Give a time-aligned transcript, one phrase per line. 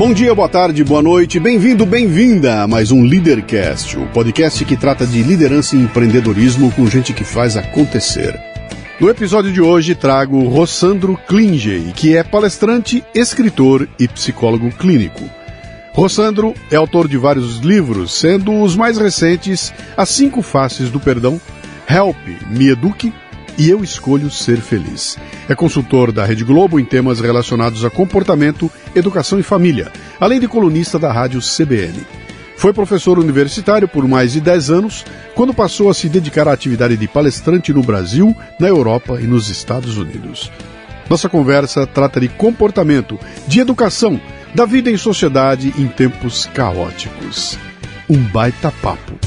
[0.00, 4.74] Bom dia, boa tarde, boa noite, bem-vindo, bem-vinda a mais um Leadercast, o podcast que
[4.74, 8.34] trata de liderança e empreendedorismo com gente que faz acontecer.
[8.98, 15.22] No episódio de hoje trago Rossandro Klingey, que é palestrante, escritor e psicólogo clínico.
[15.92, 21.38] Rossandro é autor de vários livros, sendo os mais recentes As Cinco Faces do Perdão,
[21.86, 22.16] Help,
[22.48, 23.12] Me Eduque
[23.58, 25.16] e Eu Escolho Ser Feliz.
[25.48, 30.48] É consultor da Rede Globo em temas relacionados a comportamento, educação e família, além de
[30.48, 32.06] colunista da rádio CBN.
[32.56, 36.96] Foi professor universitário por mais de 10 anos, quando passou a se dedicar à atividade
[36.96, 40.52] de palestrante no Brasil, na Europa e nos Estados Unidos.
[41.08, 43.18] Nossa conversa trata de comportamento,
[43.48, 44.20] de educação,
[44.54, 47.58] da vida em sociedade em tempos caóticos.
[48.08, 49.18] Um baita papo.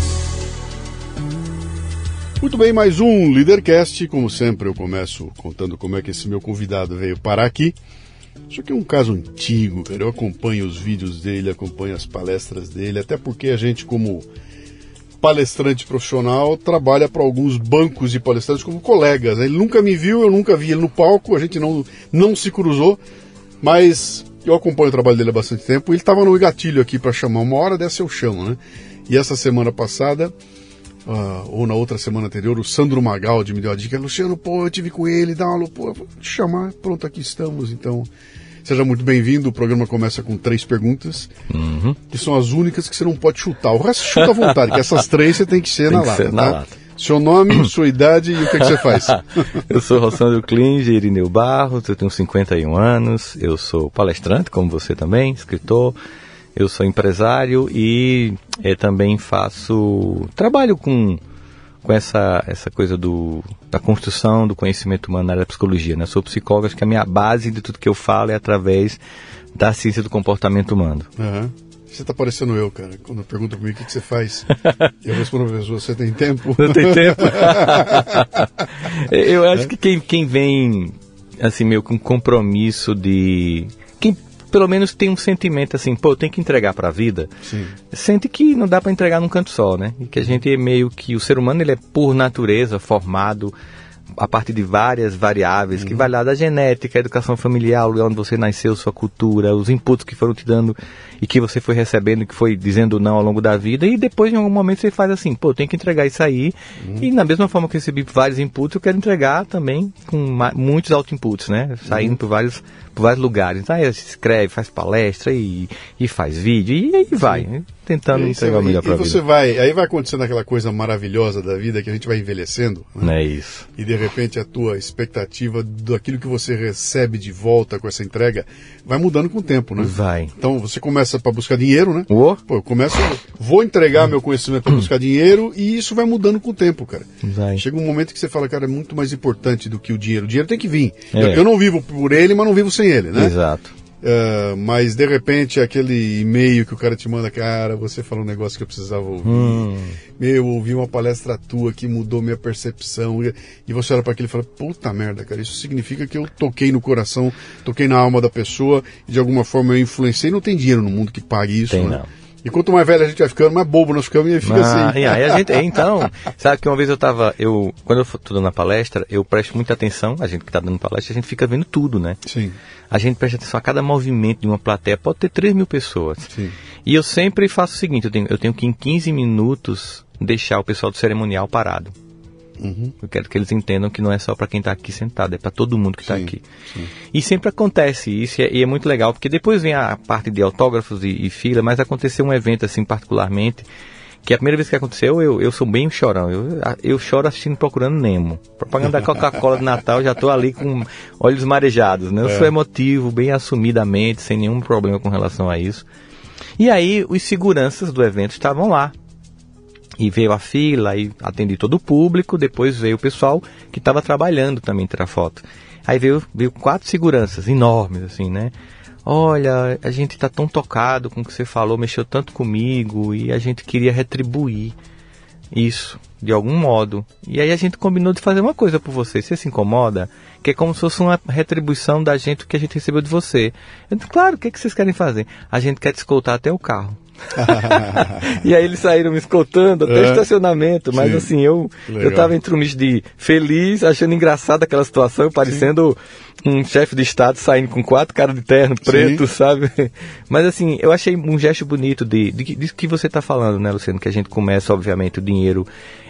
[2.43, 4.05] Muito bem, mais um Leadercast.
[4.09, 7.73] Como sempre, eu começo contando como é que esse meu convidado veio parar aqui.
[8.49, 10.03] Isso aqui é um caso antigo, velho.
[10.03, 14.21] Eu acompanho os vídeos dele, acompanho as palestras dele, até porque a gente, como
[15.21, 19.39] palestrante profissional, trabalha para alguns bancos de palestrantes como colegas.
[19.39, 22.51] Ele nunca me viu, eu nunca vi ele no palco, a gente não, não se
[22.51, 22.99] cruzou,
[23.61, 25.93] mas eu acompanho o trabalho dele há bastante tempo.
[25.93, 28.57] Ele estava no gatilho aqui para chamar, uma hora dessa eu chamo, né?
[29.09, 30.33] E essa semana passada
[31.05, 34.65] Uh, ou na outra semana anterior, o Sandro Magaldi me deu a dica, Luciano, pô,
[34.65, 38.03] eu tive com ele, dá uma aula, pô, vou te chamar, pronto, aqui estamos, então
[38.63, 41.93] seja muito bem-vindo, o programa começa com três perguntas, uhum.
[42.09, 44.79] que são as únicas que você não pode chutar, o resto chuta à vontade, que
[44.79, 46.35] essas três você tem que ser tem na que lata, ser tá?
[46.35, 46.83] na lata.
[46.97, 49.07] Seu nome, sua idade e o que, que você faz?
[49.67, 54.95] eu sou Rossandro Klinge, Irineu Barros, eu tenho 51 anos, eu sou palestrante, como você
[54.95, 55.93] também, escritor,
[56.55, 58.33] eu sou empresário e
[58.63, 61.17] eu também faço, trabalho com
[61.83, 65.95] com essa, essa coisa do, da construção do conhecimento humano na área da psicologia.
[65.95, 66.03] Né?
[66.03, 68.99] Eu sou psicólogo, acho que a minha base de tudo que eu falo é através
[69.53, 71.05] da ciência do comportamento humano.
[71.19, 71.49] Uhum.
[71.85, 72.97] Você tá parecendo eu, cara.
[73.03, 74.45] Quando pergunta para mim o que, que você faz,
[75.05, 76.56] eu respondo para pessoa, você tem tempo?
[76.57, 77.21] Não tem tempo?
[79.11, 79.67] eu acho é?
[79.67, 80.91] que quem, quem vem,
[81.39, 83.67] assim, meio com compromisso de...
[84.53, 87.27] Pelo menos tem um sentimento assim, pô, tem que entregar para a vida.
[87.41, 87.65] Sim.
[87.91, 89.95] Sente que não dá para entregar num canto só, né?
[90.00, 93.51] E que a gente é meio que o ser humano ele é por natureza formado
[94.15, 95.88] a partir de várias variáveis, uhum.
[95.88, 99.55] que vai lá da genética, a educação familiar, o lugar onde você nasceu, sua cultura,
[99.55, 100.77] os inputs que foram te dando
[101.23, 104.33] e que você foi recebendo, que foi dizendo não ao longo da vida, e depois
[104.33, 106.51] em algum momento você faz assim, pô, tem que entregar isso aí,
[106.85, 106.97] uhum.
[107.01, 110.17] e na mesma forma que eu recebi vários inputs, eu quero entregar também com
[110.53, 111.77] muitos auto-inputs, né?
[111.87, 112.17] Saindo uhum.
[112.17, 112.61] por, vários,
[112.93, 113.61] por vários lugares.
[113.61, 117.63] Então aí você escreve, faz palestra e, e faz vídeo, e aí vai.
[117.85, 119.23] tentando E entregar o melhor para você vida.
[119.23, 123.05] vai, aí vai acontecendo aquela coisa maravilhosa da vida que a gente vai envelhecendo, né?
[123.05, 123.67] Não é isso.
[123.77, 128.45] e de repente a tua expectativa daquilo que você recebe de volta com essa entrega
[128.85, 129.83] vai mudando com o tempo, né?
[129.85, 130.29] Vai.
[130.37, 132.06] Então você começa para buscar dinheiro, né?
[132.10, 132.95] Ô, Pô, eu começo,
[133.39, 137.04] vou entregar meu conhecimento para buscar dinheiro e isso vai mudando com o tempo, cara.
[137.24, 137.57] vai.
[137.57, 140.25] Chega um momento que você fala, cara, é muito mais importante do que o dinheiro.
[140.25, 140.94] O dinheiro tem que vir.
[141.13, 141.24] É.
[141.24, 143.25] Eu, eu não vivo por ele, mas não vivo sem ele, né?
[143.25, 143.82] Exato.
[144.05, 148.27] Ah, mas de repente aquele e-mail que o cara te manda, cara, você falou um
[148.27, 149.27] negócio que eu precisava ouvir.
[149.29, 149.77] Hum.
[150.19, 153.23] Meu, eu ouvi uma palestra tua que mudou minha percepção.
[153.23, 153.33] E-
[153.67, 156.71] E você olha para aquilo e fala, puta merda, cara, isso significa que eu toquei
[156.71, 157.31] no coração,
[157.63, 160.31] toquei na alma da pessoa, e de alguma forma eu influenciei.
[160.31, 161.71] Não tem dinheiro no mundo que pague isso.
[161.71, 161.97] Tem né?
[161.99, 162.22] não.
[162.45, 164.90] E quanto mais velho a gente vai ficando, mais bobo nós ficamos e fica Ah,
[164.90, 165.06] assim.
[165.06, 168.48] aí a gente, então, sabe que uma vez eu tava, eu, quando eu tô dando
[168.48, 171.48] a palestra, eu presto muita atenção, a gente que tá dando palestra, a gente fica
[171.48, 172.18] vendo tudo, né?
[172.25, 172.51] Sim,
[172.92, 176.18] A gente presta atenção a cada movimento de uma plateia, pode ter 3 mil pessoas.
[176.36, 176.51] sim.
[176.86, 180.60] E eu sempre faço o seguinte, eu tenho, eu tenho que em 15 minutos deixar
[180.60, 181.92] o pessoal do cerimonial parado.
[182.59, 182.91] Uhum.
[183.01, 185.38] Eu quero que eles entendam que não é só para quem está aqui sentado, é
[185.38, 186.41] para todo mundo que está aqui.
[186.73, 186.85] sim.
[187.13, 190.29] E sempre acontece isso, e é, e é muito legal, porque depois vem a parte
[190.31, 193.63] de autógrafos e, e fila, mas aconteceu um evento assim particularmente,
[194.25, 196.31] que a primeira vez que aconteceu, eu, eu sou bem chorão.
[196.31, 196.47] Eu,
[196.81, 198.39] eu choro assistindo Procurando Nemo.
[198.57, 200.81] Propaganda da Coca-Cola de Natal, já estou ali com
[201.19, 202.21] olhos marejados, né?
[202.21, 202.38] Eu É.
[202.38, 205.85] sou emotivo, bem assumidamente, sem nenhum problema com relação a isso.
[206.57, 208.94] E aí, os seguranças do evento estavam lá.
[209.98, 213.42] E veio a fila, aí atendi todo o público, depois veio o pessoal
[213.72, 215.44] que estava trabalhando também tirar foto.
[215.86, 218.51] Aí veio, veio quatro seguranças enormes, assim, né?
[219.06, 223.34] Olha, a gente está tão tocado com o que você falou, mexeu tanto comigo e
[223.34, 224.74] a gente queria retribuir
[225.56, 227.06] isso, de algum modo.
[227.28, 229.22] E aí a gente combinou de fazer uma coisa por você.
[229.22, 230.10] Você se incomoda?
[230.42, 233.54] Que é como se fosse uma retribuição da gente que a gente recebeu de você.
[233.92, 235.28] Eu disse, claro, o que, é que vocês querem fazer?
[235.51, 236.98] A gente quer te escoltar até o carro.
[238.44, 240.10] e aí eles saíram me escoltando até É.
[240.10, 241.18] estacionamento, mas Sim.
[241.18, 242.04] assim, eu, Legal.
[242.04, 245.98] eu tava entre um misto de feliz, achando engraçada aquela situação, parecendo
[246.45, 249.72] um chefe de estado saindo com quatro caras de terno preto, sabe?
[250.30, 253.60] Mas assim, eu achei um gesto bonito de, de, que- disso que você tá falando,
[253.60, 254.00] né, Luciano?
[254.00, 255.66] Que a gente começa, obviamente, o dinheiro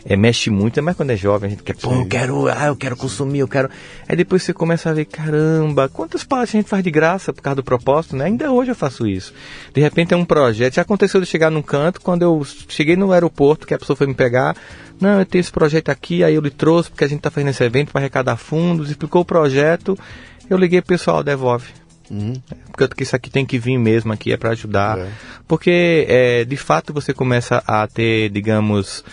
[0.06, 2.76] é, mexe muito, mas quando é jovem, a gente quer, pô, eu quero, ah, eu
[2.76, 3.70] quero consumir, eu quero.
[4.08, 7.42] Aí depois você começa a ver, caramba, quantas palestras a gente faz de graça por
[7.42, 8.26] causa do propósito, né?
[8.26, 9.34] Ainda hoje eu faço isso.
[9.74, 10.74] De repente é um projeto.
[10.76, 14.08] Já aconteceu de chegar num canto, quando eu cheguei no aeroporto, que a pessoa foi
[14.08, 14.56] me pegar.
[15.00, 17.50] Não, eu tenho esse projeto aqui, aí eu lhe trouxe, porque a gente está fazendo
[17.50, 19.98] esse evento para arrecadar fundos, explicou o projeto.
[20.50, 21.68] Eu liguei pro pessoal, devolve.
[22.10, 22.34] Uhum.
[22.72, 25.00] Porque isso aqui tem que vir mesmo aqui, é para ajudar.
[25.00, 25.08] É.
[25.48, 29.04] Porque, é, de fato, você começa a ter, digamos,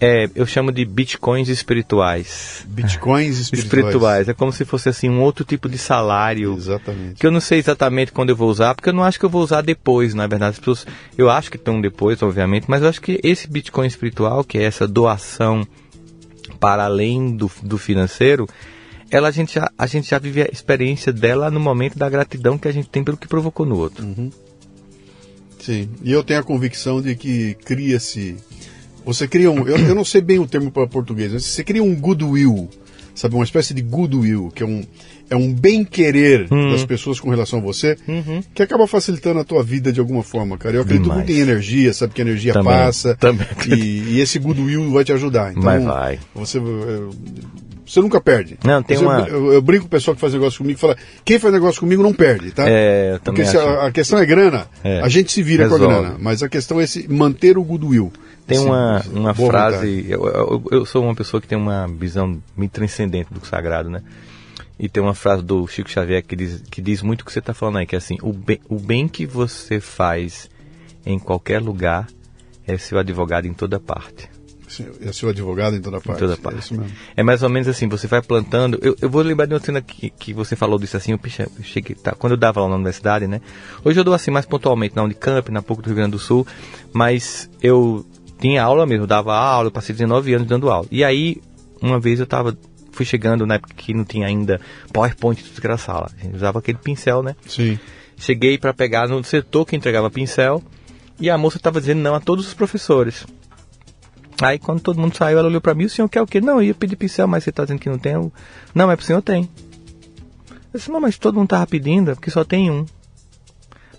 [0.00, 2.64] é, eu chamo de bitcoins espirituais.
[2.68, 3.84] Bitcoins espirituais.
[3.86, 4.28] Espirituais.
[4.28, 6.54] É como se fosse assim um outro tipo de salário.
[6.56, 7.14] Exatamente.
[7.14, 9.30] Que eu não sei exatamente quando eu vou usar, porque eu não acho que eu
[9.30, 10.52] vou usar depois, na verdade.
[10.52, 10.86] As pessoas,
[11.16, 14.62] eu acho que estão depois, obviamente, mas eu acho que esse Bitcoin espiritual, que é
[14.62, 15.66] essa doação
[16.60, 18.48] para além do, do financeiro,
[19.10, 22.58] ela a gente, já, a gente já vive a experiência dela no momento da gratidão
[22.58, 24.04] que a gente tem pelo que provocou no outro.
[25.58, 25.88] Sim.
[26.02, 28.36] E eu tenho a convicção de que cria-se.
[29.08, 29.66] Você cria um.
[29.66, 32.68] Eu, eu não sei bem o termo para português, mas você cria um goodwill.
[33.14, 34.84] Sabe, uma espécie de goodwill, que é um,
[35.28, 36.70] é um bem-querer Hum.
[36.70, 38.40] das pessoas com relação a você, Uhum.
[38.54, 40.76] que acaba facilitando a tua vida de alguma forma, cara.
[40.76, 41.18] Eu acredito Demais.
[41.26, 43.16] muito em energia, sabe que a energia Também, passa.
[43.16, 45.50] também E, e esse goodwill vai te ajudar.
[45.50, 46.18] Então, Mas vai.
[46.34, 46.62] Você, eh,
[47.88, 48.58] você nunca perde.
[48.64, 50.80] Não, tem Você- uma- eu, eu brinco com o pessoal que faz negócio comigo e
[50.80, 52.64] fala: quem faz negócio comigo não perde, tá?
[52.68, 55.00] É, Porque se a, a questão é grana, É.
[55.00, 56.00] a gente se vira com a Resolve.
[56.02, 56.16] grana.
[56.20, 58.12] Mas a questão é esse, manter o goodwill.
[58.46, 61.86] Tem Esse- uma, esse- uma frase, eu, eu, eu sou uma pessoa que tem uma
[61.86, 64.02] visão muito transcendente do sagrado, né?
[64.80, 67.40] E tem uma frase do Chico Xavier que diz, que diz muito o que você
[67.40, 70.48] está falando aí, que é assim, o bem, o bem que você faz
[71.04, 72.06] em qualquer lugar
[72.66, 74.28] é seu advogado em toda parte.
[75.00, 76.18] É seu advogado em toda parte.
[76.18, 76.74] toda É parte.
[76.74, 76.86] mesmo.
[77.16, 78.78] É mais ou menos assim, você vai plantando.
[78.82, 81.20] Eu, eu vou lembrar de uma cena que, que você falou disso assim, eu,
[81.62, 83.40] cheguei, tá, quando eu dava aula na universidade, né?
[83.84, 86.46] Hoje eu dou assim mais pontualmente na Unicamp, na PUC do Rio Grande do Sul,
[86.92, 88.06] mas eu
[88.38, 90.86] tinha aula mesmo, dava aula, eu passei 19 anos dando aula.
[90.90, 91.40] E aí,
[91.82, 92.56] uma vez eu tava,
[92.92, 94.60] fui chegando na época que não tinha ainda
[94.92, 96.10] PowerPoint tudo que era sala.
[96.18, 97.34] A gente usava aquele pincel, né?
[97.46, 97.78] Sim.
[98.16, 100.62] Cheguei para pegar no setor que entregava pincel
[101.20, 103.26] e a moça estava dizendo não a todos os professores.
[104.40, 106.40] Aí quando todo mundo saiu, ela olhou para mim, o senhor quer o quê?
[106.40, 108.12] Não, eu ia pedir pincel, mas você está dizendo que não tem?
[108.12, 108.32] Eu,
[108.74, 109.48] não, mas pro senhor tem.
[110.72, 112.86] Eu disse, não, mas todo mundo estava pedindo, é porque só tem um.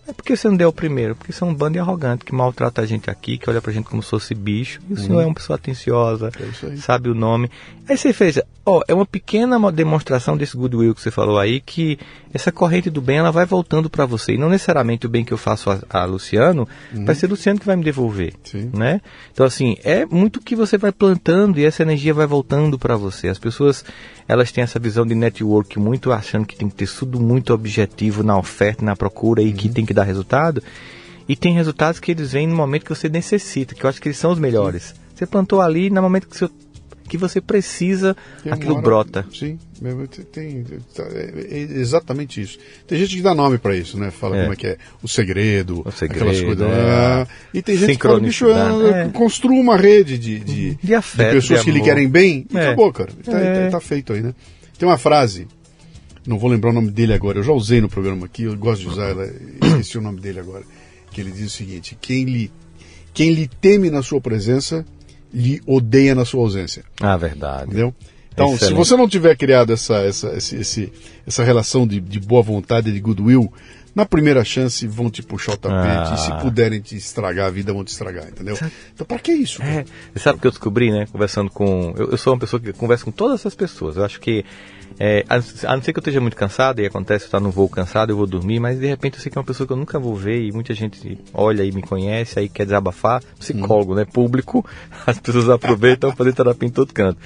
[0.07, 2.33] É porque você não deu o primeiro, porque você é um bando de arrogante que
[2.33, 4.81] maltrata a gente aqui, que olha pra gente como se fosse bicho.
[4.89, 6.31] E o senhor é uma pessoa atenciosa,
[6.63, 7.51] É sabe o nome.
[7.89, 11.97] Aí você fez, ó, é uma pequena demonstração desse goodwill que você falou aí, que
[12.31, 14.33] essa corrente do bem ela vai voltando para você.
[14.33, 17.03] E não necessariamente o bem que eu faço a, a Luciano, uhum.
[17.03, 18.35] vai ser Luciano que vai me devolver.
[18.43, 18.69] Sim.
[18.71, 19.01] Né?
[19.33, 23.27] Então, assim, é muito que você vai plantando e essa energia vai voltando para você.
[23.27, 23.83] As pessoas,
[24.27, 28.21] elas têm essa visão de network muito achando que tem que ter tudo muito objetivo
[28.21, 29.53] na oferta, na procura e uhum.
[29.53, 30.61] que tem que dar resultado.
[31.27, 34.09] E tem resultados que eles vêm no momento que você necessita, que eu acho que
[34.09, 34.93] eles são os melhores.
[35.15, 36.49] Você plantou ali, no momento que você,
[37.09, 39.25] que você precisa, tem aquilo hora, brota.
[39.33, 39.59] Sim,
[40.31, 40.63] tem,
[40.95, 42.57] tá, é, é exatamente isso.
[42.87, 44.11] Tem gente que dá nome para isso, né?
[44.11, 44.41] Fala é.
[44.41, 46.67] como é que é o segredo, o segredo aquelas coisas.
[46.69, 47.27] É.
[47.53, 49.09] E tem gente que fala, bicho, é.
[49.09, 52.57] construa uma rede de, de, de, afeto, de pessoas de que lhe querem bem e
[52.57, 53.11] acabou, cara.
[53.23, 54.33] Tá, tá, tá feito aí, né?
[54.77, 55.47] Tem uma frase
[56.29, 58.81] não vou lembrar o nome dele agora, eu já usei no programa aqui, eu gosto
[58.81, 59.25] de usar ela,
[59.63, 60.63] esqueci o nome dele agora,
[61.11, 62.51] que ele diz o seguinte, quem lhe,
[63.13, 64.85] quem lhe teme na sua presença,
[65.33, 66.83] lhe odeia na sua ausência.
[66.99, 67.67] Ah, verdade.
[67.67, 67.93] Entendeu?
[68.33, 68.67] Então, Excelente.
[68.67, 70.93] se você não tiver criado essa, essa, esse, esse,
[71.27, 73.51] essa relação de, de boa vontade, de goodwill,
[73.93, 76.15] na primeira chance vão te puxar o tapete ah.
[76.15, 78.57] e se puderem te estragar a vida, vão te estragar, entendeu?
[78.93, 79.61] Então para que isso?
[79.61, 79.83] É,
[80.15, 81.05] sabe o que eu descobri, né?
[81.11, 81.93] Conversando com.
[81.97, 83.97] Eu, eu, sou uma pessoa que conversa com todas essas pessoas.
[83.97, 84.45] Eu acho que
[85.01, 85.37] é, a,
[85.77, 88.17] não ser que eu esteja muito cansado, e acontece, eu estar no voo cansado, eu
[88.17, 90.13] vou dormir, mas de repente eu sei que é uma pessoa que eu nunca vou
[90.13, 93.95] ver e muita gente olha e me conhece, aí quer desabafar, psicólogo, hum.
[93.95, 94.65] né, público,
[95.07, 97.17] as pessoas aproveitam para fazer terapia em todo canto.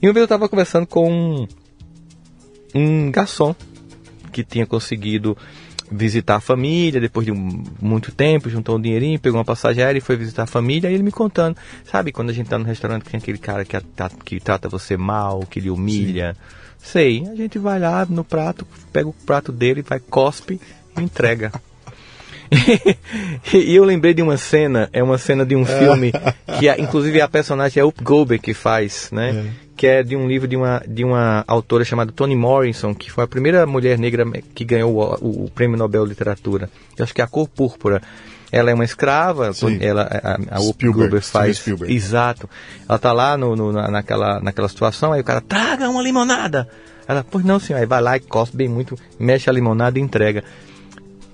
[0.00, 1.48] E uma vez eu estava conversando com um,
[2.74, 3.54] um garçom
[4.32, 5.36] que tinha conseguido
[5.90, 9.98] visitar a família depois de um, muito tempo, juntou um dinheirinho, pegou uma passagem aérea
[9.98, 10.90] e foi visitar a família.
[10.90, 13.76] E ele me contando, sabe, quando a gente tá no restaurante, tem aquele cara que,
[14.24, 16.34] que trata você mal, que lhe humilha.
[16.34, 20.60] Sim Sei, a gente vai lá no prato, pega o prato dele, vai, cospe
[20.96, 21.52] e entrega.
[23.52, 26.12] e eu lembrei de uma cena, é uma cena de um filme
[26.58, 29.30] que inclusive a personagem é Up Goldberg que faz, né?
[29.30, 29.68] É.
[29.76, 33.22] Que é de um livro de uma, de uma autora chamada Toni Morrison, que foi
[33.22, 36.68] a primeira mulher negra que ganhou o, o Prêmio Nobel de Literatura.
[36.96, 38.02] Eu acho que é a cor púrpura.
[38.50, 39.78] Ela é uma escrava, Sim.
[39.80, 41.58] ela, a, a Spielberg, faz.
[41.58, 41.94] Spielberg.
[41.94, 42.48] Exato.
[42.88, 46.68] Ela tá lá no, no, naquela, naquela situação, aí o cara, traga uma limonada.
[47.06, 47.78] Ela, pois não, senhor.
[47.78, 50.44] Aí vai lá e cospe bem muito, mexe a limonada e entrega.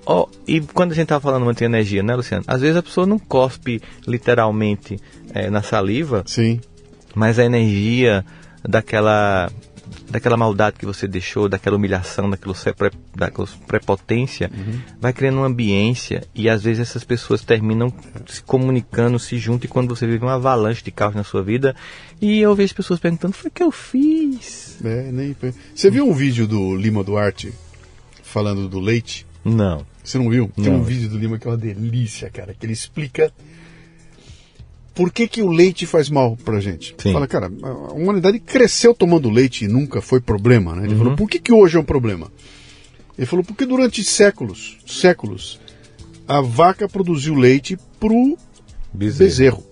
[0.07, 2.45] Oh, e quando a gente estava falando muito de energia, né, Luciano?
[2.47, 4.99] Às vezes a pessoa não cospe literalmente
[5.33, 6.23] é, na saliva.
[6.27, 6.61] Sim.
[7.15, 8.25] Mas a energia
[8.63, 9.51] daquela
[10.11, 12.55] daquela maldade que você deixou, daquela humilhação, daquilo,
[13.15, 14.81] daquela prepotência, uhum.
[15.01, 17.93] vai criando uma ambiência e às vezes essas pessoas terminam
[18.27, 21.75] se comunicando, se juntam e quando você vive uma avalanche de caos na sua vida
[22.21, 24.79] e eu vejo pessoas perguntando, foi que eu fiz?
[24.85, 25.37] É, nem...
[25.75, 27.53] Você viu um vídeo do Lima Duarte
[28.23, 29.27] falando do leite?
[29.45, 29.85] Não.
[30.03, 30.51] Você não viu?
[30.57, 30.65] Não.
[30.65, 33.33] Tem um vídeo do Lima que é uma delícia, cara, que ele explica
[34.95, 36.95] por que, que o leite faz mal pra gente?
[36.99, 37.13] Sim.
[37.13, 40.85] Fala, cara, a humanidade cresceu tomando leite e nunca foi problema, né?
[40.85, 40.99] Ele uhum.
[40.99, 42.31] falou, por que, que hoje é um problema?
[43.19, 45.61] Ele falou, porque durante séculos, séculos,
[46.27, 48.39] a vaca produziu leite pro
[48.93, 49.29] bezerro.
[49.29, 49.65] bezerro.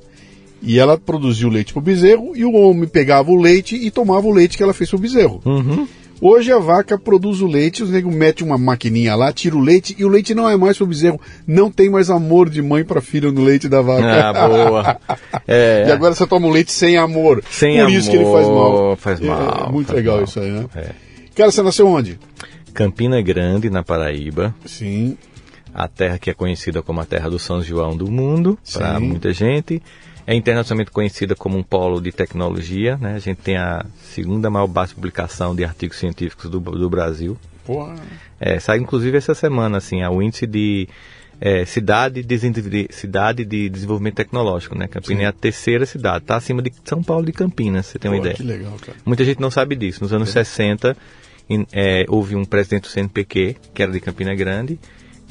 [0.60, 4.32] E ela produziu leite pro bezerro e o homem pegava o leite e tomava o
[4.32, 5.40] leite que ela fez pro bezerro.
[5.44, 5.88] Uhum.
[6.24, 9.96] Hoje a vaca produz o leite, os negros metem uma maquininha lá, tira o leite
[9.98, 11.20] e o leite não é mais pro bezerro.
[11.44, 14.30] Não tem mais amor de mãe para filho no leite da vaca.
[14.30, 15.00] Ah, boa.
[15.48, 15.86] É.
[15.88, 17.42] E agora você toma um leite sem amor.
[17.50, 17.92] Sem Por amor.
[17.92, 18.96] isso que ele faz mal.
[18.96, 19.66] Faz é, mal.
[19.68, 20.24] É, muito faz legal mal.
[20.24, 20.66] isso aí, né?
[20.76, 20.90] É.
[21.34, 22.20] Cara, você nasceu onde?
[22.72, 24.54] Campina Grande, na Paraíba.
[24.64, 25.18] Sim.
[25.74, 29.32] A terra que é conhecida como a terra do São João do mundo, para muita
[29.32, 29.82] gente.
[30.26, 32.96] É internacionalmente conhecida como um polo de tecnologia.
[32.96, 33.14] Né?
[33.14, 37.36] A gente tem a segunda maior base de publicação de artigos científicos do, do Brasil.
[37.64, 37.96] Porra.
[38.40, 40.88] É, sai inclusive essa semana, assim, o índice de
[41.40, 44.86] é, cidade, de, cidade de desenvolvimento tecnológico, né?
[44.86, 45.24] Campinas Sim.
[45.24, 48.34] é a terceira cidade, está acima de São Paulo de Campinas, você tem uma ideia.
[48.34, 48.96] Que legal, cara.
[49.04, 50.02] Muita gente não sabe disso.
[50.02, 50.44] Nos anos é.
[50.44, 50.96] 60,
[51.50, 54.78] in, é, houve um presidente do CNPq, que era de Campina Grande,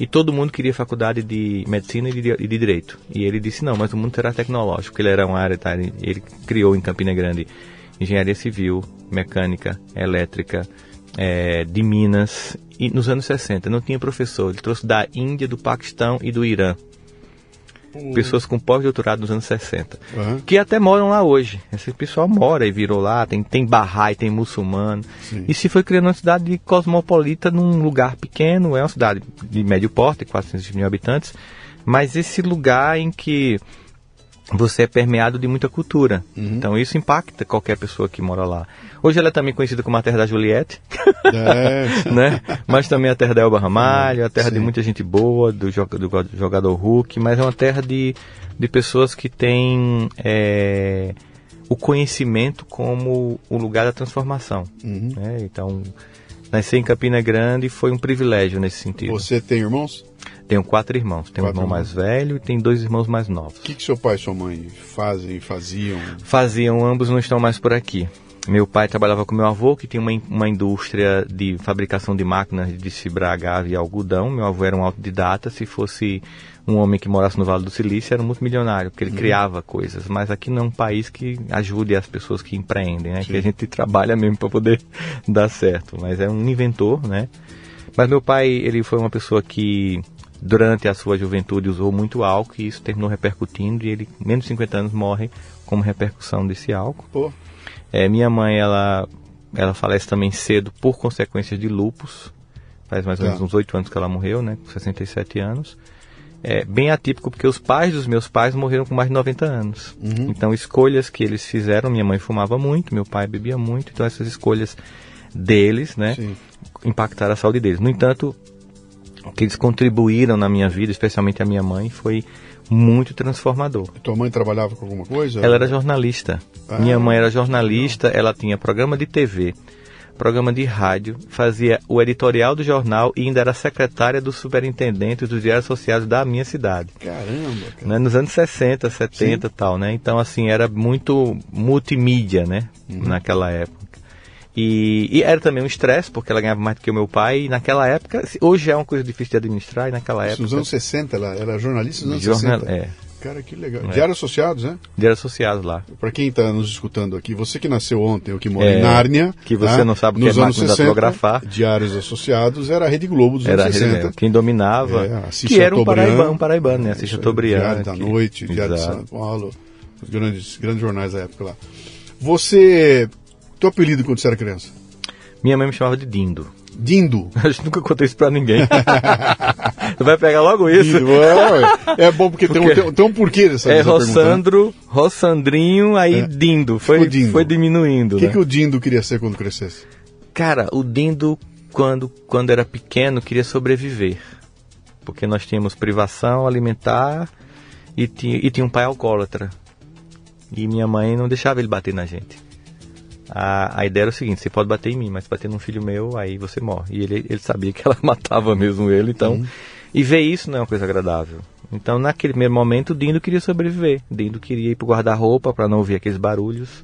[0.02, 2.98] e todo mundo queria faculdade de medicina e de, e de, direito.
[3.14, 5.00] E ele disse: não, mas o mundo será tecnológico.
[5.00, 7.46] Ele era uma área, tá, ele criou em Campina Grande
[8.00, 8.82] engenharia civil,
[9.12, 10.66] mecânica, elétrica,
[11.16, 12.56] é, de Minas.
[12.80, 14.50] E nos anos 60 não tinha professor.
[14.50, 16.74] Ele trouxe da Índia, do Paquistão e do Irã
[17.94, 18.12] uhum.
[18.12, 20.40] pessoas com pós-doutorado nos anos 60, uhum.
[20.40, 21.60] que até moram lá hoje.
[21.72, 25.02] Esse pessoal mora e virou lá, tem, tem Bahá'í, tem muçulmano.
[25.22, 25.44] Sim.
[25.48, 29.90] E se foi criando uma cidade cosmopolita num lugar pequeno, é uma cidade de médio
[29.90, 31.34] porte, 400 mil habitantes,
[31.84, 33.58] mas esse lugar em que
[34.50, 36.24] você é permeado de muita cultura.
[36.36, 36.56] Uhum.
[36.56, 38.66] Então isso impacta qualquer pessoa que mora lá.
[39.02, 40.80] Hoje ela é também conhecida como a terra da Juliette,
[41.24, 41.86] é.
[42.10, 42.40] né?
[42.66, 44.54] Mas também a terra da Elba Ramalho, a terra Sim.
[44.54, 48.14] de muita gente boa, do, do, jogador Hulk, mas é uma terra de,
[48.58, 51.14] de pessoas que têm é,
[51.68, 54.64] o conhecimento como o lugar da transformação.
[54.84, 55.12] Uhum.
[55.16, 55.38] Né?
[55.40, 55.82] Então,
[56.50, 59.12] nascer em Campina Grande foi um privilégio nesse sentido.
[59.12, 60.04] Você tem irmãos?
[60.52, 61.30] Tenho quatro irmãos.
[61.30, 61.94] Tenho quatro um irmão irmãos.
[61.94, 63.56] mais velho e tenho dois irmãos mais novos.
[63.56, 65.98] O que, que seu pai e sua mãe fazem, faziam?
[66.22, 68.06] Faziam, ambos não estão mais por aqui.
[68.46, 72.68] Meu pai trabalhava com meu avô, que tinha uma, uma indústria de fabricação de máquinas
[72.68, 74.28] de desfibrar agave e algodão.
[74.28, 75.48] Meu avô era um autodidata.
[75.48, 76.22] Se fosse
[76.68, 79.16] um homem que morasse no Vale do Silício, era muito milionário, porque ele uhum.
[79.16, 80.06] criava coisas.
[80.06, 83.22] Mas aqui não é um país que ajude as pessoas que empreendem, né?
[83.22, 83.30] Sim.
[83.30, 84.82] Que a gente trabalha mesmo para poder
[85.26, 85.96] dar certo.
[85.98, 87.26] Mas é um inventor, né?
[87.96, 90.02] Mas meu pai, ele foi uma pessoa que
[90.42, 94.48] durante a sua juventude usou muito álcool e isso terminou repercutindo e ele, menos de
[94.48, 95.30] 50 anos, morre
[95.64, 97.06] como repercussão desse álcool.
[97.12, 97.32] Pô.
[97.92, 99.08] É, minha mãe, ela,
[99.54, 102.32] ela falece também cedo por consequências de lupus.
[102.88, 103.44] Faz mais ou menos tá.
[103.44, 104.58] uns 8 anos que ela morreu, né?
[104.60, 105.78] Com 67 anos.
[106.42, 109.96] É bem atípico porque os pais dos meus pais morreram com mais de 90 anos.
[110.02, 110.28] Uhum.
[110.28, 114.26] Então, escolhas que eles fizeram, minha mãe fumava muito, meu pai bebia muito, então essas
[114.26, 114.76] escolhas
[115.32, 116.36] deles, né, Sim.
[116.84, 117.78] impactaram a saúde deles.
[117.78, 118.34] No entanto,
[119.24, 122.24] o que eles contribuíram na minha vida, especialmente a minha mãe, foi
[122.70, 123.88] muito transformador.
[123.96, 125.40] E tua mãe trabalhava com alguma coisa?
[125.40, 126.40] Ela era jornalista.
[126.68, 129.54] Ah, minha mãe era jornalista, ela tinha programa de TV,
[130.16, 135.42] programa de rádio, fazia o editorial do jornal e ainda era secretária do superintendente dos
[135.42, 136.90] diários associados da minha cidade.
[136.98, 137.66] Caramba!
[137.76, 137.86] Cara.
[137.88, 137.98] Né?
[137.98, 139.92] Nos anos 60, 70 e tal, né?
[139.92, 142.68] Então, assim, era muito multimídia, né?
[142.88, 143.02] Uhum.
[143.08, 143.81] Naquela época.
[144.56, 147.42] E, e, era também um estresse, porque ela ganhava mais do que o meu pai.
[147.42, 150.42] E naquela época, hoje é uma coisa difícil de administrar, e naquela época.
[150.42, 152.72] Nos anos 60, ela era jornalista nos anos jornal, 60.
[152.72, 152.88] É.
[153.22, 153.84] Cara, que legal.
[153.84, 153.92] É.
[153.92, 154.76] Diário Associados, né?
[154.98, 155.84] Diário Associados lá.
[156.00, 158.82] Para quem está nos escutando aqui, você que nasceu ontem ou que mora é, em
[158.82, 159.32] Nárnia.
[159.44, 159.84] Que você né?
[159.84, 163.46] não sabe o que nos é anos 60, Diários Associados era a Rede Globo dos
[163.46, 163.96] era anos 60.
[163.96, 165.06] Rede, quem dominava.
[165.06, 166.90] É, que era um paraibano, um paraibano, né?
[166.90, 167.60] Assiste Chateaubriand.
[167.60, 168.90] Diário da Noite, Diário Exato.
[168.90, 169.50] de São Paulo.
[170.02, 171.56] Os grandes, grandes jornais da época lá.
[172.20, 173.08] Você.
[173.62, 174.70] Teu apelido quando você era criança?
[175.40, 176.48] Minha mãe me chamava de Dindo.
[176.76, 177.30] Dindo.
[177.40, 178.66] A gente nunca contei isso pra ninguém.
[179.96, 180.98] tu vai pegar logo isso.
[180.98, 184.72] Dindo, é, é bom porque, porque tem, um, tem, um porquê dessa É Rossandro, né?
[184.88, 186.26] Rossandrinho, aí é.
[186.26, 186.80] Dindo.
[186.80, 187.30] Foi, Dindo.
[187.30, 188.16] foi diminuindo.
[188.16, 188.32] O que, né?
[188.32, 189.84] que o Dindo queria ser quando crescesse?
[190.34, 191.38] Cara, o Dindo,
[191.72, 194.18] quando, quando era pequeno, queria sobreviver.
[195.04, 197.28] Porque nós tínhamos privação alimentar
[197.96, 199.50] e tinha, e tinha um pai alcoólatra.
[200.50, 202.42] E minha mãe não deixava ele bater na gente
[203.34, 205.58] a, a ideia era o seguinte: você pode bater em mim, mas se bater num
[205.58, 206.96] filho meu, aí você morre.
[206.96, 209.34] E ele, ele sabia que ela matava mesmo ele, então.
[209.34, 209.46] Uhum.
[209.94, 211.40] E ver isso não é uma coisa agradável.
[211.70, 214.00] Então, naquele primeiro momento, Dindo queria sobreviver.
[214.10, 216.82] Dindo queria ir pro guarda-roupa para não ouvir aqueles barulhos.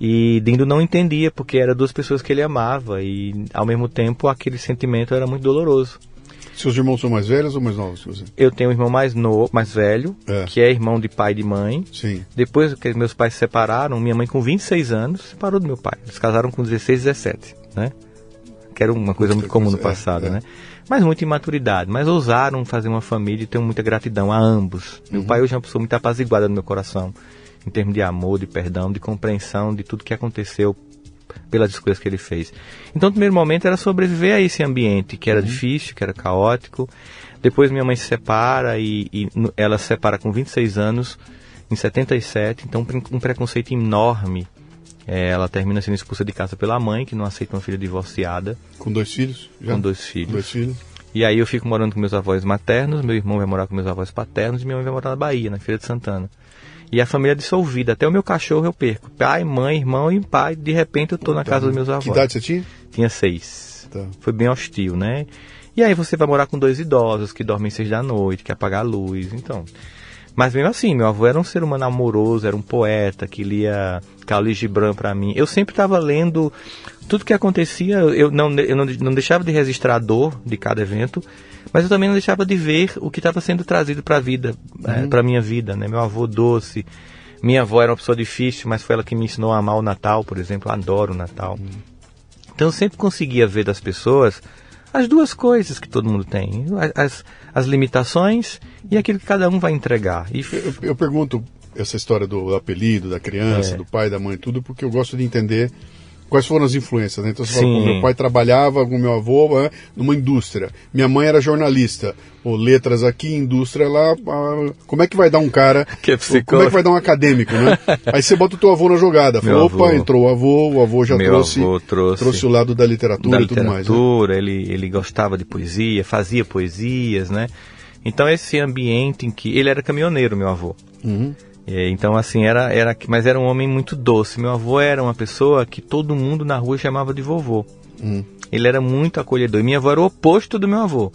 [0.00, 3.02] E Dindo não entendia, porque eram duas pessoas que ele amava.
[3.02, 5.98] E, ao mesmo tempo, aquele sentimento era muito doloroso.
[6.54, 8.24] Seus irmãos são mais velhos ou mais novos você?
[8.36, 10.44] Eu tenho um irmão mais novo, mais velho, é.
[10.44, 11.84] que é irmão de pai e de mãe.
[11.92, 12.24] Sim.
[12.34, 15.98] Depois que meus pais se separaram, minha mãe com 26 anos separou do meu pai.
[16.04, 17.92] Eles casaram com 16, 17, né?
[18.74, 20.40] Que era uma coisa muito comum no é, passado, é, né?
[20.88, 25.00] Mas muita imaturidade, mas ousaram fazer uma família e tenho muita gratidão a ambos.
[25.10, 25.26] Meu uhum.
[25.26, 27.14] pai hoje é uma pessoa muito apaziguada no meu coração,
[27.66, 30.74] em termos de amor, de perdão, de compreensão de tudo que aconteceu
[31.50, 32.52] pelas escolhas que ele fez.
[32.94, 35.46] Então, no primeiro momento era sobreviver a esse ambiente que era uhum.
[35.46, 36.88] difícil, que era caótico.
[37.42, 41.18] Depois minha mãe se separa e, e ela se separa com 26 anos,
[41.70, 44.46] em 77, então um preconceito enorme.
[45.06, 48.56] É, ela termina sendo expulsa de casa pela mãe, que não aceita uma filha divorciada.
[48.78, 49.50] Com dois filhos?
[49.60, 49.72] Já?
[49.72, 50.32] Com dois filhos.
[50.32, 50.76] Dois filhos.
[51.12, 53.86] E aí eu fico morando com meus avós maternos, meu irmão vai morar com meus
[53.86, 56.30] avós paternos e minha mãe vai morar na Bahia, na Feira de Santana.
[56.92, 57.92] E a família é dissolvida.
[57.92, 59.10] Até o meu cachorro eu perco.
[59.10, 60.56] Pai, mãe, irmão e pai.
[60.56, 62.04] De repente eu tô na casa dos meus avós.
[62.04, 62.64] Que idade você tinha?
[62.90, 63.88] Tinha seis.
[63.90, 64.06] Tá.
[64.20, 65.26] Foi bem hostil, né?
[65.76, 68.80] E aí você vai morar com dois idosos que dormem seis da noite, que apagar
[68.80, 69.64] a luz, então.
[70.34, 74.00] Mas mesmo assim, meu avô era um ser humano amoroso, era um poeta que lia
[74.26, 75.32] Khalil Gibran para mim.
[75.36, 76.52] Eu sempre estava lendo
[77.08, 80.80] tudo que acontecia, eu não, eu não, não deixava de registrar a dor de cada
[80.82, 81.22] evento,
[81.72, 84.54] mas eu também não deixava de ver o que estava sendo trazido para a vida,
[84.84, 85.04] é, uhum.
[85.04, 85.86] é, para minha vida, né?
[85.88, 86.84] Meu avô doce,
[87.42, 89.82] minha avó era uma pessoa difícil, mas foi ela que me ensinou a amar o
[89.82, 90.68] Natal, por exemplo.
[90.68, 91.58] Eu adoro o Natal.
[91.60, 91.68] Uhum.
[92.54, 94.42] Então eu sempre conseguia ver das pessoas
[94.92, 99.58] as duas coisas que todo mundo tem: as, as limitações e aquilo que cada um
[99.58, 100.26] vai entregar.
[100.32, 100.40] E...
[100.52, 101.42] Eu, eu pergunto
[101.74, 103.76] essa história do apelido, da criança, é.
[103.76, 105.70] do pai, da mãe, tudo, porque eu gosto de entender
[106.30, 107.32] quais foram as influências, né?
[107.32, 107.74] Então você fala, Sim.
[107.74, 112.56] pô, meu pai trabalhava com meu avô né, numa indústria, minha mãe era jornalista, pô,
[112.56, 116.36] letras aqui, indústria lá, ah, como é que vai dar um cara, Que é como
[116.36, 116.68] é psicólogo.
[116.68, 117.76] que vai dar um acadêmico, né?
[118.14, 119.92] Aí você bota o teu avô na jogada, fala, opa, avô.
[119.92, 123.46] entrou o avô, o avô já trouxe, avô trouxe o lado da literatura da e
[123.46, 123.94] tudo mais, né?
[123.94, 127.48] literatura, ele, ele gostava de poesia, fazia poesias, né?
[128.04, 130.74] Então esse ambiente em que ele era caminhoneiro, meu avô.
[131.04, 131.34] Uhum.
[131.70, 134.40] É, então assim era era mas era um homem muito doce.
[134.40, 137.64] Meu avô era uma pessoa que todo mundo na rua chamava de vovô.
[138.02, 138.24] Uhum.
[138.50, 139.60] Ele era muito acolhedor.
[139.60, 141.12] E minha avó era o oposto do meu avô.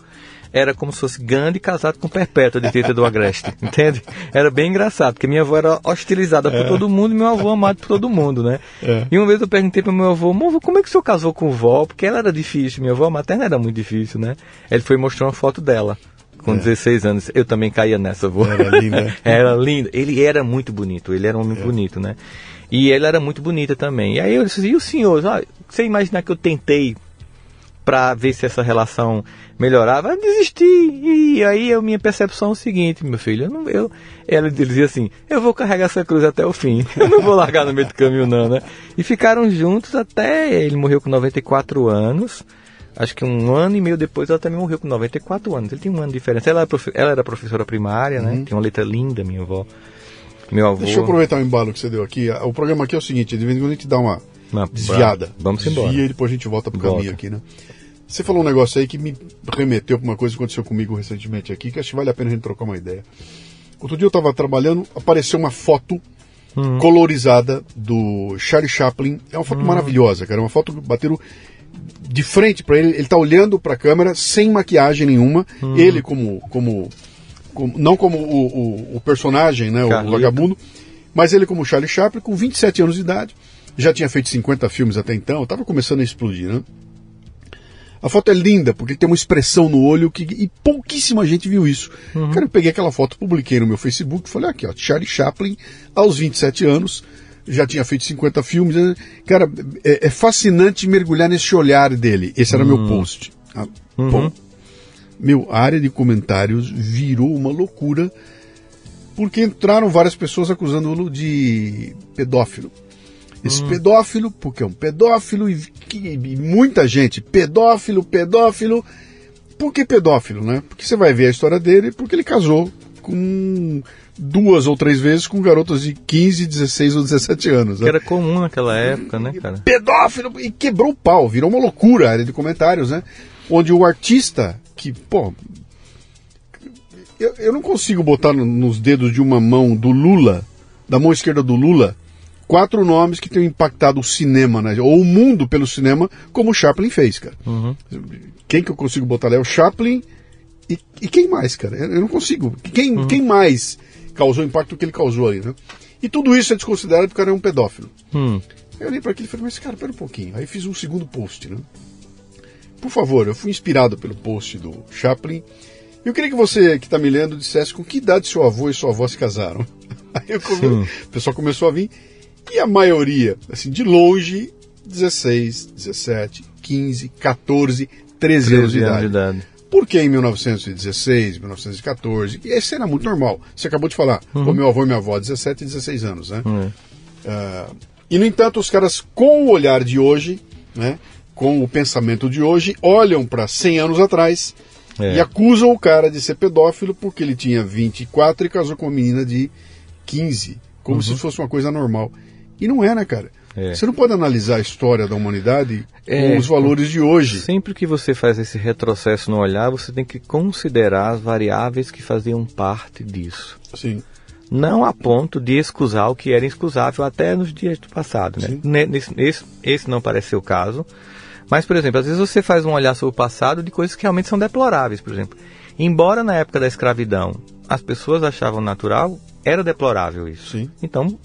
[0.54, 4.02] Era como se fosse Gandhi casado com Perpétua de Teta do Agreste, entende?
[4.34, 7.80] Era bem engraçado, porque minha avó era hostilizada por todo mundo e meu avô amado
[7.80, 8.62] por todo mundo, né?
[8.82, 9.06] É.
[9.12, 11.34] E uma vez eu perguntei para meu avô, "Vô, como é que o senhor casou
[11.34, 11.86] com vó?
[11.86, 14.38] Porque ela era difícil, minha avó materna era muito difícil, né?
[14.72, 15.98] Ele foi mostrar uma foto dela,
[16.46, 17.32] com 16 anos.
[17.34, 18.46] Eu também caía nessa, avô.
[18.46, 19.18] Era linda.
[19.26, 19.90] era lindo.
[19.92, 22.16] Ele era muito bonito, ele era um homem bonito, né?
[22.72, 24.16] E ela era muito bonita também.
[24.16, 25.26] E aí eu disse, e o senhor?
[25.26, 26.96] Ah, você imaginar que eu tentei
[27.84, 29.24] para ver se essa relação
[29.60, 30.66] melhorava, eu desisti.
[30.66, 33.92] E aí a minha percepção é o seguinte, meu filho, eu não, eu,
[34.28, 37.64] ela dizia assim, eu vou carregar essa cruz até o fim, eu não vou largar
[37.64, 38.62] no meio do caminho não, né?
[38.98, 42.44] E ficaram juntos até, ele morreu com 94 anos,
[42.96, 45.92] acho que um ano e meio depois ela também morreu com 94 anos, ele tinha
[45.94, 48.44] um ano de diferença, ela era, ela era professora primária, né?
[48.46, 49.66] Tinha uma letra linda, minha avó.
[50.52, 50.84] Meu avô...
[50.84, 52.30] Deixa eu aproveitar o embalo que você deu aqui.
[52.30, 54.22] O programa aqui é o seguinte, de vez em quando a gente dá uma
[54.72, 55.32] desviada.
[55.40, 55.98] Vamos Desvia embora.
[55.98, 56.96] e depois a gente volta pro Volta.
[56.98, 57.42] caminho aqui, né?
[58.08, 59.16] Você falou um negócio aí que me
[59.58, 62.30] remeteu para uma coisa que aconteceu comigo recentemente aqui, que acho que vale a pena
[62.30, 63.04] a gente trocar uma ideia.
[63.80, 66.00] Outro dia eu estava trabalhando, apareceu uma foto
[66.58, 66.80] Hum.
[66.80, 69.20] colorizada do Charlie Chaplin.
[69.30, 70.40] É uma foto maravilhosa, cara.
[70.40, 71.20] É uma foto que bateram
[72.08, 72.90] de frente para ele.
[72.90, 75.46] Ele tá olhando para a câmera sem maquiagem nenhuma.
[75.62, 75.76] Hum.
[75.76, 76.90] Ele como, como,
[77.54, 78.46] como- não como o,
[78.94, 80.12] o- o personagem, né, o Carlito.
[80.12, 80.58] vagabundo,
[81.14, 83.36] mas ele como Charlie Chaplin com 27 anos de idade.
[83.78, 85.44] Já tinha feito 50 filmes até então.
[85.44, 86.62] Estava começando a explodir, né?
[88.02, 91.68] A foto é linda, porque tem uma expressão no olho que e pouquíssima gente viu
[91.68, 91.90] isso.
[92.34, 95.58] Cara, eu peguei aquela foto, publiquei no meu Facebook, falei aqui, ó, Charlie Chaplin,
[95.96, 97.04] aos 27 anos,
[97.48, 98.76] já tinha feito 50 filmes.
[98.76, 98.96] né?
[99.26, 99.50] Cara,
[99.84, 102.34] é, é fascinante mergulhar nesse olhar dele.
[102.36, 103.32] Esse era meu post.
[103.56, 104.32] Ah, Bom,
[105.20, 108.12] meu, a área de comentários virou uma loucura,
[109.16, 112.72] porque entraram várias pessoas acusando-o de pedófilo.
[113.44, 115.62] Esse pedófilo, porque é um pedófilo, e,
[115.94, 118.84] e muita gente, pedófilo, pedófilo.
[119.56, 120.64] Por que pedófilo, né?
[120.68, 122.72] Porque você vai ver a história dele, porque ele casou
[123.06, 123.82] com
[124.18, 127.78] duas ou três vezes com garotas de 15, 16 ou 17 anos.
[127.78, 127.90] Que Né?
[127.90, 129.62] era comum naquela época, né, cara?
[129.64, 130.40] Pedófilo!
[130.40, 133.04] E quebrou o pau, virou uma loucura a área de comentários, né?
[133.50, 135.34] Onde o artista, que, pô.
[137.20, 140.44] Eu, eu não consigo botar no- nos dedos de uma mão do Lula,
[140.88, 141.96] da mão esquerda do Lula,
[142.48, 144.76] quatro nomes que tenham impactado o cinema, né?
[144.82, 147.36] ou o mundo pelo cinema, como o Chaplin fez, cara.
[148.48, 150.04] Quem que eu consigo botar lá é o Chaplin
[150.70, 151.76] e, e quem mais, cara?
[151.78, 152.56] Eu eu não consigo.
[152.74, 153.78] Quem, quem mais
[154.14, 155.54] causou o impacto que ele causou ali, né?
[156.02, 157.90] E tudo isso é desconsiderado porque o cara é um pedófilo.
[158.14, 158.42] Hum.
[158.80, 160.36] Eu olhei para aquilo e falei, mas cara, pera um pouquinho.
[160.36, 161.58] Aí fiz um segundo post, né?
[162.82, 165.42] Por favor, eu fui inspirado pelo post do Chaplin.
[166.04, 168.74] Eu queria que você que está me lendo dissesse com que idade seu avô e
[168.74, 169.66] sua avó se casaram.
[170.14, 171.90] Aí come- o pessoal começou a vir.
[172.52, 174.54] E a maioria, assim, de longe,
[174.86, 179.48] 16, 17, 15, 14, 13 anos de 13 anos de idade.
[179.70, 183.42] Porque em 1916, 1914, e esse era muito normal.
[183.56, 186.42] Você acabou de falar, o meu avô e minha avó, 17 e 16 anos, né?
[186.46, 186.72] Hum.
[187.26, 187.68] Ah,
[188.10, 190.40] e, no entanto, os caras, com o olhar de hoje,
[190.76, 191.00] né,
[191.34, 194.54] com o pensamento de hoje, olham para 100 anos atrás
[195.00, 195.16] É.
[195.16, 198.92] e acusam o cara de ser pedófilo porque ele tinha 24 e casou com uma
[198.96, 199.50] menina de
[200.06, 202.12] 15, como se fosse uma coisa normal.
[202.62, 203.32] E não é, né, cara?
[203.56, 203.74] É.
[203.74, 207.40] Você não pode analisar a história da humanidade É, com os valores de hoje.
[207.40, 212.04] Sempre que você faz esse retrocesso no olhar, você tem que considerar as variáveis que
[212.04, 213.58] faziam parte disso.
[213.74, 214.04] Sim.
[214.52, 218.40] Não a ponto de excusar o que era excusável até nos dias do passado.
[218.64, 218.86] Né?
[218.86, 220.86] Nesse, esse, esse não parece ser o caso.
[221.50, 224.04] Mas, por exemplo, às vezes você faz um olhar sobre o passado de coisas que
[224.04, 225.02] realmente são deploráveis.
[225.02, 225.38] Por exemplo,
[225.80, 230.52] embora na época da escravidão as pessoas achavam natural, era deplorável isso.
[230.52, 230.70] Sim.
[230.82, 231.18] Então,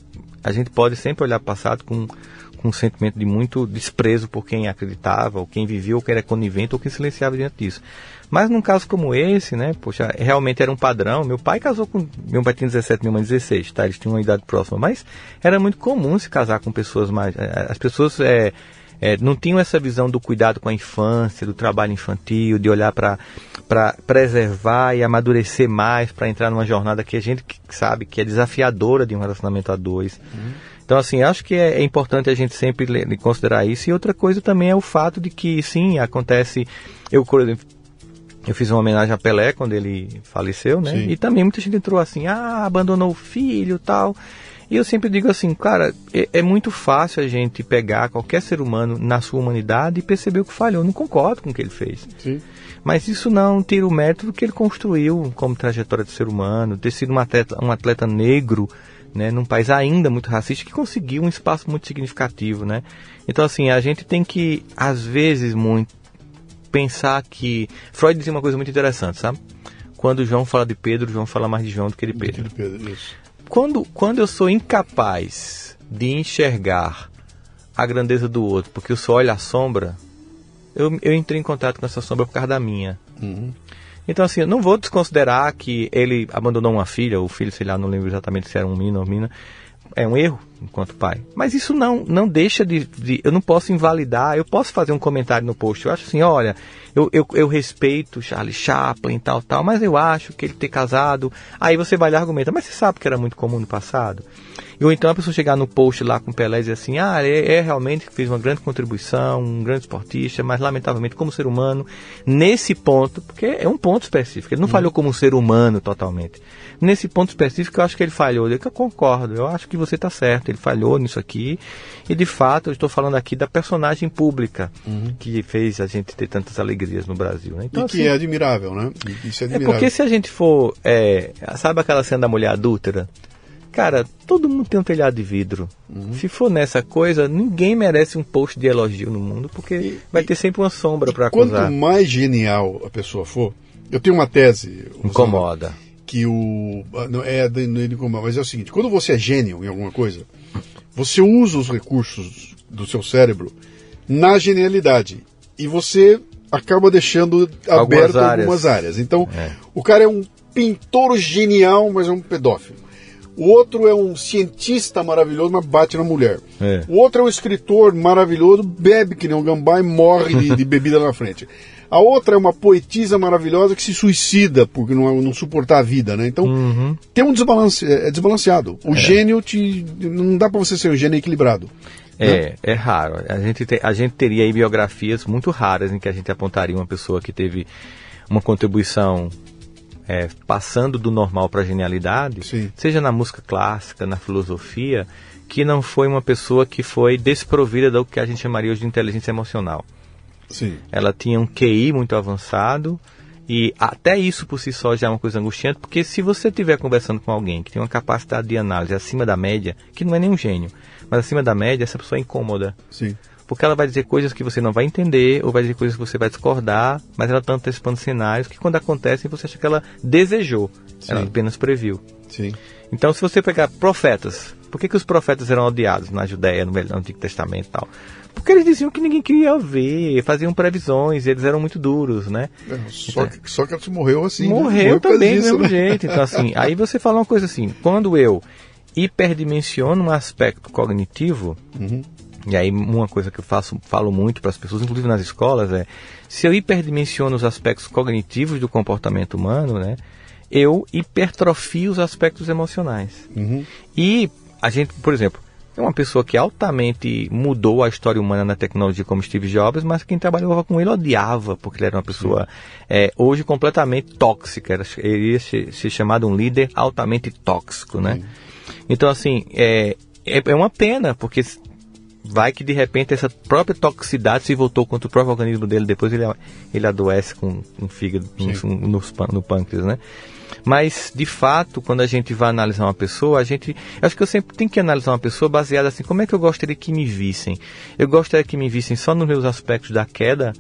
[0.42, 4.68] a gente pode sempre olhar passado com, com um sentimento de muito desprezo por quem
[4.68, 7.82] acreditava, ou quem vivia, ou quem era conivente, ou quem silenciava diante disso.
[8.30, 11.24] Mas num caso como esse, né, poxa, realmente era um padrão.
[11.24, 12.06] Meu pai casou com.
[12.28, 13.84] Meu pai tinha 17, minha mãe 16, tá?
[13.84, 14.78] Eles tinham uma idade próxima.
[14.78, 15.04] Mas
[15.42, 17.34] era muito comum se casar com pessoas mais.
[17.36, 18.52] eh, As pessoas é,
[19.00, 22.92] é, não tinham essa visão do cuidado com a infância, do trabalho infantil, de olhar
[22.92, 23.18] para
[24.06, 29.06] preservar e amadurecer mais para entrar numa jornada que a gente sabe que é desafiadora
[29.06, 30.20] de um relacionamento a dois.
[30.84, 33.88] Então, assim, acho que é, é importante a gente sempre considerar isso.
[33.88, 36.66] E outra coisa também é o fato de que, sim, acontece.
[37.12, 37.64] Eu, por exemplo,
[38.44, 40.90] eu fiz uma homenagem a Pelé quando ele faleceu, né?
[40.90, 41.10] Sim.
[41.10, 44.16] E também muita gente entrou assim, ah, abandonou o filho tal.
[44.70, 48.60] E eu sempre digo assim, cara, é, é, muito fácil a gente pegar qualquer ser
[48.60, 50.82] humano na sua humanidade e perceber o que falhou.
[50.82, 52.06] Eu não concordo com o que ele fez.
[52.18, 52.40] Sim.
[52.84, 56.78] Mas isso não tira o mérito do que ele construiu como trajetória de ser humano,
[56.78, 58.68] ter sido um atleta, um atleta negro,
[59.12, 62.84] né, num país ainda muito racista, que conseguiu um espaço muito significativo, né?
[63.26, 65.92] Então, assim, a gente tem que, às vezes, muito
[66.70, 67.68] pensar que...
[67.92, 69.38] Freud dizia uma coisa muito interessante, sabe?
[69.96, 72.44] Quando João fala de Pedro, João fala mais de João do que de Pedro.
[72.44, 73.19] De Pedro isso.
[73.50, 77.10] Quando, quando eu sou incapaz de enxergar
[77.76, 79.96] a grandeza do outro, porque eu só olho a sombra,
[80.72, 82.96] eu, eu entrei em contato com essa sombra por causa da minha.
[83.20, 83.52] Uhum.
[84.06, 87.76] Então, assim, eu não vou desconsiderar que ele abandonou uma filha, ou filho, sei lá,
[87.76, 89.28] não lembro exatamente se era um menino ou menina.
[89.96, 91.20] É um erro enquanto pai.
[91.34, 94.98] Mas isso não, não deixa de, de, Eu não posso invalidar, eu posso fazer um
[94.98, 95.86] comentário no post.
[95.86, 96.54] Eu acho assim, olha,
[96.94, 100.68] eu, eu, eu respeito Charlie Chaplin e tal, tal, mas eu acho que ele ter
[100.68, 101.32] casado.
[101.58, 104.22] Aí você vai lá e argumenta, mas você sabe que era muito comum no passado?
[104.80, 107.56] Ou então a pessoa chegar no post lá com Pelé e dizer assim, ah, é,
[107.56, 111.86] é realmente que fez uma grande contribuição, um grande esportista, mas lamentavelmente como ser humano,
[112.24, 114.72] nesse ponto, porque é um ponto específico, ele não uhum.
[114.72, 116.40] falhou como ser humano totalmente.
[116.80, 120.08] Nesse ponto específico eu acho que ele falhou, eu concordo, eu acho que você está
[120.08, 121.58] certo, ele falhou nisso aqui,
[122.08, 125.14] e de fato eu estou falando aqui da personagem pública uhum.
[125.18, 127.54] que fez a gente ter tantas alegrias no Brasil.
[127.54, 127.66] Né?
[127.66, 128.90] Então, e que assim, é admirável, né?
[129.24, 129.68] Isso é admirável.
[129.68, 133.06] É porque se a gente for, é, sabe aquela cena da mulher adúltera?
[133.72, 135.68] Cara, todo mundo tem um telhado de vidro.
[135.88, 136.12] Uhum.
[136.14, 140.24] Se for nessa coisa, ninguém merece um post de elogio no mundo, porque e, vai
[140.24, 141.66] ter sempre uma sombra para acusar.
[141.66, 143.54] Quanto mais genial a pessoa for,
[143.90, 144.88] eu tenho uma tese.
[145.04, 145.72] Incomoda.
[146.04, 146.84] Que o.
[146.94, 149.92] Ah, não, é, não incomoda, mas é o seguinte: quando você é gênio em alguma
[149.92, 150.22] coisa,
[150.92, 153.52] você usa os recursos do seu cérebro
[154.08, 155.24] na genialidade.
[155.56, 158.40] E você acaba deixando aberto algumas áreas.
[158.40, 158.98] Algumas áreas.
[158.98, 159.52] Então, é.
[159.72, 162.76] o cara é um pintor genial, mas é um pedófilo.
[163.40, 166.40] O outro é um cientista maravilhoso, mas bate na mulher.
[166.60, 166.82] É.
[166.86, 170.62] O outro é um escritor maravilhoso, bebe que nem um gambá e morre de, de
[170.62, 171.48] bebida na frente.
[171.90, 176.18] A outra é uma poetisa maravilhosa que se suicida porque não, não suportar a vida,
[176.18, 176.26] né?
[176.26, 176.94] Então, uhum.
[177.14, 178.78] tem um desbalance, é, é desbalanceado.
[178.84, 178.96] O é.
[178.96, 179.86] gênio te.
[179.98, 181.66] Não dá para você ser um gênio equilibrado.
[182.18, 182.54] É, né?
[182.62, 183.24] é raro.
[183.26, 186.76] A gente, te, a gente teria aí biografias muito raras em que a gente apontaria
[186.76, 187.66] uma pessoa que teve
[188.28, 189.30] uma contribuição
[190.10, 192.72] é, passando do normal para a genialidade, Sim.
[192.74, 195.06] seja na música clássica, na filosofia,
[195.48, 198.88] que não foi uma pessoa que foi desprovida do que a gente chamaria hoje de
[198.88, 199.84] inteligência emocional.
[200.48, 200.78] Sim.
[200.90, 202.98] Ela tinha um QI muito avançado
[203.48, 206.76] e até isso por si só já é uma coisa angustiante, porque se você estiver
[206.76, 210.18] conversando com alguém que tem uma capacidade de análise acima da média, que não é
[210.18, 210.72] nenhum gênio,
[211.08, 212.74] mas acima da média, essa pessoa é incômoda.
[212.90, 213.16] Sim
[213.50, 216.06] porque ela vai dizer coisas que você não vai entender, ou vai dizer coisas que
[216.06, 219.82] você vai discordar, mas ela está antecipando cenários que quando acontecem você acha que ela
[220.04, 221.10] desejou, Sim.
[221.10, 222.00] ela apenas previu.
[222.28, 222.52] Sim.
[222.92, 226.72] Então, se você pegar profetas, por que, que os profetas eram odiados na Judéia, no
[226.96, 227.88] Antigo Testamento e tal?
[228.32, 232.50] Porque eles diziam que ninguém queria ver, faziam previsões, eles eram muito duros, né?
[232.70, 234.48] É, só, então, que, só que eles morreu assim.
[234.48, 234.84] Morreu, né?
[234.84, 235.68] morreu também do mesmo né?
[235.68, 236.06] jeito.
[236.06, 238.40] Então, assim, aí você fala uma coisa assim, quando eu
[238.94, 242.02] hiperdimensiono um aspecto cognitivo, uhum.
[242.46, 245.72] E aí uma coisa que eu faço, falo muito para as pessoas, inclusive nas escolas,
[245.72, 245.86] é
[246.28, 249.96] se eu hiperdimensiono os aspectos cognitivos do comportamento humano, né,
[250.50, 253.28] eu hipertrofio os aspectos emocionais.
[253.36, 253.64] Uhum.
[253.96, 255.40] E a gente, por exemplo,
[255.76, 260.02] é uma pessoa que altamente mudou a história humana na tecnologia como Steve Jobs, mas
[260.02, 262.48] quem trabalhava com ele odiava, porque ele era uma pessoa
[262.88, 264.80] é, hoje completamente tóxica.
[264.98, 268.14] Ele ia ser, ser chamado um líder altamente tóxico, né?
[268.14, 268.24] Sim.
[268.88, 271.42] Então, assim, é, é, é uma pena, porque
[272.24, 276.12] vai que de repente essa própria toxicidade se voltou contra o próprio organismo dele, depois
[276.12, 276.24] ele,
[276.72, 279.02] ele adoece com um fígado no, no,
[279.32, 279.98] no pâncreas, né?
[280.64, 283.74] Mas, de fato, quando a gente vai analisar uma pessoa, a gente.
[284.02, 286.38] Acho que eu sempre tenho que analisar uma pessoa baseada assim, como é que eu
[286.38, 287.58] gostaria que me vissem?
[287.98, 290.52] Eu gostaria que me vissem só nos meus aspectos da queda,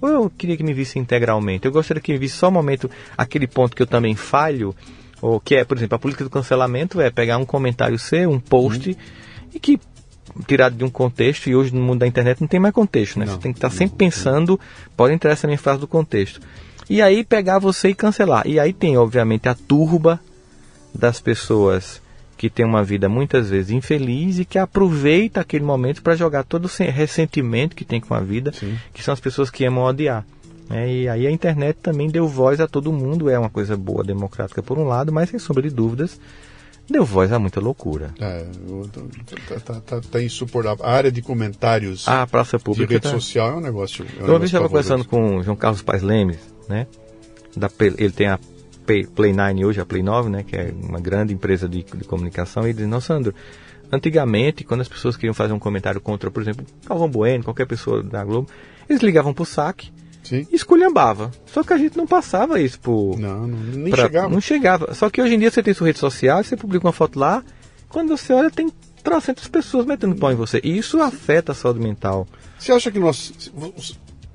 [0.00, 1.66] ou eu queria que me vissem integralmente?
[1.66, 4.74] Eu gostaria que me vissem só o momento, aquele ponto que eu também falho,
[5.20, 8.40] ou que é, por exemplo, a política do cancelamento é pegar um comentário seu, um
[8.40, 8.96] post, uhum.
[9.54, 9.78] e que
[10.46, 13.26] tirado de um contexto e hoje no mundo da internet não tem mais contexto, né?
[13.26, 14.58] Não, você tem que estar sempre pensando,
[14.96, 16.40] pode entrar essa minha frase do contexto.
[16.88, 18.46] E aí pegar você e cancelar.
[18.46, 20.20] E aí tem, obviamente, a turba
[20.94, 22.02] das pessoas
[22.36, 26.64] que tem uma vida muitas vezes infeliz e que aproveita aquele momento para jogar todo
[26.64, 28.76] o ressentimento que tem com a vida, Sim.
[28.92, 30.24] que são as pessoas que amam odiar.
[30.68, 34.02] É, e aí a internet também deu voz a todo mundo, é uma coisa boa,
[34.02, 36.18] democrática por um lado, mas sem sombra de dúvidas,
[36.92, 38.14] deu voz a muita loucura.
[38.20, 38.46] É,
[39.48, 40.84] tá, tá, tá, tá, insuportável.
[40.84, 43.10] A área de comentários a praça pública de rede tá...
[43.10, 44.06] social é um negócio.
[44.18, 46.86] É um uma vez estava conversando com o João Carlos Paz Lemes, né?
[47.56, 48.38] Da, ele tem a
[49.14, 50.42] Play 9 hoje, a Play 9, né?
[50.42, 52.64] Que é uma grande empresa de, de comunicação.
[52.64, 53.34] E ele diz, não, Sandro,
[53.90, 58.02] antigamente, quando as pessoas queriam fazer um comentário contra, por exemplo, Calvão Bueno, qualquer pessoa
[58.02, 58.48] da Globo,
[58.88, 59.92] eles ligavam pro saque
[60.32, 60.46] Sim.
[60.50, 61.30] esculhambava.
[61.44, 63.18] Só que a gente não passava isso por.
[63.18, 64.28] Não, não nem pra, chegava.
[64.30, 64.94] Não chegava.
[64.94, 67.44] Só que hoje em dia você tem sua rede social, você publica uma foto lá,
[67.90, 68.72] quando você olha, tem
[69.04, 70.58] trocentas pessoas metendo pau em você.
[70.64, 72.26] E isso afeta a saúde mental.
[72.58, 73.50] Você acha que nós.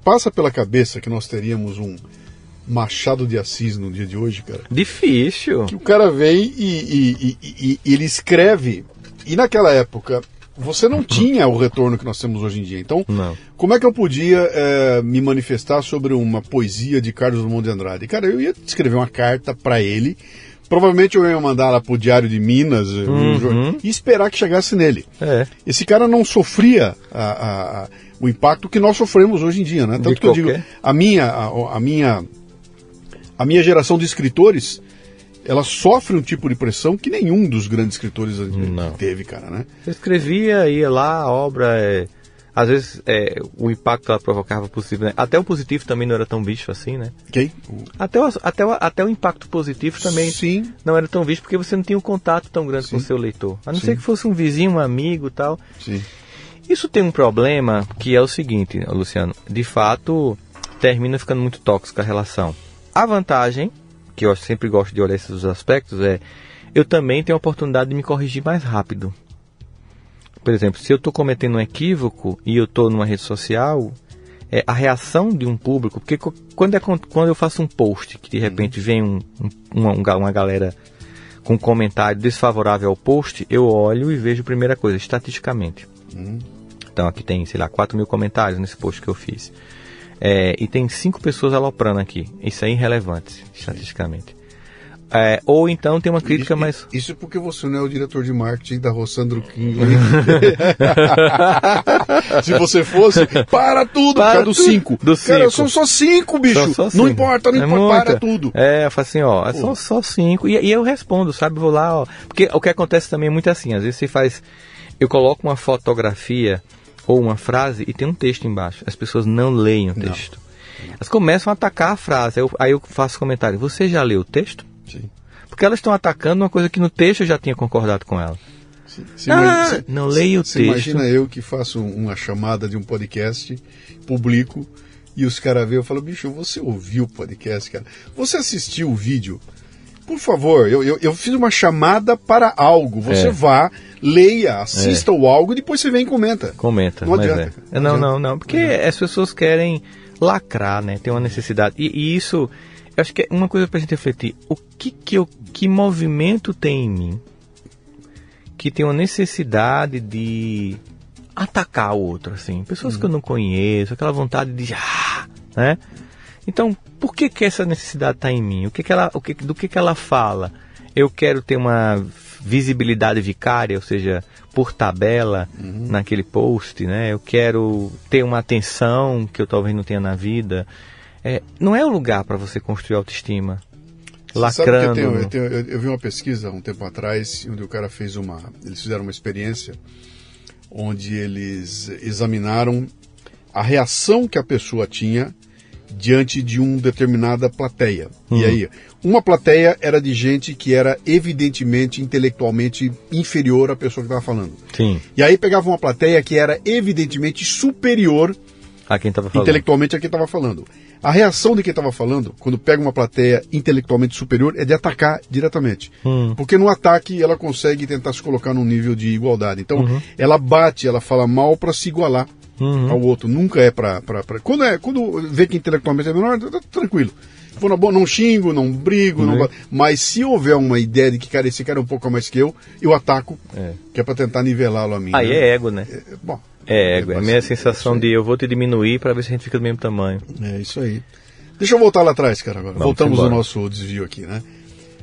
[0.03, 1.95] Passa pela cabeça que nós teríamos um
[2.67, 4.61] Machado de Assis no dia de hoje, cara?
[4.69, 5.65] Difícil.
[5.65, 8.85] Que o cara vem e, e, e, e ele escreve.
[9.25, 10.21] E naquela época,
[10.57, 12.79] você não tinha o retorno que nós temos hoje em dia.
[12.79, 13.37] Então, não.
[13.55, 17.69] como é que eu podia é, me manifestar sobre uma poesia de Carlos Drummond de
[17.69, 18.07] Andrade?
[18.07, 20.17] Cara, eu ia escrever uma carta para ele.
[20.67, 23.77] Provavelmente eu ia mandar lá pro Diário de Minas uhum.
[23.83, 25.05] e esperar que chegasse nele.
[25.21, 25.47] É.
[25.65, 27.87] Esse cara não sofria a, a, a,
[28.19, 29.97] o impacto que nós sofremos hoje em dia, né?
[29.97, 30.41] Tanto de que qualquer.
[30.41, 32.25] eu digo, a minha, a, minha,
[33.37, 34.81] a minha geração de escritores
[35.47, 38.91] ela sofre um tipo de pressão que nenhum dos grandes escritores Não.
[38.91, 39.65] teve, cara, né?
[39.83, 42.07] Você escrevia, ia lá, a obra é...
[42.53, 45.13] Às vezes é, o impacto que ela provocava possível, né?
[45.15, 47.11] Até o positivo também não era tão visto assim, né?
[47.31, 47.51] Quem?
[47.99, 50.73] Até, o, até, o, até o impacto positivo também Sim.
[50.83, 52.95] não era tão visto porque você não tinha um contato tão grande Sim.
[52.95, 53.59] com o seu leitor.
[53.63, 53.85] A não Sim.
[53.85, 55.59] ser que fosse um vizinho, um amigo tal.
[55.79, 56.03] Sim.
[56.67, 59.35] Isso tem um problema que é o seguinte, Luciano.
[59.47, 60.35] De fato,
[60.81, 62.55] termina ficando muito tóxica a relação.
[62.93, 63.71] A vantagem
[64.17, 66.19] que eu sempre gosto de olhar esses aspectos é
[66.73, 69.13] eu também tenho a oportunidade de me corrigir mais rápido.
[70.43, 73.93] Por exemplo, se eu estou cometendo um equívoco e eu estou numa rede social,
[74.51, 76.17] é, a reação de um público, porque
[76.55, 80.31] quando, é, quando eu faço um post que de repente vem um, um, uma, uma
[80.31, 80.75] galera
[81.43, 85.87] com um comentário desfavorável ao post, eu olho e vejo a primeira coisa, estatisticamente.
[86.15, 86.39] Uhum.
[86.91, 89.53] Então aqui tem, sei lá, 4 mil comentários nesse post que eu fiz.
[90.19, 92.27] É, e tem cinco pessoas aloprando aqui.
[92.41, 94.35] Isso é irrelevante, estatisticamente.
[95.09, 96.85] É, ou então tem uma crítica isso, mais.
[96.91, 99.79] Isso porque você não é o diretor de marketing da Rossandro King.
[102.43, 104.99] Se você fosse, para tudo, para cara, dos cinco.
[105.01, 105.39] Do cinco.
[105.39, 106.73] Cara, são só cinco, bicho.
[106.73, 107.03] Só cinco.
[107.03, 108.05] Não importa, não é importa, muita.
[108.05, 108.51] para tudo.
[108.53, 110.47] É, eu falo assim, ó, são só cinco.
[110.47, 111.57] E, e, eu respondo, sabe?
[111.57, 112.05] Vou lá, ó.
[112.27, 114.43] Porque o que acontece também é muito assim, às vezes você faz.
[114.99, 116.61] Eu coloco uma fotografia
[117.07, 118.83] ou uma frase e tem um texto embaixo.
[118.85, 120.37] As pessoas não leem o texto.
[120.79, 120.93] Não.
[120.93, 122.39] Elas começam a atacar a frase.
[122.39, 124.65] Aí eu, aí eu faço comentário: Você já leu o texto?
[124.85, 125.09] Sim.
[125.49, 128.37] Porque elas estão atacando uma coisa que no texto eu já tinha concordado com ela.
[129.15, 130.59] Se, ah, imagina, não leio o texto.
[130.59, 133.57] Imagina eu que faço uma chamada de um podcast,
[134.05, 134.67] publico,
[135.15, 137.85] e os caras veem, eu falo, bicho, você ouviu o podcast, cara?
[138.15, 139.41] Você assistiu o vídeo?
[140.07, 143.01] Por favor, eu, eu, eu fiz uma chamada para algo.
[143.01, 143.31] Você é.
[143.31, 143.69] vá,
[144.01, 145.13] leia, assista é.
[145.13, 146.53] o algo e depois você vem e comenta.
[146.55, 147.05] Comenta.
[147.05, 147.53] Não adianta.
[147.69, 147.77] É.
[147.77, 149.83] Não, não, não, não, Porque as pessoas querem
[150.21, 150.97] lacrar, né?
[150.97, 151.75] Tem uma necessidade.
[151.77, 152.49] E, e isso,
[152.95, 154.33] eu acho que é uma coisa para a gente refletir.
[154.47, 157.21] O que, que, eu, que movimento tem em mim
[158.57, 160.77] que tem uma necessidade de
[161.35, 162.63] atacar o outro, assim?
[162.63, 164.73] Pessoas que eu não conheço, aquela vontade de.
[164.73, 165.77] Ah, né?
[166.47, 168.65] Então, por que, que essa necessidade está em mim?
[168.65, 170.51] O que, que ela, o que, do que, que ela fala?
[170.95, 172.03] Eu quero ter uma
[172.41, 175.87] visibilidade vicária, ou seja, por tabela uhum.
[175.87, 177.11] naquele post, né?
[177.11, 180.65] Eu quero ter uma atenção que eu talvez não tenha na vida.
[181.23, 183.61] É, não é o lugar para você construir autoestima.
[184.33, 184.95] Lacrando.
[184.95, 187.67] Sabe eu, tenho, eu, tenho, eu, eu, vi uma pesquisa um tempo atrás, onde o
[187.67, 188.41] cara fez uma.
[188.63, 189.75] Eles fizeram uma experiência
[190.71, 192.87] onde eles examinaram
[193.53, 195.33] a reação que a pessoa tinha
[195.97, 198.09] diante de uma determinada plateia.
[198.29, 198.39] Uhum.
[198.39, 198.69] E aí,
[199.03, 204.53] uma plateia era de gente que era evidentemente intelectualmente inferior à pessoa que estava falando.
[204.75, 204.99] Sim.
[205.15, 208.35] E aí pegava uma plateia que era evidentemente superior
[208.89, 209.45] a quem estava falando.
[209.45, 210.65] Intelectualmente a quem estava falando.
[211.03, 215.19] A reação de quem estava falando, quando pega uma plateia intelectualmente superior, é de atacar
[215.29, 215.91] diretamente.
[216.05, 216.33] Hum.
[216.35, 219.61] Porque no ataque ela consegue tentar se colocar num nível de igualdade.
[219.61, 220.01] Então, uhum.
[220.17, 222.27] ela bate, ela fala mal para se igualar
[222.59, 222.91] uhum.
[222.91, 223.27] ao outro.
[223.27, 224.01] Nunca é para.
[224.43, 227.11] Quando, é, quando vê que intelectualmente é menor, tá, tá tranquilo.
[227.59, 229.35] For na boa, não xingo, não brigo, uhum.
[229.35, 229.49] não...
[229.71, 232.37] mas se houver uma ideia de que, cara, esse cara é um pouco mais que
[232.37, 233.73] eu, eu ataco, é.
[233.93, 235.11] que é para tentar nivelá-lo a mim.
[235.13, 235.35] Aí né?
[235.35, 235.87] é ego, né?
[235.89, 236.39] É, bom.
[236.67, 239.29] É ego, é a minha sensação é de eu vou te diminuir para ver se
[239.29, 240.21] a gente fica do mesmo tamanho.
[240.41, 241.01] É isso aí.
[241.57, 242.73] Deixa eu voltar lá atrás, cara, agora.
[242.73, 244.43] Vamos Voltamos ao nosso desvio aqui, né?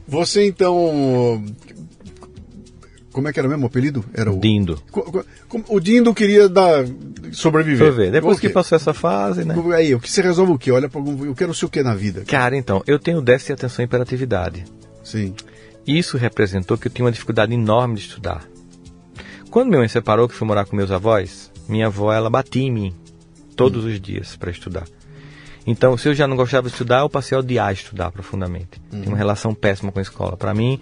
[0.06, 1.42] Você então
[3.14, 4.04] como é que era mesmo o apelido?
[4.12, 4.82] Era o Dindo.
[5.68, 6.84] O Dindo queria dar
[7.30, 7.86] sobreviver.
[7.86, 8.10] Sobreviver.
[8.10, 9.54] Depois que passou essa fase, né?
[9.72, 10.72] Aí, o que você resolve o quê?
[10.72, 12.24] Olha para eu quero ser o que na vida?
[12.26, 14.64] Cara, então, eu tenho déficit de atenção e hiperatividade.
[15.04, 15.32] Sim.
[15.86, 18.44] isso representou que eu tinha uma dificuldade enorme de estudar.
[19.48, 22.72] Quando minha mãe separou, que fui morar com meus avós, minha avó ela batia em
[22.72, 22.94] mim
[23.54, 24.84] todos os dias para estudar.
[25.64, 28.82] Então, se eu já não gostava de estudar, eu passei a odiar estudar profundamente.
[28.92, 29.02] Uhum.
[29.02, 30.36] Tinha uma relação péssima com a escola.
[30.36, 30.80] Para mim,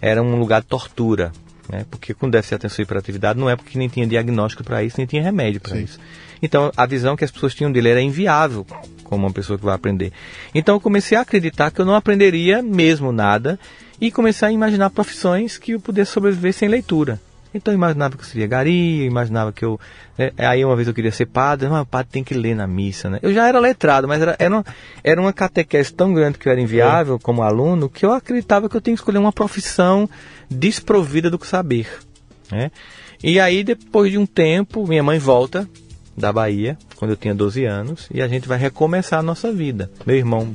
[0.00, 1.32] era um lugar de tortura.
[1.68, 1.84] Né?
[1.90, 4.96] Porque com déficit de atenção e hiperatividade não é porque nem tinha diagnóstico para isso,
[4.98, 5.98] nem tinha remédio para isso.
[6.42, 8.66] Então, a visão que as pessoas tinham dele era inviável
[9.04, 10.12] como uma pessoa que vai aprender.
[10.52, 13.58] Então, eu comecei a acreditar que eu não aprenderia mesmo nada
[14.00, 17.20] e comecei a imaginar profissões que eu pudesse sobreviver sem leitura.
[17.54, 19.78] Então eu imaginava que eu seria gari, eu imaginava que eu.
[20.18, 22.54] É, é, aí uma vez eu queria ser padre, mas o padre tem que ler
[22.54, 23.18] na missa, né?
[23.22, 24.64] Eu já era letrado, mas era, era, uma,
[25.04, 27.18] era uma catequese tão grande que eu era inviável é.
[27.18, 30.08] como aluno que eu acreditava que eu tinha que escolher uma profissão
[30.50, 31.88] desprovida do saber.
[32.50, 32.70] Né?
[33.22, 35.68] E aí, depois de um tempo, minha mãe volta
[36.16, 39.90] da Bahia, quando eu tinha 12 anos, e a gente vai recomeçar a nossa vida.
[40.06, 40.54] Meu irmão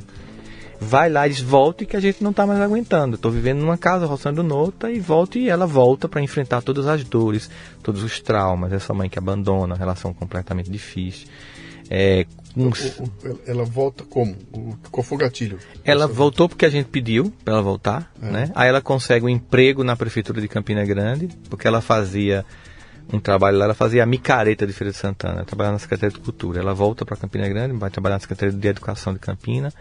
[0.80, 3.16] vai lá e diz, volta e que a gente não está mais aguentando.
[3.16, 7.04] Estou vivendo numa casa roçando nota e volta e ela volta para enfrentar todas as
[7.04, 7.50] dores,
[7.82, 11.28] todos os traumas, essa mãe que abandona, relação completamente difícil.
[11.90, 12.26] É,
[12.58, 12.72] um...
[13.46, 14.36] Ela volta como?
[14.92, 15.60] Qual foi o gatilho?
[15.84, 18.32] Ela voltou porque a gente pediu para ela voltar, é.
[18.32, 18.52] né?
[18.56, 22.44] Aí ela consegue um emprego na prefeitura de Campina Grande, porque ela fazia
[23.14, 26.20] um trabalho lá, ela fazia a micareta de Feira de Santana, trabalhava na Secretaria de
[26.20, 26.60] Cultura.
[26.60, 29.72] Ela volta para Campina Grande, vai trabalhar na Secretaria de Educação de Campina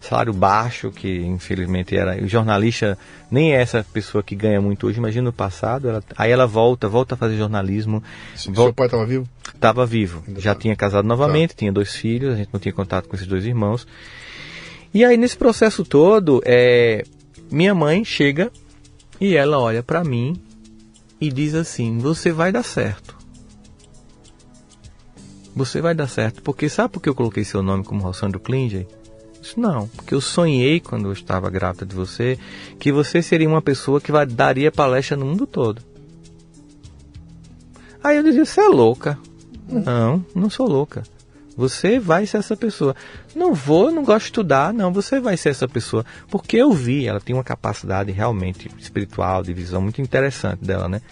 [0.00, 2.22] salário baixo, que infelizmente era.
[2.22, 2.98] O jornalista
[3.30, 5.88] nem é essa pessoa que ganha muito hoje, imagina no passado.
[5.88, 8.02] Ela, aí ela volta, volta a fazer jornalismo.
[8.46, 9.28] Volta, seu pai estava vivo?
[9.54, 10.24] Estava vivo.
[10.26, 10.60] Ainda Já tá.
[10.60, 11.58] tinha casado novamente, tá.
[11.58, 13.86] tinha dois filhos, a gente não tinha contato com esses dois irmãos.
[14.92, 17.04] E aí nesse processo todo, é,
[17.50, 18.50] minha mãe chega
[19.20, 20.40] e ela olha para mim
[21.20, 23.20] e diz assim: Você vai dar certo.
[25.54, 26.40] Você vai dar certo.
[26.42, 28.86] Porque sabe por que eu coloquei seu nome como Rossandro Klinger?
[29.40, 32.38] Disse, não, porque eu sonhei quando eu estava grávida de você
[32.78, 35.82] que você seria uma pessoa que vai, daria palestra no mundo todo.
[38.02, 39.18] Aí eu dizia, você é louca.
[39.68, 41.02] Não, não sou louca.
[41.56, 42.96] Você vai ser essa pessoa.
[43.34, 44.72] Não vou, não gosto de estudar.
[44.72, 46.04] Não, você vai ser essa pessoa.
[46.30, 51.02] Porque eu vi, ela tem uma capacidade realmente espiritual, de visão muito interessante dela, né?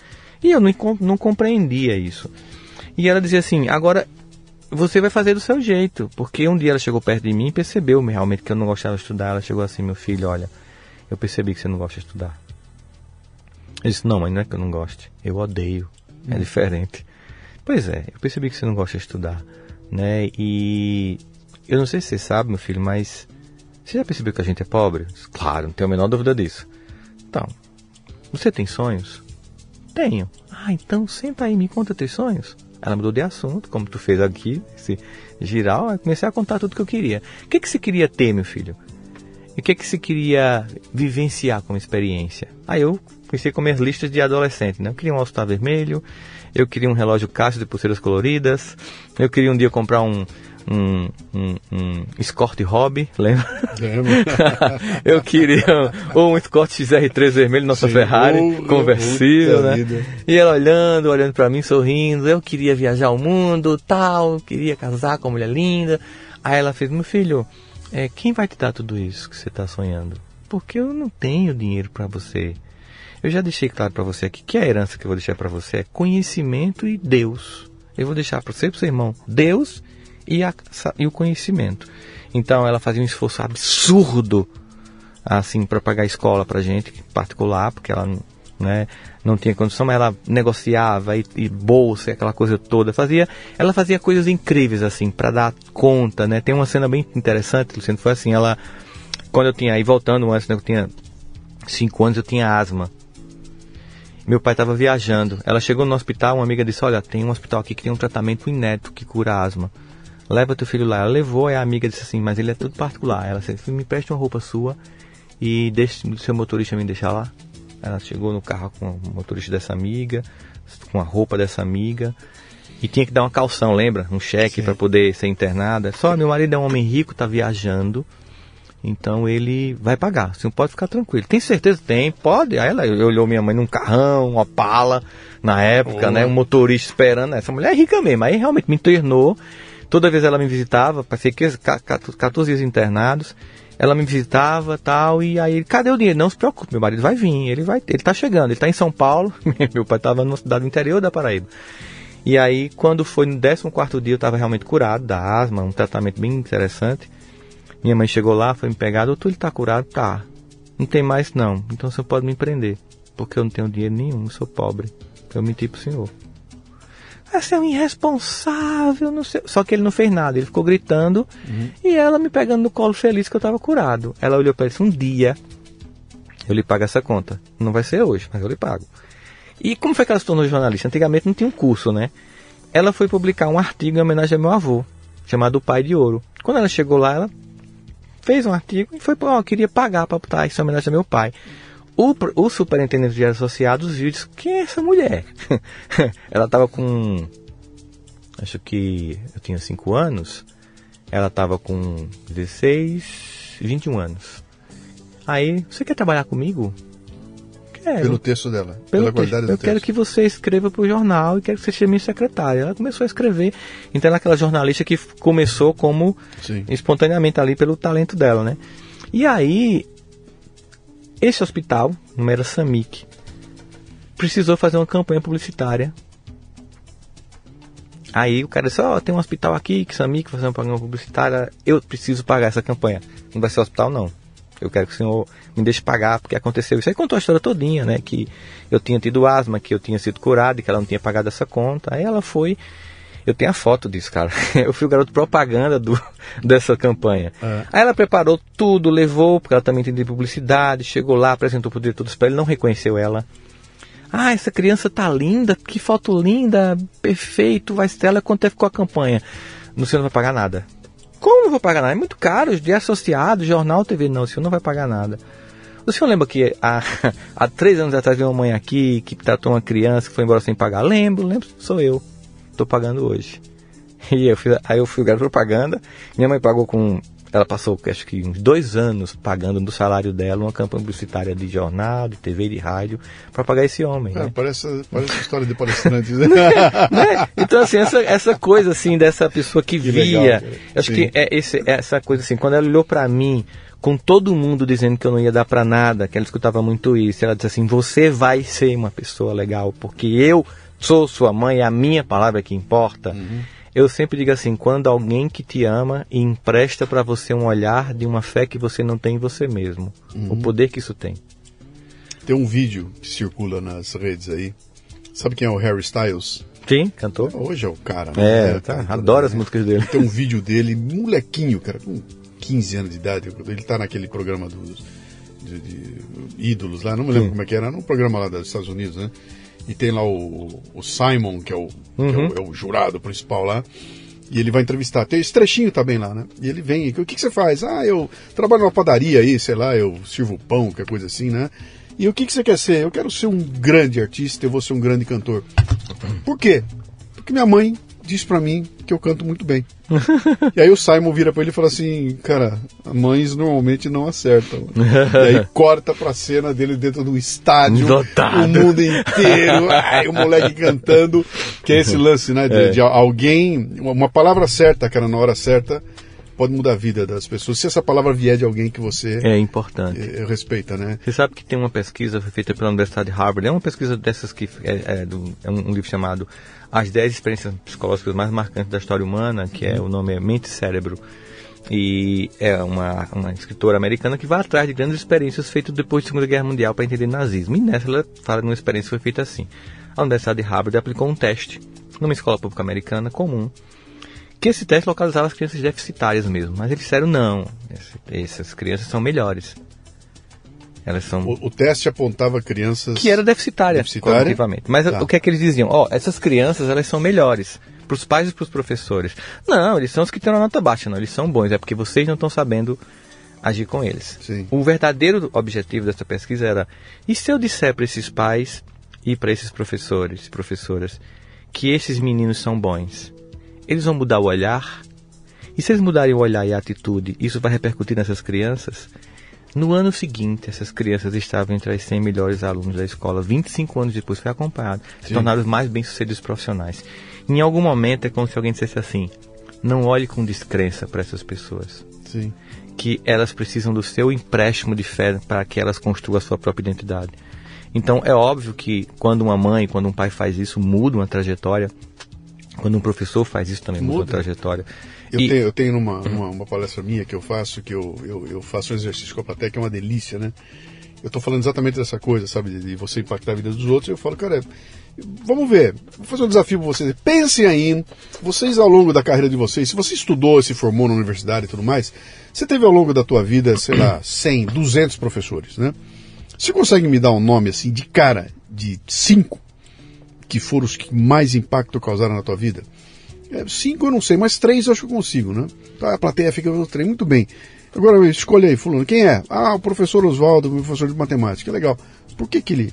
[0.43, 2.31] E eu não, não compreendia isso.
[2.97, 4.09] E ela dizia assim: agora
[4.71, 6.11] você vai fazer do seu jeito.
[6.17, 8.97] Porque um dia ela chegou perto de mim e percebeu realmente que eu não gostava
[8.97, 9.31] de estudar.
[9.31, 10.51] Ela chegou assim, meu filho, olha,
[11.11, 12.39] eu percebi que você não gosta de estudar.
[13.83, 15.11] Eu disse, não, mas não é que eu não goste.
[15.25, 15.89] Eu odeio.
[16.29, 16.39] É hum.
[16.39, 17.07] diferente.
[17.65, 19.43] Pois é, eu percebi que você não gosta de estudar.
[19.91, 20.31] Né?
[20.39, 21.19] E
[21.67, 23.29] eu não sei se você sabe, meu filho, mas
[23.85, 25.07] você já percebeu que a gente é pobre?
[25.33, 26.67] Claro, não tenho a menor dúvida disso.
[27.29, 27.47] Então,
[28.33, 29.23] você tem sonhos?
[29.95, 30.31] Tenho.
[30.51, 32.57] Ah, então senta aí, me conta teus sonhos.
[32.81, 34.99] Ela mudou de assunto, como tu fez aqui, esse
[35.41, 37.23] giral, eu comecei a contar tudo que eu queria.
[37.45, 38.77] O que, que se queria ter, meu filho?
[39.57, 42.49] E o que, que se queria vivenciar como experiência?
[42.67, 44.91] Aí eu comecei com minhas listas de adolescente, né?
[44.91, 46.03] Eu queria um All-Star vermelho,
[46.55, 48.77] eu queria um relógio Cássio de pulseiras coloridas,
[49.19, 50.25] eu queria um dia comprar um,
[50.71, 53.47] um, um, um Escort Hobby, lembra?
[53.81, 54.13] Lembro.
[55.05, 55.65] eu queria
[56.15, 59.77] ou um Escort XR3 vermelho, nossa Sim, Ferrari, uh, conversível, né?
[59.77, 60.05] Vida.
[60.27, 62.29] E ela olhando, olhando para mim, sorrindo.
[62.29, 65.99] Eu queria viajar ao mundo, tal, queria casar com uma mulher linda.
[66.45, 67.47] Aí ela fez, meu filho,
[67.91, 70.21] é, quem vai te dar tudo isso que você está sonhando?
[70.49, 72.55] Porque eu não tenho dinheiro para você.
[73.23, 75.49] Eu já deixei claro para você aqui que a herança que eu vou deixar para
[75.49, 77.69] você é conhecimento e Deus.
[77.97, 79.83] Eu vou deixar para você e para seu irmão Deus
[80.29, 80.53] e, a,
[80.99, 81.89] e o conhecimento.
[82.33, 84.47] Então ela fazia um esforço absurdo
[85.25, 88.09] assim para pagar a escola para gente particular, porque ela
[88.59, 88.87] né,
[89.25, 93.99] não tinha condição, mas ela negociava e, e bolsa, aquela coisa toda, fazia, ela fazia
[93.99, 96.41] coisas incríveis assim para dar conta, né?
[96.41, 98.57] Tem uma cena bem interessante, Luciano, foi assim, ela
[99.31, 100.89] quando eu tinha aí voltando antes, né, eu tinha
[101.67, 102.91] cinco anos, eu tinha asma.
[104.27, 105.39] Meu pai estava viajando.
[105.45, 107.97] Ela chegou no hospital, uma amiga disse: Olha, tem um hospital aqui que tem um
[107.97, 109.71] tratamento inédito que cura asma
[110.29, 110.99] leva teu filho lá.
[110.99, 113.27] Ela levou, aí a amiga disse assim, mas ele é tudo particular.
[113.27, 114.77] Ela disse, me preste uma roupa sua
[115.41, 117.31] e deixe o seu motorista me deixar lá.
[117.83, 120.23] Ela chegou no carro com o motorista dessa amiga,
[120.91, 122.15] com a roupa dessa amiga.
[122.83, 124.07] E tinha que dar uma calção, lembra?
[124.11, 125.93] Um cheque para poder ser internada.
[125.93, 128.05] Só meu marido é um homem rico, tá viajando.
[128.83, 130.35] Então ele vai pagar.
[130.35, 131.27] Você não pode ficar tranquilo.
[131.27, 131.81] Tem certeza?
[131.85, 132.59] Tem, pode.
[132.59, 135.03] Aí ela olhou minha mãe num carrão, uma pala
[135.43, 136.11] na época, oh.
[136.11, 136.25] né?
[136.25, 137.35] Um motorista esperando.
[137.35, 138.25] Essa mulher é rica mesmo.
[138.25, 139.37] Aí realmente me internou.
[139.91, 143.35] Toda vez ela me visitava, passei 14 dias internados,
[143.79, 146.19] ela me visitava tal, e aí, cadê o dinheiro?
[146.19, 148.73] Não se preocupe, meu marido vai vir, ele vai, ele tá chegando, ele tá em
[148.73, 149.33] São Paulo,
[149.75, 151.47] meu pai estava numa cidade interior da Paraíba.
[152.27, 156.21] E aí, quando foi no 14 dia, eu estava realmente curado da asma, um tratamento
[156.21, 157.09] bem interessante.
[157.83, 159.87] Minha mãe chegou lá, foi me pegar, doutor, ele tá curado?
[159.87, 160.23] Tá.
[160.79, 161.65] Não tem mais não.
[161.73, 162.77] Então você pode me prender.
[163.17, 164.93] Porque eu não tenho dinheiro nenhum, eu sou pobre.
[165.35, 166.09] Eu menti pro senhor.
[167.33, 169.43] Você é um irresponsável, não sei.
[169.45, 171.71] Só que ele não fez nada, ele ficou gritando Uhum.
[171.85, 174.15] e ela me pegando no colo feliz que eu tava curado.
[174.21, 175.37] Ela olhou para ele disse, um dia
[176.49, 177.41] eu lhe pago essa conta.
[177.59, 178.85] Não vai ser hoje, mas eu lhe pago.
[179.61, 180.89] E como foi que ela se tornou jornalista?
[180.89, 182.11] Antigamente não tinha um curso, né?
[182.73, 184.85] Ela foi publicar um artigo em homenagem ao meu avô,
[185.27, 186.23] chamado O Pai de Ouro.
[186.43, 187.31] Quando ela chegou lá, ela
[188.23, 190.93] fez um artigo e foi, ó, eu queria pagar para botar isso em homenagem ao
[190.93, 191.33] meu pai.
[192.01, 195.25] O, o superintendente de associados viu e disse, quem é essa mulher?
[196.31, 197.27] ela estava com,
[198.41, 200.47] acho que eu tinha 5 anos,
[201.11, 204.45] ela estava com 16, 21 anos.
[205.27, 206.73] Aí, você quer trabalhar comigo?
[207.73, 208.03] Quero.
[208.03, 209.15] Pelo texto dela, Pelo pela texto.
[209.15, 209.87] qualidade do eu quero texto.
[209.87, 212.61] que você escreva para o jornal e quero que você seja minha secretária.
[212.61, 213.53] Ela começou a escrever.
[213.93, 216.65] Então ela é aquela jornalista que começou como Sim.
[216.69, 218.57] espontaneamente ali pelo talento dela, né?
[219.13, 219.85] E aí,
[221.21, 223.07] esse hospital, não era Samic,
[224.17, 225.93] precisou fazer uma campanha publicitária.
[228.13, 231.53] Aí o cara disse, ó, tem um hospital aqui que Samic fazer uma campanha publicitária,
[231.65, 233.01] eu preciso pagar essa campanha.
[233.35, 234.11] Não vai ser hospital não.
[234.61, 236.89] Eu quero que o senhor me deixe pagar, porque aconteceu isso.
[236.89, 238.01] Aí contou a história todinha, né?
[238.01, 238.27] Que
[238.71, 241.29] eu tinha tido asma, que eu tinha sido curado e que ela não tinha pagado
[241.29, 241.95] essa conta.
[241.95, 242.59] Aí ela foi.
[243.29, 244.31] Eu tenho a foto disso, cara.
[244.57, 246.01] Eu fui o garoto propaganda do,
[246.43, 247.31] dessa campanha.
[247.43, 247.65] É.
[247.71, 252.05] Aí ela preparou tudo, levou, porque ela também entendia publicidade, chegou lá, apresentou pro diretor
[252.05, 253.27] do espelho, ele não reconheceu ela.
[254.11, 258.67] Ah, essa criança tá linda, que foto linda, perfeito, vai ser ela, quanto é ficou
[258.67, 259.21] a campanha?
[259.77, 260.65] No senhor não vai pagar nada.
[261.21, 261.93] Como não vou pagar nada?
[261.93, 264.09] É muito caro, de associado, jornal, TV.
[264.09, 265.19] Não, o senhor não vai pagar nada.
[265.85, 266.83] O senhor lembra que há,
[267.37, 270.41] há três anos atrás veio uma mãe aqui que tratou uma criança que foi embora
[270.41, 270.81] sem pagar?
[270.81, 272.03] Lembro, lembro, sou eu.
[272.59, 273.41] Tô pagando hoje.
[274.13, 275.81] E eu fiz, aí eu fui garoto propaganda.
[276.17, 277.01] Minha mãe pagou com.
[277.31, 281.47] Ela passou, acho que uns dois anos pagando do salário dela uma campanha publicitária de
[281.47, 282.99] jornal, de TV e de rádio
[283.33, 284.15] para pagar esse homem.
[284.17, 284.33] É, né?
[284.35, 286.13] parece, parece história de palestrante.
[286.13, 286.27] né?
[286.91, 287.29] né?
[287.37, 290.95] Então, assim, essa, essa coisa, assim, dessa pessoa que, Que via, legal, acho Sim.
[290.95, 293.45] que é esse, essa coisa, assim, quando ela olhou pra mim,
[293.79, 296.97] com todo mundo dizendo que eu não ia dar pra nada, que ela escutava muito
[296.97, 300.47] isso, ela disse assim, você vai ser uma pessoa legal, porque eu
[300.79, 303.11] sou sua mãe, é a minha palavra que importa.
[303.11, 303.41] Uhum.
[303.75, 307.95] Eu sempre digo assim, quando alguém que te ama e empresta pra você um olhar
[307.95, 310.41] de uma fé que você não tem em você mesmo, o Uhum.
[310.41, 311.15] poder que isso tem.
[312.27, 314.53] Tem um vídeo que circula nas redes aí.
[315.15, 316.45] Sabe quem é o Harry Styles?
[316.67, 317.31] Sim, cantor?
[317.35, 318.13] Hoje é o cara.
[318.17, 318.61] É, né?
[318.61, 319.39] tá, adoro as né?
[319.39, 319.87] músicas dele.
[319.87, 322.03] Tem um vídeo dele, molequinho, cara, com
[322.41, 323.29] 15 anos de idade.
[323.47, 324.85] Ele tá naquele programa dos
[325.43, 325.95] de, de
[326.37, 327.31] ídolos lá, não me lembro Sim.
[327.31, 329.11] como é que era, num programa lá dos Estados Unidos, né?
[329.69, 332.29] E tem lá o, o Simon, que, é o, que é, Uhum.
[332.29, 333.63] o, é o jurado principal lá.
[334.31, 335.07] E ele vai entrevistar.
[335.07, 336.27] Tem esse trechinho também lá, né?
[336.41, 337.63] E ele vem, o que, que você faz?
[337.63, 341.51] Ah, eu trabalho numa padaria aí, sei lá, eu sirvo pão, qualquer coisa assim, né?
[341.99, 342.83] E o que, que você quer ser?
[342.83, 345.43] Eu quero ser um grande artista, eu vou ser um grande cantor.
[346.25, 346.63] Por quê?
[347.15, 347.75] Porque minha mãe
[348.09, 349.65] disse pra mim que eu canto muito bem.
[350.57, 352.59] e aí o Simon vira pra ele e fala assim, cara,
[352.93, 354.67] mães normalmente não acertam.
[354.75, 360.55] e aí corta pra cena dele dentro do estádio, o mundo inteiro, ai, o moleque
[360.55, 361.25] cantando,
[361.63, 362.71] que é esse lance, né, de, É.
[362.71, 365.83] de alguém, uma palavra certa, cara, na hora certa,
[366.39, 367.59] pode mudar a vida das pessoas.
[367.59, 370.01] Se essa palavra vier de alguém que você É importante.
[370.01, 370.99] eh, respeita, né?
[371.05, 374.33] Você sabe que tem uma pesquisa feita pela Universidade de Harvard, é uma pesquisa dessas
[374.33, 376.27] que é, é do- é um, um livro chamado
[376.73, 380.45] As 10 Experiências Psicológicas Mais Marcantes da História Humana, que é o nome é Mente
[380.47, 380.99] e Cérebro.
[381.71, 386.09] E é uma, uma escritora americana que vai atrás de grandes experiências feitas depois da
[386.09, 387.57] Segunda Guerra Mundial para entender nazismo.
[387.57, 389.47] E nessa ela fala de uma experiência que foi feita assim.
[389.97, 391.61] A Universidade de Harvard aplicou um teste
[392.01, 393.51] numa escola pública americana comum
[394.41, 396.55] que esse teste localizava as crianças deficitárias mesmo.
[396.57, 397.47] Mas eles disseram não,
[398.11, 399.57] essas crianças são melhores.
[400.85, 402.99] Elas são O, o teste apontava crianças...
[402.99, 404.19] que era deficitária, Deficitária?
[404.21, 404.63] cognitivamente.
[404.69, 405.03] Mas Tá.
[405.03, 405.69] o que é que eles diziam?
[405.71, 409.15] Ó, essas crianças, elas são melhores para os pais e para os professores.
[409.47, 411.75] Não, eles são os que têm uma nota baixa, não, eles são bons, é porque
[411.75, 412.79] vocês não estão sabendo
[413.43, 414.19] agir com eles.
[414.23, 414.47] Sim.
[414.51, 416.69] O verdadeiro objetivo dessa pesquisa era,
[417.07, 418.63] e se eu disser para esses pais
[419.05, 420.99] e para esses professores e professoras
[421.53, 423.13] que esses meninos são bons,
[423.69, 424.83] eles vão mudar o olhar?
[425.57, 428.89] E se eles mudarem o olhar e a atitude, isso vai repercutir nessas crianças?
[429.55, 433.21] No ano seguinte, essas crianças estavam entre as 100 melhores alunos da escola.
[433.21, 434.83] 25 anos depois foi acompanhado.
[435.01, 435.15] Se Sim.
[435.15, 436.85] tornaram os mais bem-sucedidos profissionais.
[437.29, 439.11] Em algum momento é como se alguém dissesse assim:
[439.63, 441.85] não olhe com descrença para essas pessoas.
[442.05, 442.33] Sim.
[442.77, 446.63] Que elas precisam do seu empréstimo de fé para que elas construam a sua própria
[446.63, 447.13] identidade.
[447.75, 451.71] Então é óbvio que quando uma mãe, quando um pai faz isso, muda uma trajetória.
[452.61, 454.65] Quando um professor faz isso também muda, muda a trajetória.
[455.13, 455.29] Eu, e...
[455.29, 458.43] tenho, eu tenho numa, uma, uma, palestra minha que eu faço, que eu, eu, eu
[458.43, 460.33] faço um exercício com a plateia, que é uma delícia, né?
[461.03, 462.51] Eu estou falando exatamente dessa coisa, sabe?
[462.51, 463.89] De, de, você impactar a vida dos outros.
[463.89, 464.41] Eu falo, cara,
[465.25, 465.75] vamos ver.
[465.97, 466.95] Vou fazer um desafio para vocês.
[467.05, 467.85] Pensem aí,
[468.21, 471.49] vocês ao longo da carreira de vocês, se você estudou, se formou na universidade e
[471.49, 471.93] tudo mais,
[472.33, 475.73] você teve ao longo da tua vida, sei lá, 100, 200 professores, né?
[476.37, 479.41] Você consegue me dar um nome assim, de cara, de cinco,
[480.29, 482.63] que foram os que mais impacto causaram na tua vida?
[483.31, 485.47] É, cinco eu não sei, mas três eu acho que eu consigo, né?
[485.79, 487.27] Tá, a plateia fica no trem, muito bem.
[487.75, 489.23] Agora escolhe aí, fulano, quem é?
[489.29, 491.77] Ah, o professor Oswaldo, meu professor de matemática, legal.
[492.17, 492.73] Por que que ele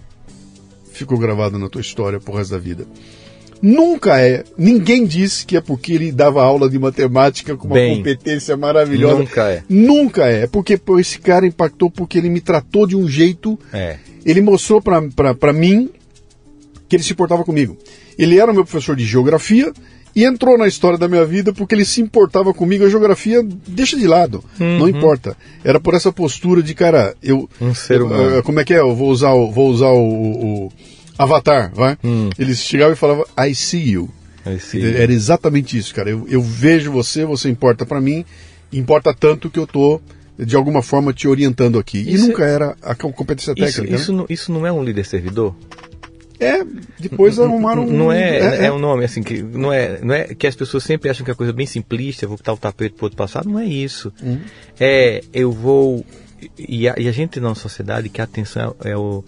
[0.91, 2.87] ficou gravado na tua história pro resto da vida?
[3.61, 4.43] Nunca é.
[4.57, 9.19] Ninguém disse que é porque ele dava aula de matemática com uma Bem, competência maravilhosa.
[9.19, 9.63] Nunca é.
[9.67, 10.47] Nunca é.
[10.47, 13.59] Porque pô, esse cara impactou porque ele me tratou de um jeito.
[13.73, 13.97] É.
[14.25, 15.89] Ele mostrou para mim
[16.87, 17.77] que ele se portava comigo.
[18.17, 19.71] Ele era meu professor de geografia
[20.15, 22.85] e entrou na história da minha vida porque ele se importava comigo.
[22.85, 24.79] A geografia deixa de lado, uhum.
[24.79, 25.35] não importa.
[25.63, 27.49] Era por essa postura de cara, eu.
[27.59, 28.35] Um ser humano.
[28.35, 28.79] Eu, como é que é?
[28.79, 30.71] Eu vou usar o, vou usar o, o
[31.17, 31.97] Avatar, vai?
[32.03, 32.29] Hum.
[32.39, 34.09] Eles chegavam e falavam, I see you.
[34.45, 34.97] I see you.
[34.97, 36.09] Era exatamente isso, cara.
[36.09, 38.23] Eu, eu vejo você, você importa para mim,
[38.71, 39.99] importa tanto que eu tô
[40.37, 41.99] de alguma forma te orientando aqui.
[41.99, 43.83] Isso e nunca era a competência técnica.
[43.83, 44.17] Isso, isso, né?
[44.17, 45.55] não, isso não é um líder servidor?
[46.39, 46.63] É,
[46.99, 47.91] depois arrumaram um.
[47.91, 50.83] Não é, é, é, um nome assim, que não é, não é que as pessoas
[50.83, 53.59] sempre acham que é coisa bem simplista, vou botar o tapete para outro passado, não
[53.59, 54.11] é isso.
[54.21, 54.39] Uhum.
[54.79, 56.05] É, eu vou.
[56.57, 59.23] E a, e a, gente na sociedade que a atenção é, é, o,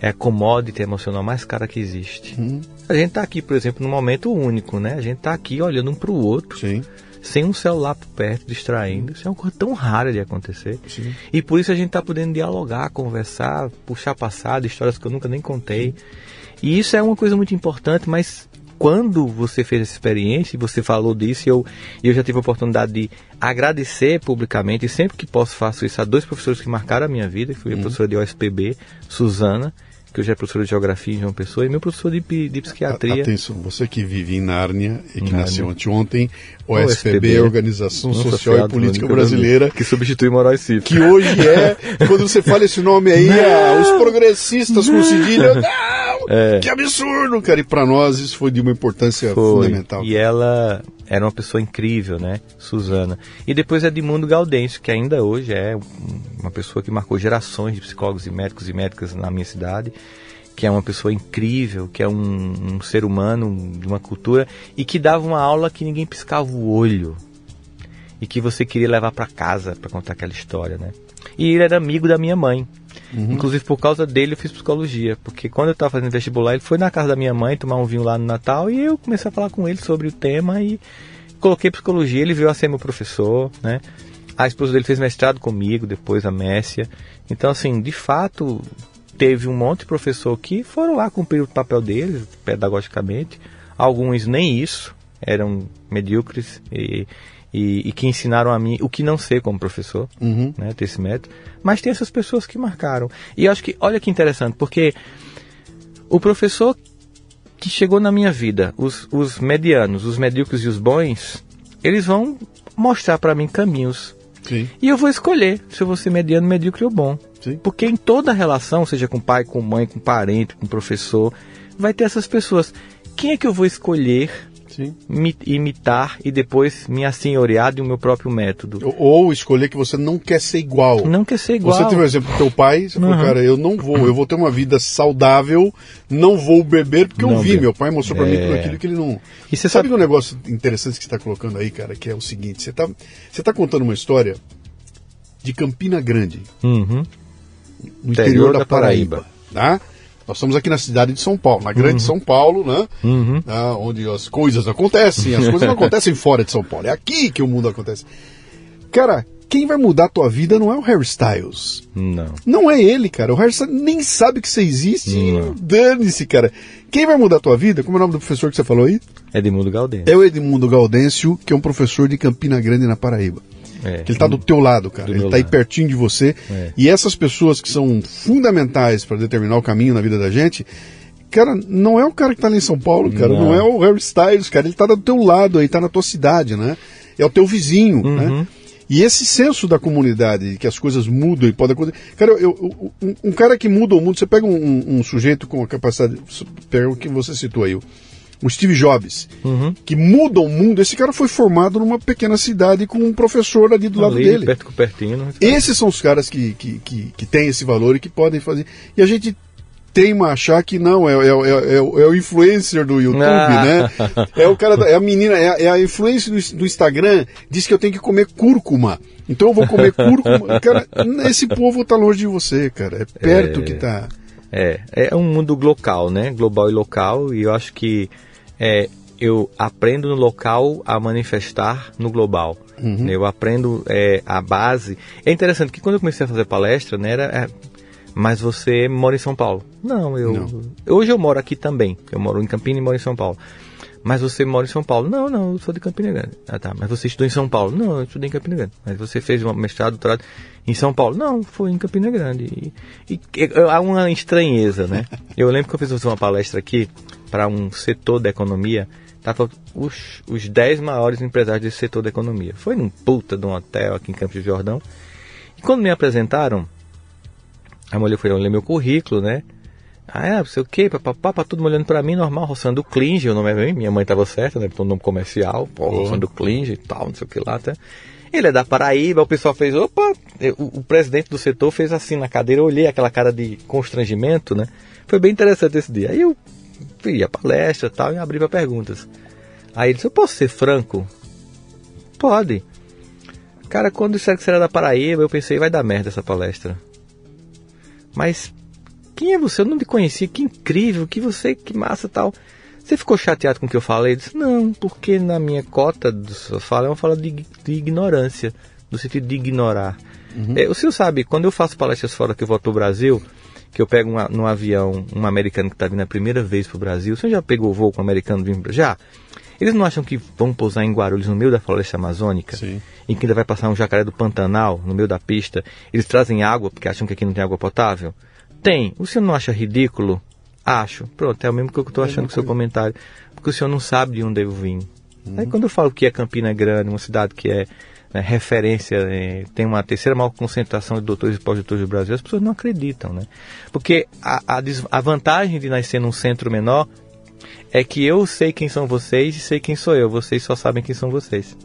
[0.00, 2.34] é a commodity emocional mais cara que existe.
[2.40, 2.60] Uhum.
[2.88, 4.94] A gente está aqui, por exemplo, num momento único, né?
[4.94, 6.58] A gente está aqui olhando um para o outro.
[6.58, 6.82] Sim
[7.26, 9.12] sem um celular por perto, distraindo.
[9.12, 10.78] Isso é uma coisa tão rara de acontecer.
[10.86, 11.14] Sim.
[11.32, 15.28] E por isso a gente está podendo dialogar, conversar, puxar passado, histórias que eu nunca
[15.28, 15.94] nem contei.
[16.62, 18.48] E isso é uma coisa muito importante, mas
[18.78, 21.64] quando você fez essa experiência, e você falou disso, e eu,
[22.02, 26.04] eu já tive a oportunidade de agradecer publicamente, e sempre que posso faço isso a
[26.04, 27.82] dois professores que marcaram a minha vida, que foi a uhum.
[27.82, 28.76] professora de OSPB,
[29.08, 29.72] Suzana,
[30.12, 33.22] que hoje é professora de Geografia em João Pessoa, e meu professor de, de Psiquiatria.
[33.22, 35.40] Atenção, você que vive em Nárnia e que Nárnia.
[35.40, 36.30] nasceu anteontem,
[36.66, 39.68] OSPB, é Organização Social e Política Brasileira.
[39.68, 40.82] Que substitui Moraes Cifra.
[40.82, 41.76] Que hoje é,
[42.06, 45.62] quando você fala esse nome aí, ah, os progressistas com cedilha, não,
[46.28, 46.60] é.
[46.60, 47.60] que absurdo, cara.
[47.60, 49.66] E para nós isso foi de uma importância foi.
[49.66, 50.04] fundamental.
[50.04, 52.40] E ela era uma pessoa incrível, né?
[52.58, 53.18] Suzana.
[53.46, 55.78] E depois Edmundo Gaudêncio, que ainda hoje é
[56.40, 59.92] uma pessoa que marcou gerações de psicólogos e médicos e médicas na minha cidade,
[60.56, 64.84] que é uma pessoa incrível, que é um, um ser humano de uma cultura e
[64.84, 67.16] que dava uma aula que ninguém piscava o olho
[68.20, 70.92] e que você queria levar para casa para contar aquela história, né?
[71.36, 72.66] E ele era amigo da minha mãe.
[73.12, 73.32] Uhum.
[73.32, 76.78] Inclusive por causa dele eu fiz psicologia, porque quando eu estava fazendo vestibular, ele foi
[76.78, 79.32] na casa da minha mãe tomar um vinho lá no Natal e eu comecei a
[79.32, 80.80] falar com ele sobre o tema e
[81.40, 83.80] coloquei psicologia, ele veio a ser meu professor, né?
[84.36, 86.86] A esposa dele fez mestrado comigo, depois a Messia.
[87.30, 88.60] Então, assim, de fato,
[89.16, 93.40] teve um monte de professor que foram lá cumprir o papel deles, pedagogicamente.
[93.78, 97.06] Alguns nem isso, eram medíocres e,
[97.56, 100.52] e, e, que ensinaram a mim o que não ser como professor, uhum.
[100.58, 101.34] né, ter esse método.
[101.62, 103.10] Mas tem essas pessoas que marcaram.
[103.34, 104.92] E eu acho que, olha que interessante, porque
[106.10, 106.76] o professor
[107.56, 111.42] que chegou na minha vida, os, os medianos, os medíocres e os bons,
[111.82, 112.38] eles vão
[112.76, 114.14] mostrar para mim caminhos.
[114.42, 114.68] Sim.
[114.82, 117.18] E eu vou escolher se eu vou ser mediano, medíocre ou bom.
[117.40, 117.56] Sim.
[117.56, 121.32] Porque em toda relação, seja com pai, com mãe, com parente, com professor,
[121.78, 122.74] vai ter essas pessoas.
[123.16, 124.30] Quem é que eu vou escolher
[125.08, 128.80] me, imitar e depois me assenhorear de um meu próprio método.
[128.98, 131.06] Ou, escolher que você não quer ser igual.
[131.06, 131.76] Não quer ser igual.
[131.76, 133.04] Você teve um exemplo do teu pai, você uhum.
[133.04, 135.72] falou, cara, eu não vou, eu vou ter uma vida saudável,
[136.08, 138.30] não vou beber, porque não eu vi, meu pai mostrou para é...
[138.30, 139.20] mim tudo aquilo que ele não...
[139.50, 142.14] E você sabe, sabe um negócio interessante que você está colocando aí, cara, que é
[142.14, 142.88] o seguinte, você está
[143.30, 144.36] você tá contando uma história
[145.42, 147.04] de Campina Grande, uhum.
[148.02, 149.80] no interior, interior da, da Paraíba, Paraíba tá?
[150.26, 152.00] Nós estamos aqui na cidade de São Paulo, na grande uhum.
[152.00, 152.88] São Paulo, né?
[153.04, 153.42] Uhum.
[153.46, 155.34] Ah, onde as coisas acontecem.
[155.34, 156.86] As coisas não acontecem fora de São Paulo.
[156.86, 158.04] É aqui que o mundo acontece.
[158.90, 161.88] Cara, quem vai mudar a tua vida não é o Harry Styles.
[161.94, 162.34] Não.
[162.44, 163.32] Não é ele, cara.
[163.32, 165.16] O Harry Styles nem sabe que você existe.
[165.60, 166.52] Dane-se, cara.
[166.90, 167.84] Quem vai mudar a tua vida?
[167.84, 169.00] Como é o nome do professor que você falou aí?
[169.32, 170.12] Edmundo Gaudêncio.
[170.12, 173.40] É o Edmundo Gaudêncio, que é um professor de Campina Grande, na Paraíba.
[173.86, 175.10] É, que ele está do teu lado, cara.
[175.10, 176.34] Ele está aí pertinho de você.
[176.50, 176.72] É.
[176.76, 180.66] E essas pessoas que são fundamentais para determinar o caminho na vida da gente,
[181.30, 183.28] cara, não é o cara que está ali em São Paulo, cara.
[183.28, 184.66] Não, não é o Harry Styles, cara.
[184.66, 186.76] Ele está do teu lado aí, está na tua cidade, né?
[187.18, 188.16] É o teu vizinho, uhum.
[188.16, 188.46] né?
[188.88, 191.98] E esse senso da comunidade, que as coisas mudam e podem acontecer.
[192.16, 195.48] Cara, eu, eu, um, um, cara que muda o mundo, você pega um, um, sujeito
[195.48, 196.20] com a capacidade.
[196.70, 197.76] Pega o que você citou aí,
[198.42, 199.74] o Steve Jobs, Uhum.
[199.84, 200.82] que muda o mundo.
[200.82, 204.46] Esse cara foi formado numa pequena cidade com um professor ali do lado Ali, dele.
[204.46, 205.28] perto do Cupertino.
[205.40, 208.66] Esses são os caras que, que, que, que têm esse valor e que podem fazer.
[208.96, 209.36] E a gente
[209.94, 213.64] teima a achar que não, é, é, é, é o- é influencer do YouTube, Ah.
[213.64, 213.90] né?
[214.36, 217.24] É o cara, da- é a menina, é, a- é a influência do, do Instagram,
[217.50, 219.00] diz que eu tenho que comer cúrcuma.
[219.26, 220.60] Então eu vou comer cúrcuma.
[220.60, 220.86] Cara,
[221.30, 222.98] esse povo tá longe de você, cara.
[223.02, 223.62] É perto É.
[223.62, 224.06] que tá.
[224.52, 226.30] É, é um mundo local, né?
[226.30, 228.08] Global e local, e eu acho que
[228.58, 228.88] é,
[229.20, 232.56] eu aprendo no local a manifestar no global.
[232.78, 233.08] Uhum.
[233.08, 234.98] Eu aprendo é, a base.
[235.24, 237.48] É interessante que quando eu comecei a fazer palestra, né, era, é,
[238.14, 239.62] mas você mora em São Paulo?
[239.82, 240.32] Não, eu.
[240.32, 240.62] Não.
[240.88, 241.96] Hoje eu moro aqui também.
[242.10, 243.36] Eu moro em Campinas e moro em São Paulo.
[244.02, 245.08] Mas você mora em São Paulo?
[245.08, 246.30] Não, não, eu sou de Campina Grande.
[246.46, 246.72] Ah, tá.
[246.78, 247.76] Mas você estudou em São Paulo?
[247.76, 248.72] Não, eu estudei em Campina Grande.
[248.84, 250.22] Mas você fez um mestrado, doutorado
[250.64, 251.16] em São Paulo?
[251.16, 252.72] Não, foi em Campina Grande.
[253.10, 255.06] E, e- e- há uma estranheza, né?
[255.36, 256.88] Eu lembro que eu fiz uma palestra aqui
[257.30, 258.88] para um setor da economia.
[259.22, 262.54] Tava os, os 10 maiores empresários desse setor da economia.
[262.54, 264.80] Foi num puta de um hotel aqui em Campos do Jordão.
[265.58, 266.68] E quando me apresentaram,
[267.90, 269.42] a mulher foi ler meu currículo, né?
[270.06, 273.28] Ah, é, não sei o quê, papapá, todo mundo olhando pra mim, normal, roçando Klinge,
[273.28, 274.68] o nome é bem, minha mãe tava certa, né?
[274.68, 277.56] Porque é um nome comercial, pô, roçando Klinge e tal, não sei o que lá,
[277.56, 277.74] até.
[278.32, 280.12] Ele é da Paraíba, o pessoal fez, opa,
[280.56, 284.54] o, o presidente do setor fez assim na cadeira, eu olhei aquela cara de constrangimento,
[284.54, 284.68] né?
[285.08, 286.10] Foi bem interessante esse dia.
[286.10, 286.36] Aí eu
[286.98, 289.08] fui a palestra tal, e abri pra perguntas.
[289.74, 291.06] Aí ele disse, eu posso ser franco?
[292.18, 292.62] Pode.
[293.68, 296.78] Cara, quando disseram que você era da Paraíba, eu pensei, vai dar merda essa palestra.
[298.14, 298.52] Mas
[299.14, 299.62] quem é você?
[299.62, 302.32] Eu não te conhecia, que incrível, que você, que massa tal.
[302.82, 304.12] Você ficou chateado com o que eu falei?
[304.12, 307.30] Eu disse, não, porque na minha cota do sua fala é uma fala de,
[307.64, 308.54] de ignorância,
[308.90, 309.98] no sentido de ignorar.
[310.54, 313.22] É, o senhor sabe, quando eu faço palestras fora que eu volto pro Brasil,
[313.76, 317.12] que eu pego uma, num avião um americano que está vindo a primeira vez Brasil,
[317.12, 318.96] o senhor já pegou voo com um americano vindo Já?
[319.60, 322.56] Eles não acham que vão pousar em Guarulhos, no meio da floresta amazônica?
[322.56, 322.80] Sim.
[323.06, 325.62] em que ainda vai passar um jacaré do Pantanal no meio da pista,
[325.92, 328.14] eles trazem água porque acham que aqui não tem água potável?
[328.62, 328.94] Tem.
[328.98, 330.22] O senhor não acha ridículo?
[330.64, 331.06] Acho.
[331.08, 332.94] Pronto, é o mesmo que eu estou achando com o seu comentário.
[333.34, 334.88] Porque o senhor não sabe de onde eu vim.
[335.36, 337.66] Aí quando eu falo que é Campina Grande, uma cidade que é
[338.16, 342.22] né, referência, é, tem uma terceira maior concentração de doutores e pós-doutores do Brasil, as
[342.22, 343.22] pessoas não acreditam, né?
[343.70, 346.88] Porque a, a, a vantagem de nascer num centro menor
[347.70, 350.08] é que eu sei quem são vocês e sei quem sou eu.
[350.08, 351.56] Vocês só sabem quem são vocês.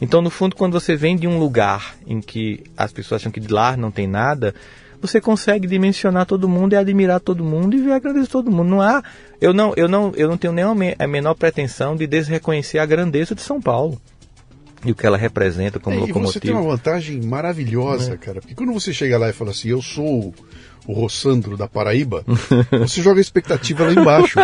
[0.00, 3.40] Então, no fundo, quando você vem de um lugar em que as pessoas acham que
[3.40, 4.54] de lá não tem nada,
[5.00, 8.50] você consegue dimensionar todo mundo e admirar todo mundo e ver a grandeza de todo
[8.50, 8.68] mundo.
[8.68, 9.02] Não há,
[9.40, 10.64] eu não, eu não, eu não tenho nem
[10.98, 14.00] a menor pretensão de desreconhecer a grandeza de São Paulo
[14.84, 16.90] e o que ela representa como É, e você tem uma locomotiva.
[16.90, 18.40] vantagem maravilhosa, cara.
[18.40, 20.32] Porque quando você chega lá e fala assim, eu sou
[20.88, 22.24] o Rossandro da Paraíba,
[22.80, 24.38] você joga a expectativa lá embaixo.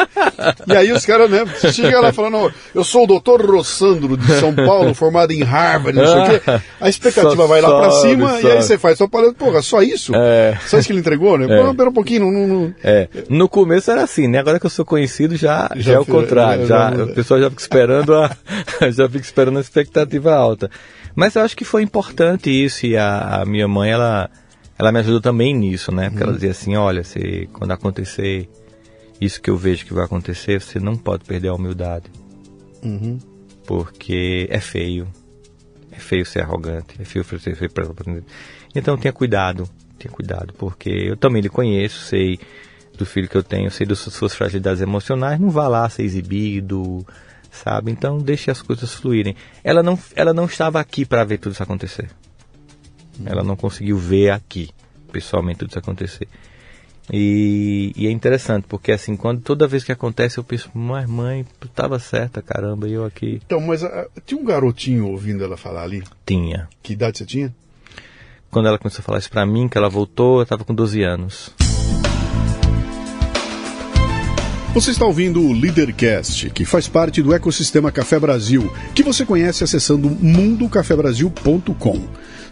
[0.68, 1.42] e aí os caras, né?
[1.46, 5.42] Você chega lá falando, "Não, eu sou o doutor Rossandro de São Paulo, formado em
[5.42, 6.62] Harvard, não sei o quê.
[6.80, 8.52] A expectativa Só vai lá pra sobe, cima e sobe.
[8.52, 9.38] aí você faz só palestra.
[9.38, 10.12] Porra, só isso?
[10.14, 10.58] É.
[10.66, 11.46] Só isso que ele entregou, né?
[11.46, 12.46] Pô, pera um pouquinho, não.
[12.46, 12.74] não.
[12.84, 14.38] É, no começo era assim, né?
[14.38, 16.66] Agora que eu sou conhecido já, Já já, é o contrário.
[16.66, 18.30] já- Já, já- o pessoal já fica esperando a,
[18.92, 20.70] já fica esperando a expectativa alta.
[21.16, 24.28] Mas eu acho que foi importante isso e a, a minha mãe ela,
[24.78, 26.10] ela me ajudou também nisso, né?
[26.10, 28.48] Porque ela dizia assim, olha, se quando acontecer
[29.20, 32.10] isso que eu vejo que vai acontecer, você não pode perder a humildade,
[32.82, 33.18] Uhum.
[33.66, 35.06] porque é feio.
[35.92, 37.70] É feio ser arrogante, é feio ser feio
[38.74, 42.38] Então tenha cuidado, tenha cuidado, porque eu também lhe conheço, sei
[42.98, 47.06] do filho que eu tenho, sei das suas fragilidades emocionais, não vá lá ser exibido,
[47.50, 47.92] sabe?
[47.92, 49.36] Então deixe as coisas fluírem.
[49.62, 52.08] Ela não, ela não estava aqui para ver tudo isso acontecer.
[53.24, 54.70] Ela não conseguiu ver aqui,
[55.12, 56.28] pessoalmente, tudo isso acontecer.
[57.12, 61.44] E, e é interessante, porque assim, quando toda vez que acontece, eu penso, mas mãe,
[61.60, 65.82] tu estava certa, caramba, eu aqui Então, mas ah, tinha um garotinho ouvindo ela falar
[65.82, 66.02] ali.
[66.24, 66.68] tinha.
[66.82, 67.54] Que idade você tinha?
[68.50, 71.02] Quando ela começou a falar isso pra mim, que ela voltou, eu estava com 12
[71.02, 71.52] anos.
[74.74, 79.62] Você está ouvindo o Leadercast, que faz parte do ecossistema Café Brasil, que você conhece
[79.62, 82.08] acessando mundocafebrasil.com.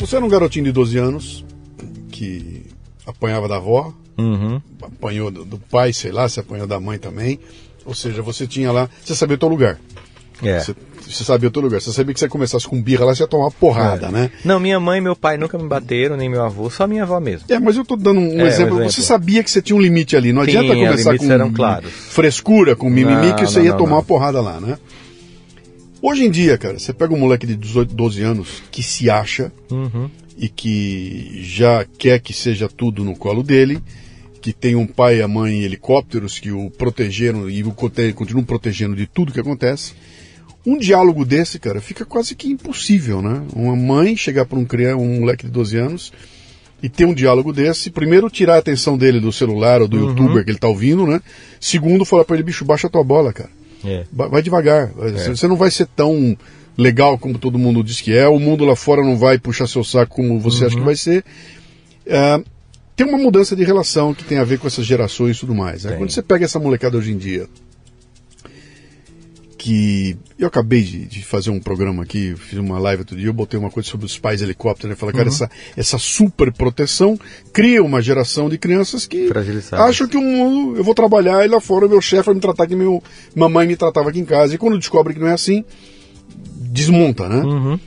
[0.00, 1.44] Você era um garotinho de 12 anos
[2.10, 2.62] que
[3.06, 4.60] apanhava da avó, Uhum.
[4.82, 7.40] Apanhou do, do pai, sei lá, se apanhou da mãe também.
[7.86, 9.78] Ou seja, você tinha lá, você sabia o teu lugar.
[10.42, 10.60] É.
[10.60, 11.80] Você, você sabia o teu lugar.
[11.80, 14.10] Você sabia que você começasse com birra lá, você ia tomar uma porrada, É.
[14.10, 14.30] né?
[14.44, 17.18] Não, minha mãe e meu pai nunca me bateram, nem meu avô, só minha avó
[17.18, 17.46] mesmo.
[17.48, 18.74] É, mas eu tô dando um, É, um exemplo.
[18.74, 18.92] exemplo.
[18.92, 20.34] Você sabia que você tinha um limite ali.
[20.34, 21.90] Não Tinha, adianta começar limites com eram claros.
[21.90, 24.76] frescura, com mimimi, Não, que você não, ia não, tomar uma porrada lá, né?
[26.02, 29.52] Hoje em dia, cara, você pega um moleque de 18, 12 anos que se acha
[29.70, 30.08] Uhum.
[30.36, 33.82] e que já quer que seja tudo no colo dele,
[34.40, 37.72] que tem um pai e a mãe em helicópteros que o protegeram e o
[38.14, 39.92] continuam protegendo de tudo que acontece.
[40.64, 43.42] Um diálogo desse, cara, fica quase que impossível, né?
[43.54, 46.12] Uma mãe chegar para um, criança, um moleque de 12 anos
[46.82, 50.44] e ter um diálogo desse, primeiro tirar a atenção dele do celular ou do youtuber
[50.44, 51.20] que ele tá ouvindo, né?
[51.60, 53.50] Segundo, falar para ele, bicho, baixa tua bola, cara.
[53.84, 54.04] É.
[54.12, 54.88] Vai devagar.
[54.88, 56.36] Você- Você não vai ser tão
[56.76, 58.26] legal como todo mundo diz que é.
[58.28, 61.24] O mundo lá fora não vai puxar seu saco como você acha que vai ser.
[62.06, 62.42] É,
[62.96, 65.84] tem uma mudança de relação que tem a ver com essas gerações e tudo mais.
[65.84, 65.92] né?
[65.98, 67.46] Quando você pega essa molecada hoje em dia,
[69.60, 73.32] que eu acabei de, de fazer um programa aqui, fiz uma live outro dia, eu
[73.32, 74.96] botei uma coisa sobre os pais helicópteros, né?
[74.96, 77.20] Falei, cara, essa, essa super proteção
[77.52, 79.28] cria uma geração de crianças que
[79.72, 82.40] acham que o mundo, eu vou trabalhar e lá fora o meu chefe vai me
[82.40, 83.02] tratar que meu
[83.36, 84.54] mamãe me tratava aqui em casa.
[84.54, 85.62] E quando descobre que não é assim,
[86.56, 87.42] desmonta, né?
[87.42, 87.78] Uhum.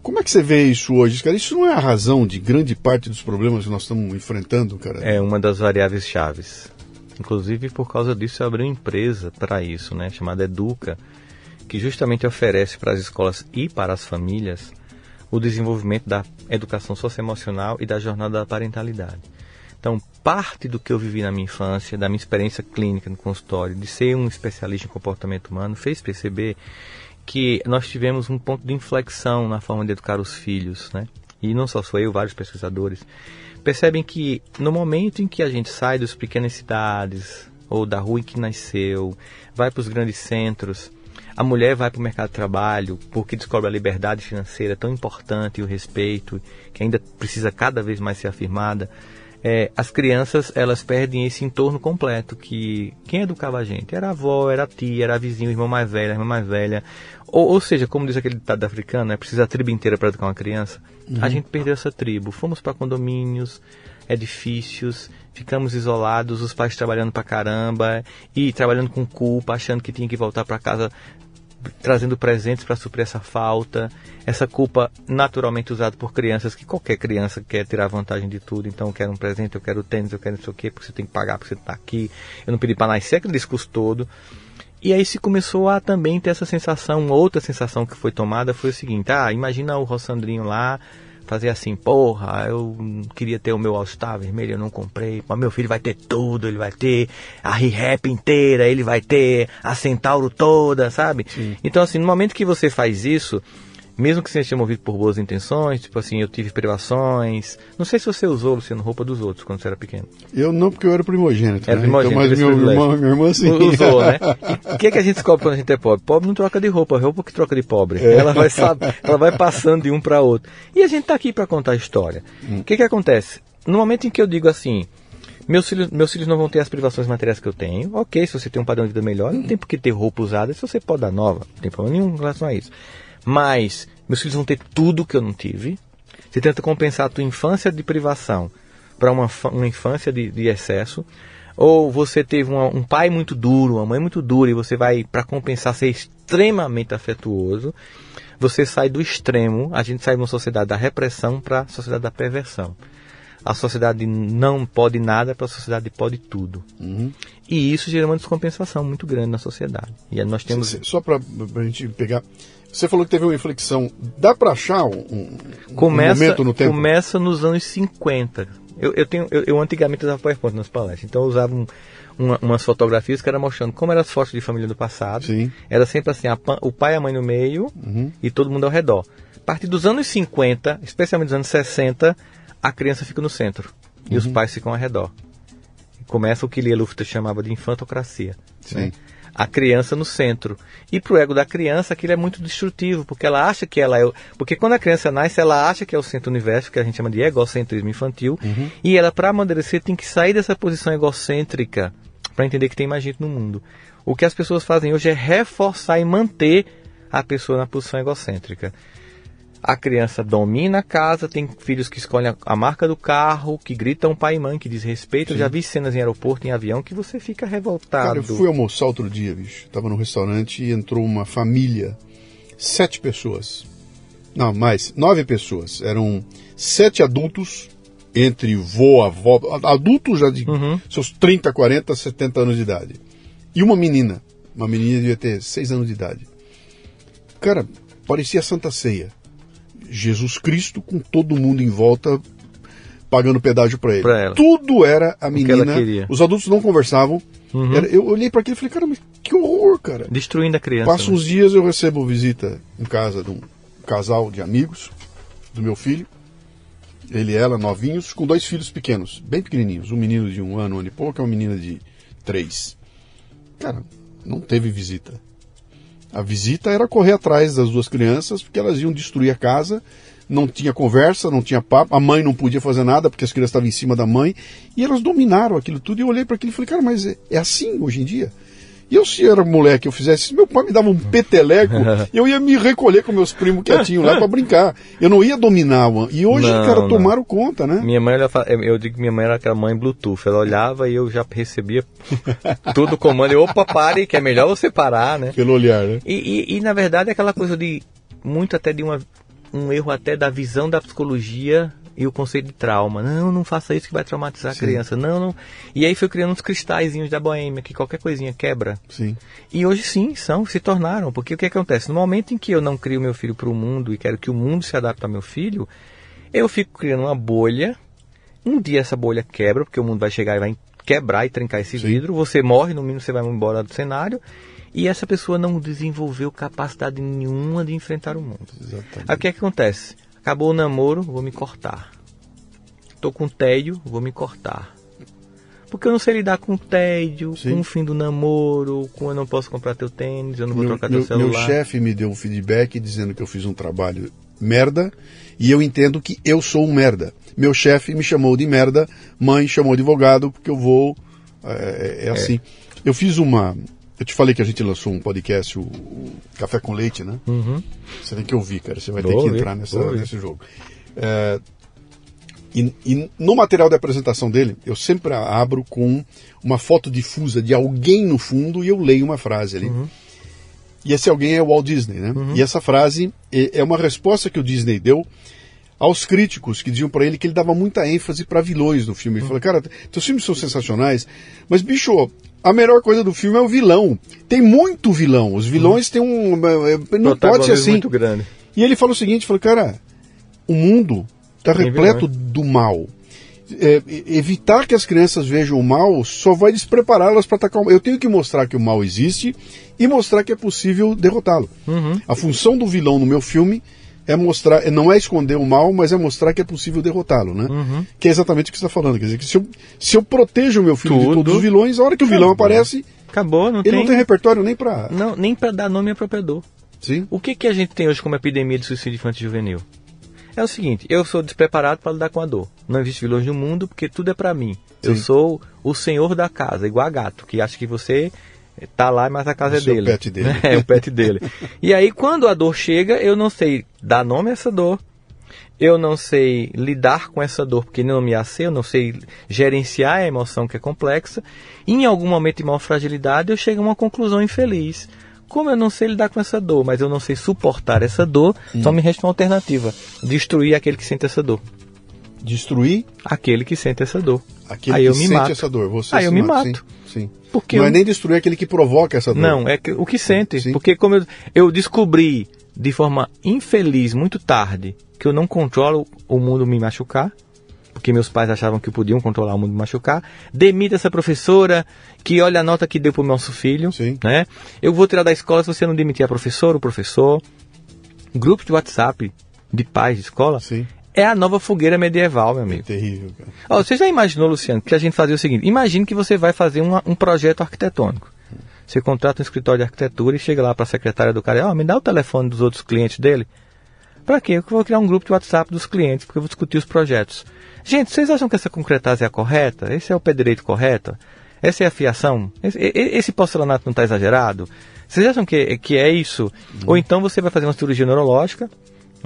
[0.00, 1.34] Como é que você vê isso hoje, cara?
[1.34, 5.00] Isso não é a razão de grande parte dos problemas que nós estamos enfrentando, cara?
[5.00, 6.68] É uma das variáveis chaves.
[7.18, 10.98] Inclusive, por causa disso, eu abri uma empresa para isso, né, chamada Educa,
[11.68, 14.72] que justamente oferece para as escolas e para as famílias
[15.30, 19.20] o desenvolvimento da educação socioemocional e da jornada da parentalidade.
[19.80, 23.74] Então, parte do que eu vivi na minha infância, da minha experiência clínica no consultório,
[23.74, 26.56] de ser um especialista em comportamento humano, fez perceber
[27.26, 31.06] que nós tivemos um ponto de inflexão na forma de educar os filhos, né?
[31.42, 33.04] E não só sou eu, vários pesquisadores
[33.64, 38.20] percebem que no momento em que a gente sai das pequenas cidades ou da rua
[38.20, 39.16] em que nasceu,
[39.54, 40.92] vai para os grandes centros,
[41.36, 45.60] a mulher vai para o mercado de trabalho porque descobre a liberdade financeira tão importante
[45.60, 46.40] e o respeito
[46.72, 48.88] que ainda precisa cada vez mais ser afirmada.
[49.46, 54.10] É, as crianças elas perdem esse entorno completo que quem educava a gente era a
[54.10, 56.82] avó, era a tia, era a vizinha, o irmão mais velho, a irmã mais velha.
[57.26, 60.26] Ou, ou seja, como diz aquele ditado africano, é precisa a tribo inteira para educar
[60.26, 60.80] uma criança.
[61.20, 62.30] A gente perdeu essa tribo.
[62.30, 63.60] Fomos para condomínios,
[64.08, 68.04] edifícios, ficamos isolados, os pais trabalhando para caramba
[68.34, 70.90] e trabalhando com culpa, achando que tinha que voltar para casa
[71.80, 73.90] trazendo presentes para suprir essa falta,
[74.26, 78.88] essa culpa naturalmente usada por crianças, que qualquer criança quer tirar vantagem de tudo, então
[78.88, 80.92] eu quero um presente, eu quero tênis, eu quero não sei o quê, porque você
[80.92, 82.10] tem que pagar, porque você está aqui,
[82.46, 84.08] eu não pedi para nascer, aquele discurso todo.
[84.84, 88.68] E aí se começou a também ter essa sensação, outra sensação que foi tomada foi
[88.68, 90.78] o seguinte, ah, imagina o Rossandrinho lá,
[91.26, 92.76] fazer assim, porra, eu
[93.14, 96.46] queria ter o meu All-Star vermelho, eu não comprei, mas meu filho vai ter tudo,
[96.46, 97.08] ele vai ter
[97.42, 101.26] a Re-Rap inteira, ele vai ter a Centauro toda, sabe?
[101.64, 103.42] Então assim, no momento que você faz isso,
[103.96, 107.98] mesmo que você seja movido por boas intenções, tipo assim, eu tive privações, não sei
[107.98, 110.08] se você usou, Luciano, roupa dos outros quando você era pequeno.
[110.32, 111.70] Eu não, porque eu era primogênito.
[111.70, 111.82] Era né?
[111.82, 113.50] primogênito, então, mas meu irmão, minha irmã, sim.
[113.50, 114.18] Usou, né?
[114.74, 116.04] O que, é que a gente descobre quando a gente é pobre?
[116.04, 118.00] Pobre não troca de roupa, roupa que troca de pobre.
[118.00, 118.16] É.
[118.16, 120.50] Ela, vai, sab- ela vai passando de um para outro.
[120.74, 122.22] E a gente está aqui para contar a história.
[122.48, 122.58] Hum.
[122.60, 123.40] O que, que acontece?
[123.66, 124.84] No momento em que eu digo assim,
[125.48, 128.32] meus filhos, meus filhos não vão ter as privações materiais que eu tenho, ok, se
[128.32, 130.60] você tem um padrão de vida melhor, não tem por que ter roupa usada, se
[130.60, 132.70] você pode dar nova, não tem problema nenhum em relação a isso.
[133.24, 135.78] Mas meus filhos vão ter tudo que eu não tive.
[136.30, 138.50] Você tenta compensar a tua infância de privação
[138.98, 141.04] para uma, uma infância de, de excesso.
[141.56, 145.04] Ou você teve uma- um pai muito duro, uma mãe muito dura, e você vai,
[145.04, 147.72] para compensar, ser extremamente afetuoso.
[148.40, 152.02] Você sai do extremo, a gente sai de uma sociedade da repressão para a sociedade
[152.02, 152.76] da perversão.
[153.44, 156.64] A sociedade não pode nada para a sociedade pode tudo.
[156.80, 157.12] Uhum.
[157.48, 159.92] E isso gera uma descompensação muito grande na sociedade.
[160.10, 160.76] E nós temos.
[160.82, 162.22] Só para a gente pegar.
[162.74, 163.90] Você falou que teve uma inflexão.
[164.18, 165.38] Dá para achar um, um-
[165.70, 166.70] um começa, momento no tempo?
[166.72, 168.48] começa nos anos 50.
[168.78, 171.66] Eu, eu, tenho, eu, eu antigamente usava PowerPoint nas palestras, então eu usava um-
[172.18, 175.24] uma- umas fotografias que era mostrando como eram as fotos de família do passado.
[175.26, 175.52] Sim.
[175.70, 178.10] Era sempre assim, a o pai e a mãe no meio Uhum.
[178.22, 179.04] e todo mundo ao redor.
[179.36, 182.16] A partir dos anos 50, especialmente dos anos 60,
[182.62, 183.70] a criança fica no centro
[184.10, 184.18] e Uhum.
[184.18, 185.12] os pais ficam ao redor.
[186.08, 188.36] Começa o que Lia Luft chamava de infantocracia.
[188.60, 188.74] Sim.
[188.76, 188.92] né?
[189.34, 190.56] A criança no centro.
[190.92, 194.04] E pro ego da criança aquilo é muito destrutivo, porque ela acha que ela é.
[194.04, 196.78] o- Porque quando a criança nasce, ela acha que é o centro do universo, que
[196.78, 198.38] a gente chama de egocentrismo infantil.
[198.84, 201.92] E ela, para amadurecer, tem que sair dessa posição egocêntrica
[202.36, 203.62] para entender que tem mais gente no mundo.
[204.04, 206.66] O que as pessoas fazem hoje é reforçar e manter
[207.10, 208.72] a pessoa na posição egocêntrica.
[209.66, 214.14] A criança domina a casa, tem filhos que escolhem a, marca do carro, que gritam
[214.14, 215.32] pai e mãe, que diz respeito.
[215.32, 218.08] Eu já vi cenas em aeroporto, em avião, que você fica revoltado.
[218.08, 219.66] Cara, eu fui almoçar outro dia, bicho.
[219.70, 221.96] Tava no restaurante e entrou uma família,
[222.58, 223.64] sete pessoas.
[224.36, 225.80] Não, mais, nove pessoas.
[225.80, 226.22] Eram
[226.54, 227.70] sete adultos,
[228.14, 230.78] entre vô, avó, adultos já de Uhum.
[230.90, 232.96] seus 30, 40, 70 anos de idade.
[233.54, 234.22] E uma menina.
[234.54, 236.28] Uma menina devia ter seis anos de idade.
[237.40, 237.66] Cara,
[238.06, 239.10] parecia Santa Ceia.
[239.90, 242.20] Jesus Cristo com todo mundo em volta
[243.10, 244.02] pagando pedágio para ele.
[244.02, 244.34] Pra ela.
[244.34, 245.74] Tudo era a que menina.
[245.74, 246.06] queria.
[246.08, 247.22] Os adultos não conversavam.
[247.52, 247.72] Uhum.
[247.72, 250.08] Era- eu olhei para aquilo e falei, cara, mas que horror, cara.
[250.10, 250.90] Destruindo a criança.
[250.90, 251.16] Passa né?
[251.16, 253.40] uns dias eu recebo visita em casa de um
[253.86, 254.90] casal de amigos
[255.52, 256.06] do meu filho.
[257.10, 259.92] Ele e ela, novinhos, com dois filhos pequenos, bem pequenininhos.
[259.92, 261.78] Um menino de um ano, um ano e pouco, e uma menina de
[262.24, 262.76] três.
[263.60, 263.84] Cara,
[264.24, 265.20] não teve visita.
[266.14, 269.82] A visita era correr atrás das duas crianças, porque elas iam destruir a casa.
[270.28, 271.94] Não tinha conversa, não tinha papo.
[271.94, 274.32] A mãe não podia fazer nada, porque as crianças estavam em cima da mãe.
[274.76, 275.98] E elas dominaram aquilo tudo.
[275.98, 278.32] E eu olhei para aquilo e falei, cara, mas é, é assim hoje em dia?
[278.90, 281.74] E eu, se era moleque, eu fizesse isso, meu pai me dava um peteleco,
[282.12, 284.74] eu ia me recolher com meus primos quietinhos lá para brincar.
[285.00, 285.90] Eu não ia dominar.
[285.90, 286.08] mano.
[286.12, 286.88] E hoje, Não, cara, não.
[286.88, 287.80] tomaram conta, né?
[287.82, 290.20] Minha mãe, ela fa- eu digo que minha mãe era aquela mãe Bluetooth.
[290.26, 291.84] Ela olhava e eu já recebia
[292.74, 293.32] tudo o comando.
[293.32, 295.32] Eu, opa, pare, que é melhor você parar, né?
[295.34, 295.98] Pelo olhar, né?
[296.04, 296.14] E,
[296.52, 297.82] e, e, na verdade é aquela coisa de
[298.22, 298.98] muito até de uma,
[299.52, 303.02] um erro até da visão da psicologia e o conceito de trauma.
[303.02, 304.60] Não, não faça isso que vai traumatizar a Sim.
[304.60, 304.96] criança.
[304.96, 305.34] Não, não.
[305.74, 308.78] E aí foi criando uns cristalzinhos da boêmia que qualquer coisinha quebra.
[308.88, 309.16] Sim.
[309.52, 311.12] E hoje sim, são, se tornaram.
[311.12, 311.88] Porque o que acontece?
[311.88, 314.30] No momento em que eu não crio meu filho para o mundo e quero que
[314.30, 315.68] o mundo se adapte ao meu filho,
[316.32, 317.76] eu fico criando uma bolha.
[318.44, 321.60] Um dia essa bolha quebra, porque o mundo vai chegar e vai quebrar e trincar
[321.60, 321.86] esse Sim.
[321.86, 322.14] vidro.
[322.14, 324.20] Você morre, no mínimo você vai embora do cenário.
[324.74, 328.48] E essa pessoa não desenvolveu capacidade nenhuma de enfrentar o mundo.
[328.60, 329.04] Exatamente.
[329.06, 329.94] Aí o que, é que acontece?
[330.24, 331.90] Acabou o namoro, vou me cortar.
[332.98, 334.74] Tô com tédio, vou me cortar.
[335.70, 337.50] Porque eu não sei lidar com tédio, Sim.
[337.56, 340.64] com o fim do namoro, com eu não posso comprar teu tênis, eu não vou
[340.64, 341.46] Meu, trocar meu- teu meu celular.
[341.46, 344.10] chefe me deu um feedback dizendo que eu fiz um trabalho
[344.40, 344.90] merda
[345.38, 347.12] e eu entendo que eu sou um merda.
[347.36, 348.88] Meu chefe me chamou de merda,
[349.20, 350.96] mãe chamou de advogado porque eu vou.
[351.42, 352.40] É, é assim.
[352.82, 353.54] Eu fiz uma.
[353.98, 357.18] Eu te falei que a gente lançou um podcast, o, o Café com Leite, né?
[357.26, 357.62] Uhum.
[358.02, 358.80] Você tem que ouvir, cara.
[358.80, 360.40] Você vai Vou ter que ouvir, entrar nessa, nesse jogo.
[360.96, 361.40] É,
[362.54, 366.04] e, e no material de apresentação dele, eu sempre abro com
[366.42, 369.66] uma foto difusa de alguém no fundo e eu leio uma frase ali.
[369.66, 369.88] Uhum.
[370.84, 372.12] E esse alguém é o Walt Disney, né?
[372.36, 375.04] E essa frase é é uma resposta que o Disney deu
[375.78, 379.18] aos críticos que diziam para ele que ele dava muita ênfase para vilões no filme.
[379.18, 381.06] Ele falou, cara, teus filmes são sensacionais,
[381.48, 382.10] mas bicho,
[382.44, 383.98] a melhor coisa do filme é o vilão.
[384.28, 385.34] Tem muito vilão.
[385.34, 386.34] Os vilões têm um.
[386.68, 387.70] é, Não pode ser assim.
[387.70, 388.26] muito grande.
[388.54, 389.80] E ele falou o seguinte, falou, cara,
[390.46, 391.06] o mundo
[391.38, 392.86] está repleto do mal.
[393.60, 397.72] É, evitar que as crianças vejam o mal só vai desprepará-las para atacar o mal.
[397.72, 399.34] Eu tenho que mostrar que o mal existe
[399.78, 401.48] e mostrar que é possível derrotá-lo.
[401.66, 401.98] Uhum.
[402.06, 403.62] A função do vilão no meu filme
[404.06, 407.34] é mostrar, é- não é esconder o mal, mas é mostrar que é possível derrotá-lo,
[407.34, 407.46] né?
[407.50, 407.86] Uhum.
[407.98, 408.98] Que é exatamente o que você está falando.
[408.98, 409.46] Quer dizer, que se eu,
[409.78, 411.14] se eu protejo o meu filho de Tudo.
[411.16, 412.46] todos os vilões, a hora que o vilão Acabou.
[412.46, 413.78] aparece, Acabou, não ele tem.
[413.78, 414.88] não tem repertório nem para.
[414.90, 416.42] Não, nem para dar nome a propriedor.
[416.80, 417.06] Sim?
[417.10, 419.58] O que, que a gente tem hoje como epidemia de suicídio infantil juvenil?
[420.36, 422.48] É o seguinte, eu sou despreparado para lidar com a dor.
[422.68, 424.56] Não existe vilões no mundo porque tudo é para mim.
[424.82, 425.00] Eu Sim.
[425.02, 428.10] sou o senhor da casa, igual a gato, que acha que você
[428.76, 429.86] tá lá, mas a casa O é dele.
[429.90, 430.28] pet dele.
[430.42, 431.20] É o pet dele.
[431.62, 434.78] E aí, quando a dor chega, eu não sei dar nome a essa dor.
[435.58, 438.94] Eu não sei lidar com essa dor, porque não me sei, eu não sei
[439.28, 441.22] gerenciar a emoção que é complexa.
[441.66, 444.88] E em algum momento de maior fragilidade, eu chego a uma conclusão infeliz.
[445.28, 448.36] Como eu não sei lidar com essa dor, mas eu não sei suportar essa dor,
[448.62, 451.40] só me resta uma alternativa: destruir aquele que sente essa dor.
[452.22, 454.22] Destruir Aquele que sente essa dor.
[454.48, 455.32] aquele Aí que eu me sente mato.
[455.32, 455.68] essa dor.
[455.68, 456.64] Você Aí eu me mata, mato.
[456.86, 457.00] Sim.
[457.00, 457.10] sim.
[457.34, 459.20] Porque não eu- é nem destruir aquele que provoca essa dor.
[459.20, 460.40] Não, é que- o que sente.
[460.40, 460.52] Sim.
[460.52, 466.20] Porque como eu, eu descobri de forma infeliz, muito tarde, que eu não controlo o
[466.20, 467.10] mundo me machucar,
[467.72, 470.00] porque meus pais achavam que podiam controlar o mundo me machucar,
[470.32, 471.66] demita essa professora
[472.04, 473.98] que olha a nota que deu para o nosso filho, Sim.
[474.04, 474.24] né?
[474.62, 477.20] Eu vou tirar da escola se você não demitir a professora, o professor.
[478.14, 479.12] Grupo de WhatsApp
[479.52, 480.64] de pais de escola Sim.
[480.94, 482.62] É a nova fogueira medieval, meu É amigo.
[482.62, 483.30] terrível, cara.
[483.50, 486.32] Ó, você já imaginou, Luciano, que a gente fazia o seguinte: imagine que você vai
[486.32, 488.10] fazer uma- um projeto arquitetônico.
[488.66, 491.54] Você contrata um escritório de arquitetura e chega lá para a secretária do cara, ó,
[491.54, 493.26] me dá o telefone dos outros clientes dele.
[494.06, 494.34] Para quê?
[494.34, 497.24] Eu vou criar um grupo de WhatsApp dos clientes, porque eu vou discutir os projetos.
[497.62, 499.72] Gente, vocês acham que essa concretase é a correta?
[499.74, 500.96] Esse é o pé direito correto?
[501.42, 502.30] Essa é a fiação?
[502.42, 504.48] Esse, esse porcelanato não está exagerado?
[504.88, 506.30] Vocês acham que, que é isso?
[506.66, 508.50] Ou então você vai fazer uma cirurgia neurológica,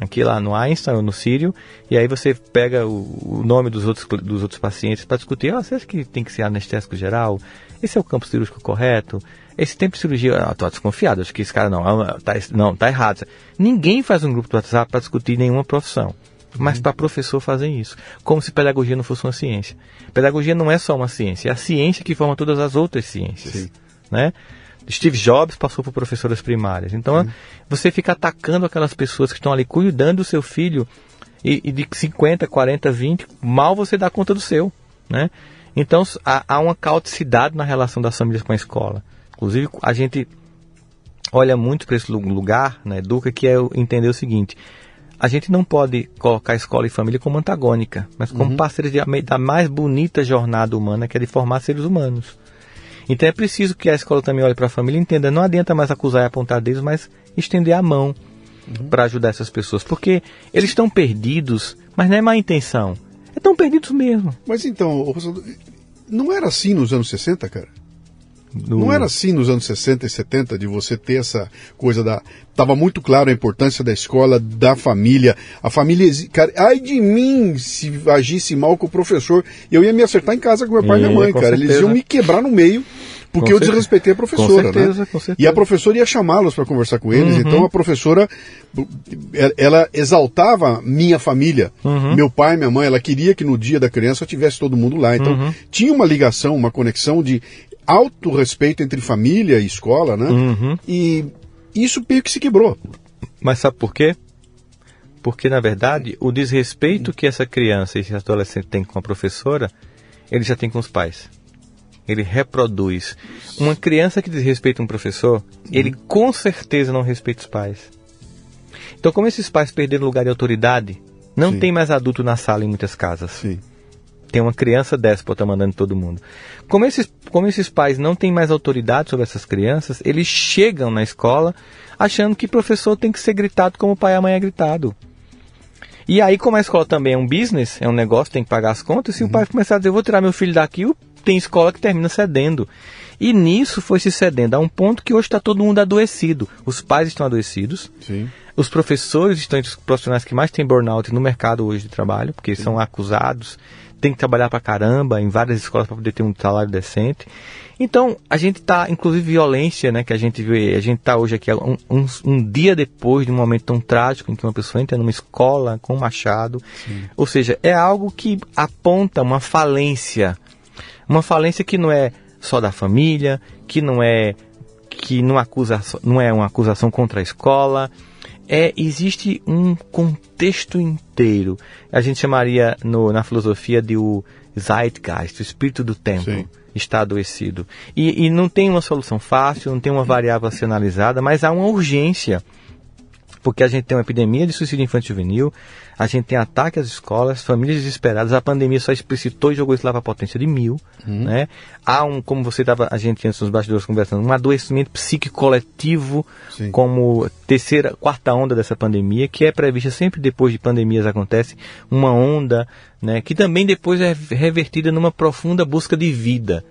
[0.00, 1.54] aqui lá no Einstein ou no Sírio,
[1.90, 5.62] e aí você pega o, o nome dos outros, dos outros pacientes para discutir, ah,
[5.62, 7.40] você acha que tem que ser anestésico geral?
[7.82, 9.20] Esse é o campo cirúrgico correto?
[9.56, 12.76] Esse tempo de cirurgia, eu tô desconfiado, acho que esse cara não, ah, tá, não,
[12.76, 13.26] tá errado.
[13.58, 16.14] Ninguém faz um grupo do WhatsApp para discutir nenhuma profissão.
[16.56, 16.82] Mas uhum.
[16.82, 17.96] para professor fazer isso.
[18.24, 19.76] Como se pedagogia não fosse uma ciência.
[20.14, 23.52] Pedagogia não é só uma ciência, é a ciência que forma todas as outras ciências.
[23.52, 23.70] Sim.
[24.10, 24.32] Né?
[24.90, 26.94] Steve Jobs passou por professoras primárias.
[26.94, 27.28] Então, uhum.
[27.68, 30.86] você fica atacando aquelas pessoas que estão ali cuidando do seu filho
[31.44, 34.72] e, e, de 50, 40, 20, mal você dá conta do seu.
[35.08, 35.30] Né?
[35.76, 39.02] Então, há, há uma caoticidade na relação das famílias com a escola.
[39.36, 40.26] Inclusive, a gente
[41.32, 44.56] olha muito para esse lugar, né, Educa, que é entender o seguinte:
[45.18, 48.56] a gente não pode colocar escola e família como antagônica, mas como uhum.
[48.56, 52.38] parceiros de, da mais bonita jornada humana, que é de formar seres humanos.
[53.08, 55.74] Então é preciso que a escola também olhe para a família e entenda: não adianta
[55.74, 58.14] mais acusar e apontar deles, mas estender a mão
[58.66, 58.88] uhum.
[58.88, 62.96] para ajudar essas pessoas, porque eles estão perdidos, mas não é má intenção.
[63.34, 64.34] Estão perdidos mesmo.
[64.46, 65.14] Mas então,
[66.08, 67.68] não era assim nos anos 60, cara?
[68.54, 68.78] No...
[68.78, 72.22] Não era assim nos anos 60 e 70 de você ter essa coisa da.
[72.54, 75.36] Tava muito claro a importância da escola, da família.
[75.62, 76.10] A família.
[76.32, 79.44] Cara, ai de mim se agisse mal com o professor.
[79.70, 81.48] Eu ia me acertar em casa com meu pai e minha mãe, cara.
[81.48, 81.64] Certeza.
[81.64, 82.84] Eles iam me quebrar no meio
[83.32, 85.08] porque com eu desrespeitei a professora, com certeza, né?
[85.10, 85.36] Com certeza.
[85.38, 87.34] E a professora ia chamá-los para conversar com eles.
[87.34, 87.40] Uhum.
[87.40, 88.28] Então a professora,
[89.56, 92.14] ela exaltava minha família, uhum.
[92.14, 92.86] meu pai, minha mãe.
[92.86, 95.16] Ela queria que no dia da criança tivesse todo mundo lá.
[95.16, 95.54] Então uhum.
[95.70, 97.42] tinha uma ligação, uma conexão de
[97.88, 100.28] alto respeito entre família e escola, né?
[100.28, 100.78] Uhum.
[100.86, 101.24] E
[101.74, 102.76] isso meio que se quebrou.
[103.40, 104.14] Mas sabe por quê?
[105.22, 109.70] Porque, na verdade, o desrespeito que essa criança e esse adolescente tem com a professora,
[110.30, 111.30] ele já tem com os pais.
[112.06, 113.16] Ele reproduz.
[113.58, 115.96] Uma criança que desrespeita um professor, ele uhum.
[116.06, 117.90] com certeza não respeita os pais.
[118.98, 121.00] Então, como esses pais perderam lugar de autoridade,
[121.34, 121.58] não Sim.
[121.58, 123.30] tem mais adulto na sala em muitas casas.
[123.30, 123.58] Sim
[124.30, 126.20] tem uma criança déspota mandando todo mundo.
[126.68, 131.02] Como esses, como esses pais não têm mais autoridade sobre essas crianças, eles chegam na
[131.02, 131.54] escola
[131.98, 134.94] achando que professor tem que ser gritado como o pai e a mãe é gritado.
[136.06, 138.70] E aí, como a escola também é um business, é um negócio, tem que pagar
[138.70, 139.28] as contas, se uhum.
[139.28, 140.90] o pai começar a dizer, vou tirar meu filho daqui,
[141.22, 142.66] tem escola que termina cedendo.
[143.20, 146.48] E nisso foi se cedendo a um ponto que hoje está todo mundo adoecido.
[146.64, 147.90] Os pais estão adoecidos.
[148.00, 148.30] Sim.
[148.56, 152.32] Os professores estão entre os profissionais que mais têm burnout no mercado hoje de trabalho,
[152.32, 152.62] porque Sim.
[152.62, 153.58] são acusados
[154.00, 157.26] tem que trabalhar pra caramba em várias escolas para poder ter um salário decente.
[157.80, 161.36] Então, a gente está, inclusive violência, né, que a gente vê, a gente está hoje
[161.36, 164.82] aqui um, um, um, dia depois de um momento tão trágico em que uma pessoa
[164.82, 166.60] entra numa escola com um machado.
[166.84, 167.04] Sim.
[167.16, 170.36] Ou seja, é algo que aponta uma falência.
[171.08, 174.34] Uma falência que não é só da família, que não é
[174.90, 177.90] que não acusa, não é uma acusação contra a escola,
[178.48, 181.58] é existe um contexto inteiro.
[181.92, 184.24] A gente chamaria no, na filosofia de o
[184.58, 186.24] Zeitgeist, o espírito do tempo.
[186.24, 186.46] Sim.
[186.74, 187.66] Está adoecido.
[187.96, 191.42] E, e não tem uma solução fácil, não tem uma variável a ser analisada, mas
[191.42, 192.42] há uma urgência
[193.42, 195.52] porque a gente tem uma epidemia de suicídio infantil juvenil,
[195.98, 199.84] a gente tem ataque às escolas, famílias desesperadas, a pandemia só explicitou e jogou isso
[199.84, 201.24] lá para a potência de mil, uhum.
[201.24, 201.48] né?
[201.84, 206.24] Há um, como você estava, a gente antes nos bastidores conversando, um adoecimento psíquico coletivo
[206.50, 206.70] Sim.
[206.70, 211.56] como terceira, quarta onda dessa pandemia, que é prevista sempre depois de pandemias acontece,
[211.90, 212.68] uma onda,
[213.02, 213.20] né?
[213.20, 216.64] Que também depois é revertida numa profunda busca de vida,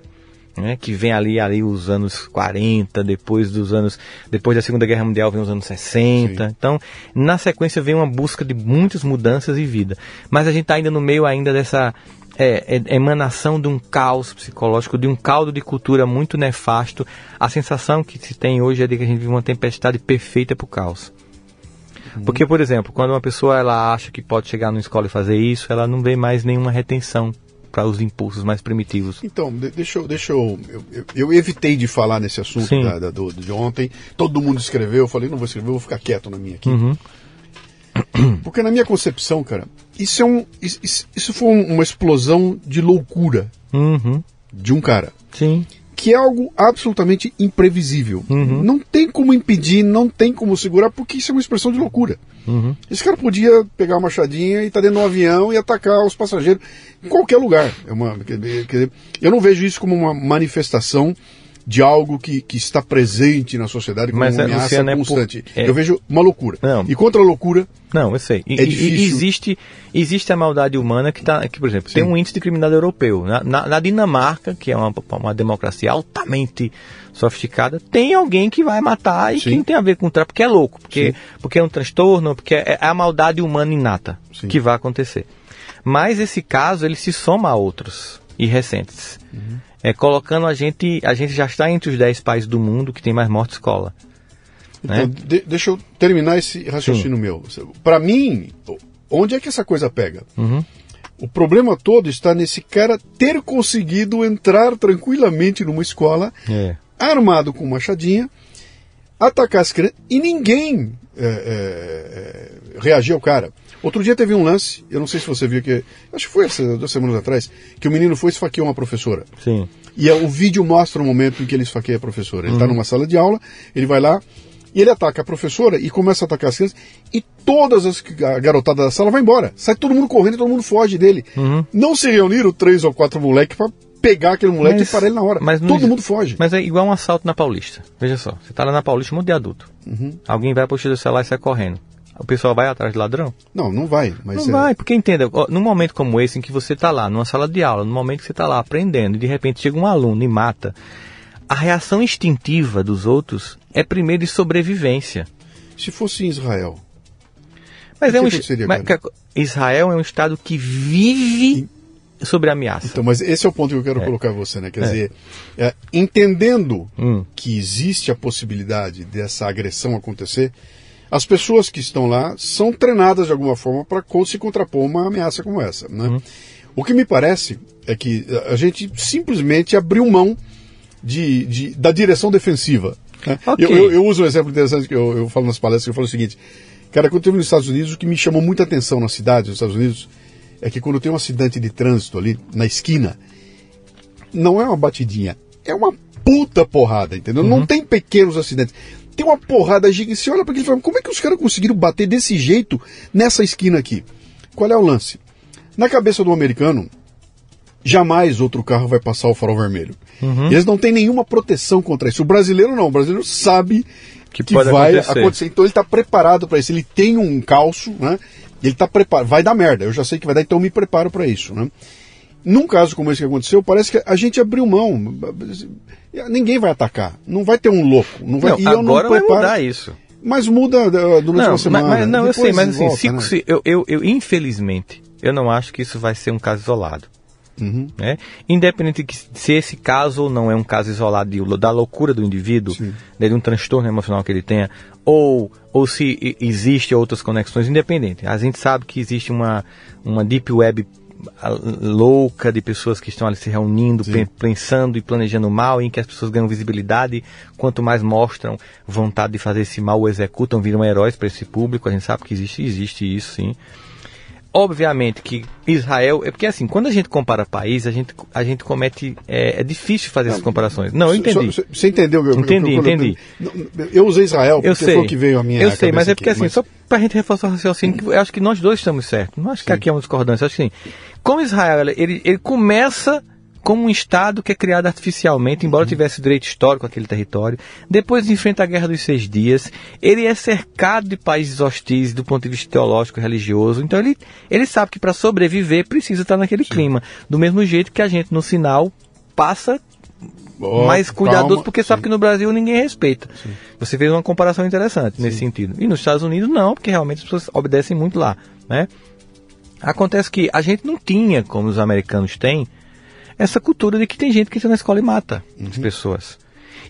[0.58, 4.00] né, que vem ali, ali os anos 40, depois dos anos,
[4.30, 6.48] depois da Segunda Guerra Mundial vem os anos 60.
[6.48, 6.56] Sim.
[6.58, 6.80] Então,
[7.14, 9.98] na sequência vem uma busca de muitas mudanças e vida.
[10.30, 11.94] Mas a gente está ainda no meio ainda dessa
[12.38, 17.06] é, é, emanação de um caos psicológico, de um caldo de cultura muito nefasto.
[17.40, 20.56] A sensação que se tem hoje é de que a gente vive uma tempestade perfeita
[20.56, 21.14] para o caos.
[22.16, 22.24] Uhum.
[22.24, 25.38] Porque, por exemplo, quando uma pessoa ela acha que pode chegar numa escola e fazer
[25.38, 27.32] isso, ela não vê mais nenhuma retenção
[27.72, 29.20] para os impulsos mais primitivos.
[29.24, 30.08] Então, deixa eu.
[30.08, 30.60] Deixa eu,
[30.92, 33.92] eu, eu, evitei de falar nesse assunto da, da, do, de ontem.
[34.16, 36.70] Todo mundo escreveu, eu falei, não vou escrever, vou ficar quieto na minha aqui.
[36.70, 36.98] Uhum.
[38.44, 40.46] Porque na minha concepção, cara, isso é um.
[40.62, 44.24] Isso, isso foi uma explosão de loucura uhum.
[44.54, 45.12] de um cara.
[45.32, 45.66] Sim
[45.98, 48.24] que é algo absolutamente imprevisível.
[48.30, 48.62] Uhum.
[48.62, 52.20] Não tem como impedir, não tem como segurar, porque isso é uma expressão de loucura.
[52.48, 52.76] Uhum.
[52.90, 56.16] Esse cara podia pegar uma machadinha e estar tá dentro do avião e atacar os
[56.16, 56.64] passageiros
[57.04, 57.74] em qualquer lugar.
[57.88, 58.16] É uma,
[59.20, 61.16] eu não vejo isso como uma manifestação
[61.70, 64.96] de algo que, que está presente na sociedade como Mas, uma é, ameaça Luciano, é
[64.96, 65.44] por- constante.
[65.54, 66.58] é- Eu vejo uma loucura.
[66.62, 66.86] Não.
[66.88, 68.42] E contra a loucura, Não, eu sei.
[68.48, 69.16] E, É difícil.
[69.18, 69.58] existe,
[69.94, 72.10] existe a maldade humana que, tá, que por exemplo, tem Sim.
[72.10, 73.26] um índice de criminalidade europeu.
[73.26, 76.72] Na, na- na Dinamarca, que é uma, uma democracia altamente
[77.12, 79.50] sofisticada, tem alguém que vai matar e Sim.
[79.50, 81.18] que não tem a ver com o tráfico, porque é louco, porque, Sim.
[81.42, 84.48] porque é um transtorno, porque é a maldade humana inata Sim.
[84.48, 85.26] que vai acontecer.
[85.84, 89.20] Mas esse caso, ele se soma a outros e recentes.
[89.34, 89.58] Uhum.
[89.90, 93.02] É, colocando a gente, a gente já está entre os 10 países do mundo que
[93.02, 93.94] tem mais morte escola.
[94.84, 95.06] Então, Né?
[95.26, 97.44] de- deixa eu terminar esse raciocínio meu.
[97.84, 98.50] Para mim,
[99.10, 100.24] onde é que essa coisa pega?
[100.38, 100.64] Uhum.
[101.20, 106.76] O problema todo está nesse cara ter conseguido entrar tranquilamente numa escola, É.
[107.00, 108.30] armado com machadinha,
[109.20, 113.52] atacar as crianças e ninguém é, é, é, reagiu ao cara.
[113.84, 115.84] Outro dia teve um lance, eu não sei se você viu que.
[116.14, 117.50] Acho que foi essa, duas semanas atrás,
[117.80, 119.24] que o menino foi e esfaqueou uma professora.
[119.44, 119.68] Sim.
[119.96, 122.48] E é, o vídeo mostra o momento em que ele esfaqueia a professora.
[122.48, 122.74] Ele está Uhum.
[122.74, 123.40] numa sala de aula,
[123.76, 124.20] ele vai lá
[124.76, 126.78] e ele ataca a professora e começa a atacar as crianças
[127.14, 129.52] e todas as a garotada da sala vai embora.
[129.56, 131.24] Sai todo mundo correndo e todo mundo foge dele.
[131.36, 131.66] Uhum.
[131.74, 133.72] Não se reuniram três ou quatro moleques para
[134.02, 135.40] pegar aquele moleque e parar ele na hora.
[135.42, 136.36] mas todo mundo foge.
[136.40, 137.84] Mas é igual um assalto na Paulista.
[138.00, 139.70] Veja só, você tá lá na Paulista, um monte de adulto.
[139.86, 140.18] Uhum.
[140.28, 141.80] Alguém vai puxar o celular e sai correndo.
[142.20, 143.32] O pessoal vai atrás do ladrão?
[143.54, 144.16] Não, não vai.
[144.26, 147.10] Mas não é- vai, porque entenda, num momento como esse em que você tá lá,
[147.10, 149.78] numa sala de aula, no momento que você tá lá aprendendo, e de repente chega
[149.78, 150.74] um aluno e mata,
[151.48, 155.28] a reação instintiva dos outros é primeiro de sobrevivência.
[155.78, 156.80] Se fosse em Israel.
[158.02, 159.00] Mas é um aconteceria, mas, cara?
[159.00, 159.10] que-
[159.42, 161.68] Israel é um estado que vive
[162.24, 162.88] sobre ameaça.
[162.88, 164.72] Então, mas esse é o ponto que eu quero colocar você, né?
[164.72, 164.88] Quer É.
[164.88, 165.12] dizer,
[165.58, 167.24] é, entendendo Hum.
[167.36, 170.52] que existe a possibilidade dessa agressão acontecer,
[171.12, 175.08] as pessoas que estão lá são treinadas de alguma forma para se contrapor a uma
[175.08, 176.08] ameaça como essa, né?
[176.08, 176.22] Uhum.
[176.76, 177.58] O que me parece
[177.88, 180.38] é que a gente simplesmente abriu mão
[181.04, 182.98] de, de- da direção defensiva.
[183.26, 183.40] né?
[183.48, 183.66] Ok.
[183.66, 185.94] Eu, eu- eu uso um exemplo interessante que eu, eu falo nas palestras, que eu
[185.94, 186.38] falo o seguinte,
[186.92, 189.48] cara, quando eu estive nos Estados Unidos, o que me chamou muita atenção na cidade,
[189.50, 190.08] nos Estados Unidos,
[190.62, 193.18] é que quando tem um acidente de trânsito ali, na esquina,
[194.34, 195.94] não é uma batidinha, é uma
[196.24, 197.44] puta porrada, entendeu?
[197.44, 198.74] Não tem pequenos acidentes.
[199.16, 200.20] Tem uma porrada gigante.
[200.20, 202.80] Você olha para aquilo e fala, como é que os caras conseguiram bater desse jeito
[203.14, 204.04] nessa esquina aqui?
[204.56, 205.20] Qual é o lance?
[205.76, 206.90] Na cabeça do americano,
[207.84, 209.96] jamais outro carro vai passar o farol vermelho.
[210.22, 210.48] Uhum.
[210.48, 212.22] Eles não têm nenhuma proteção contra isso.
[212.22, 213.86] O brasileiro não, o brasileiro sabe
[214.34, 215.20] Que que, vai acontecer.
[215.20, 215.46] acontecer.
[215.46, 216.72] Então ele está preparado para isso.
[216.72, 218.20] Ele tem um calço, né?
[218.68, 219.28] Ele está preparado.
[219.28, 219.86] Vai dar merda.
[219.86, 221.70] Eu já sei que vai dar, então eu me preparo para isso, né?
[222.46, 224.98] Num caso como esse que aconteceu, parece que a gente abriu mão.
[226.30, 227.14] Ninguém vai atacar.
[227.28, 228.10] Não vai ter um louco.
[228.22, 229.42] Não vai, Não, e eu agora não vai preparo.
[229.42, 229.94] mudar isso.
[230.24, 231.88] Mas muda uh, durante uma semana.
[231.88, 233.22] mas, mas não, eu sei, Depois mas assim, volta, se- né?
[233.22, 237.08] se- eu, eu, eu, infelizmente, eu não acho que isso vai ser um caso isolado.
[237.60, 237.88] Uhum.
[237.98, 238.18] né?
[238.48, 242.24] Independente de se esse caso ou não é um caso isolado de- da loucura do
[242.24, 242.76] indivíduo,
[243.20, 244.70] né, de um transtorno emocional que ele tenha,
[245.04, 248.28] ou, ou se existe outras conexões, independente.
[248.28, 249.64] A gente sabe que existe uma,
[250.06, 250.86] uma deep web
[251.82, 254.12] louca de pessoas que estão ali se reunindo, Sim.
[254.12, 257.24] pen- pensando e planejando mal, em que as pessoas ganham visibilidade,
[257.58, 258.58] quanto mais mostram
[258.88, 261.90] vontade de fazer esse mal, o executam, viram heróis para esse público.
[261.90, 263.56] A gente sabe que existe, existe isso, sim.
[264.60, 268.64] Obviamente que Israel, é porque assim, quando a gente compara países, a gente, a gente
[268.64, 270.92] comete, é, é difícil fazer essas comparações.
[270.94, 271.52] Não, eu entendi.
[271.52, 272.22] Só- Você entendeu?
[272.22, 273.18] o que eu- Entendi, eu- eu- entendi.
[273.94, 274.96] Eu, usei Israel porque Eu sei.
[274.96, 276.64] foi o que veio a minha Eu sei, mas é porque aqui, assim, mas- só
[276.90, 279.44] pra gente reforçar o raciocínio, que eu acho que nós dois estamos certos.
[279.44, 280.46] Não acho que aqui é uma discordância.
[280.46, 280.72] Acho que sim.
[281.22, 283.24] Como Israel, ele, ele começa
[283.68, 285.90] como um Estado que é criado artificialmente, embora Uhum.
[285.90, 287.60] tivesse direito histórico àquele território.
[287.90, 289.70] Depois enfrenta a Guerra dos Seis Dias.
[290.02, 293.84] Ele é cercado de países hostis do ponto de vista teológico e religioso.
[293.84, 294.16] Então ele,
[294.50, 297.04] ele sabe que para sobreviver precisa estar naquele clima.
[297.30, 298.90] Do mesmo jeito que a gente no sinal
[299.36, 299.82] passa
[300.62, 301.64] Ó, mais cuidadoso calma.
[301.66, 303.28] porque sabe que no Brasil ninguém respeita.
[303.82, 305.76] Você fez uma comparação interessante nesse sentido.
[305.78, 308.38] E nos Estados Unidos não, porque realmente as pessoas obedecem muito lá,
[308.70, 308.88] né?
[309.82, 312.66] Acontece que a gente não tinha, como os americanos têm,
[313.38, 315.68] essa cultura de que tem gente que entra na escola e mata Uhum.
[315.68, 316.38] as pessoas.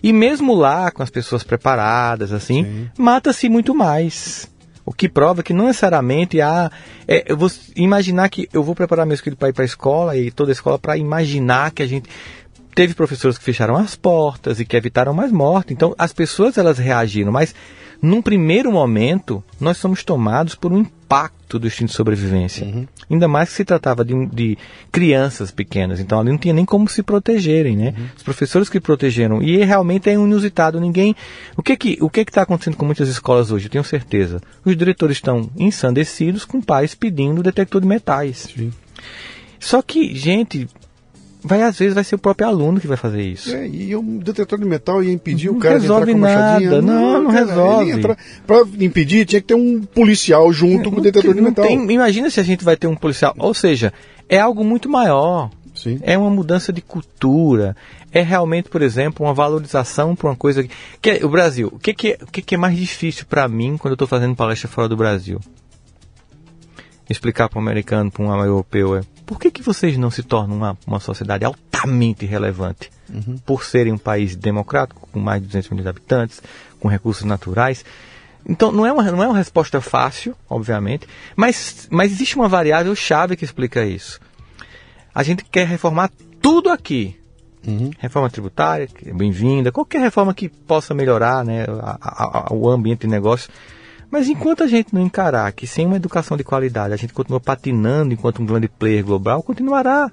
[0.02, 2.90] E mesmo lá, com as pessoas preparadas, assim, Sim.
[2.96, 4.48] mata-se muito mais.
[4.84, 6.70] O que prova que não necessariamente há.
[7.06, 10.16] É, eu vou imaginar que eu vou preparar meu filho para ir para a escola
[10.16, 12.08] e toda a escola para imaginar que a gente.
[12.74, 15.72] Teve professores que fecharam as portas e que evitaram mais morte.
[15.74, 17.54] Então as pessoas elas reagiram, mas
[18.00, 22.86] num primeiro momento nós somos tomados por um impacto do instinto de sobrevivência.
[23.10, 24.58] Ainda mais que se tratava de, de
[24.92, 27.94] crianças pequenas, então ali não tinha nem como se protegerem, né?
[28.16, 30.80] Os professores que protegeram e realmente é inusitado.
[30.80, 31.16] Ninguém,
[31.56, 33.66] o que que o que que está acontecendo com muitas escolas hoje?
[33.66, 34.40] Eu tenho certeza.
[34.64, 38.48] Os diretores estão ensandecidos com pais pedindo detector de metais.
[38.54, 38.72] Sim.
[39.58, 40.68] Só que, gente,
[41.48, 43.52] vai às vezes vai ser o próprio aluno que vai fazer isso.
[43.54, 46.38] É, e um detetor de metal ia impedir não o cara resolve de entrar com
[46.38, 46.70] a machadinha.
[46.70, 48.00] nada, não, não cara, resolve.
[48.46, 51.66] Pra impedir, tinha que ter um policial junto com o detetor de Não metal.
[51.66, 53.34] tem- imagina se a gente vai ter um policial.
[53.38, 53.92] Ou seja,
[54.28, 55.50] é algo muito maior.
[55.74, 55.98] Sim.
[56.02, 57.76] É uma mudança de cultura.
[58.12, 60.70] É realmente, por exemplo, uma valorização para uma coisa que,
[61.00, 61.68] que é- o Brasil.
[61.72, 64.08] O que, que, é- o que, que é mais difícil para mim quando eu estou
[64.08, 65.40] fazendo palestra fora do Brasil?
[67.08, 70.56] Explicar para um americano, para um europeu, é por que, que vocês não se tornam
[70.56, 72.90] uma, uma sociedade altamente relevante?
[73.46, 76.42] Por serem um país democrático, com mais de 200 milhões de habitantes,
[76.80, 77.84] com recursos naturais.
[78.48, 81.06] Então, não é uma, não é uma resposta fácil, obviamente,
[81.36, 84.18] mas, mas existe uma variável chave que explica isso.
[85.14, 86.10] A gente quer reformar
[86.40, 87.16] tudo aqui.
[87.66, 87.90] Uhum.
[87.98, 93.00] Reforma tributária, é bem-vinda, qualquer reforma que possa melhorar né, a- a- a- o ambiente
[93.00, 93.50] de negócio.
[94.10, 97.40] Mas enquanto a gente não encarar que sem uma educação de qualidade a gente continua
[97.40, 100.10] patinando enquanto um grande player global, continuará.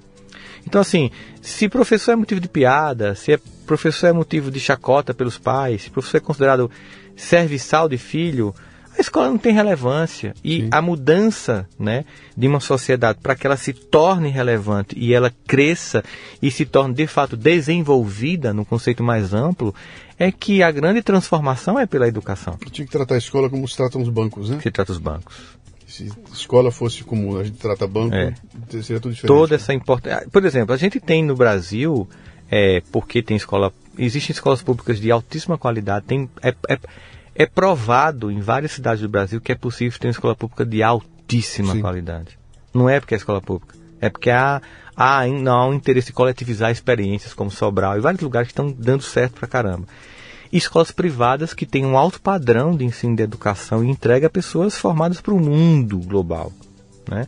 [0.66, 1.10] Então, assim,
[1.40, 5.82] se professor é motivo de piada, se é professor é motivo de chacota pelos pais,
[5.82, 6.70] se professor é considerado
[7.16, 8.54] serviçal de filho,
[8.98, 10.34] a escola não tem relevância.
[10.42, 10.68] E Sim.
[10.72, 12.04] a mudança né,
[12.36, 16.02] de uma sociedade para que ela se torne relevante e ela cresça
[16.40, 19.74] e se torne de fato desenvolvida no conceito mais amplo,
[20.18, 22.56] é que a grande transformação é pela educação.
[22.60, 24.58] Eu tinha que tratar a escola como se tratam os bancos, né?
[24.58, 25.34] que trata os bancos.
[25.86, 28.34] Se escola fosse como a gente trata banco, É.
[28.70, 29.26] seria tudo diferente.
[29.26, 30.28] toda essa importância.
[30.30, 32.08] Por exemplo, a gente tem no Brasil,
[32.50, 36.78] é, porque tem escola, existem escolas públicas de altíssima qualidade, tem, é, é,
[37.34, 40.82] é provado em várias cidades do Brasil que é possível ter uma escola pública de
[40.82, 41.80] altíssima Sim.
[41.80, 42.36] qualidade.
[42.74, 44.60] Não é porque é escola pública, é porque há,
[44.96, 49.02] há, há um interesse de coletivizar experiências como Sobral e vários lugares que estão dando
[49.02, 49.86] certo pra caramba.
[50.52, 54.76] E escolas privadas que têm um alto padrão de ensino de educação e entrega pessoas
[54.76, 56.52] formadas para o mundo global.
[57.08, 57.26] Né?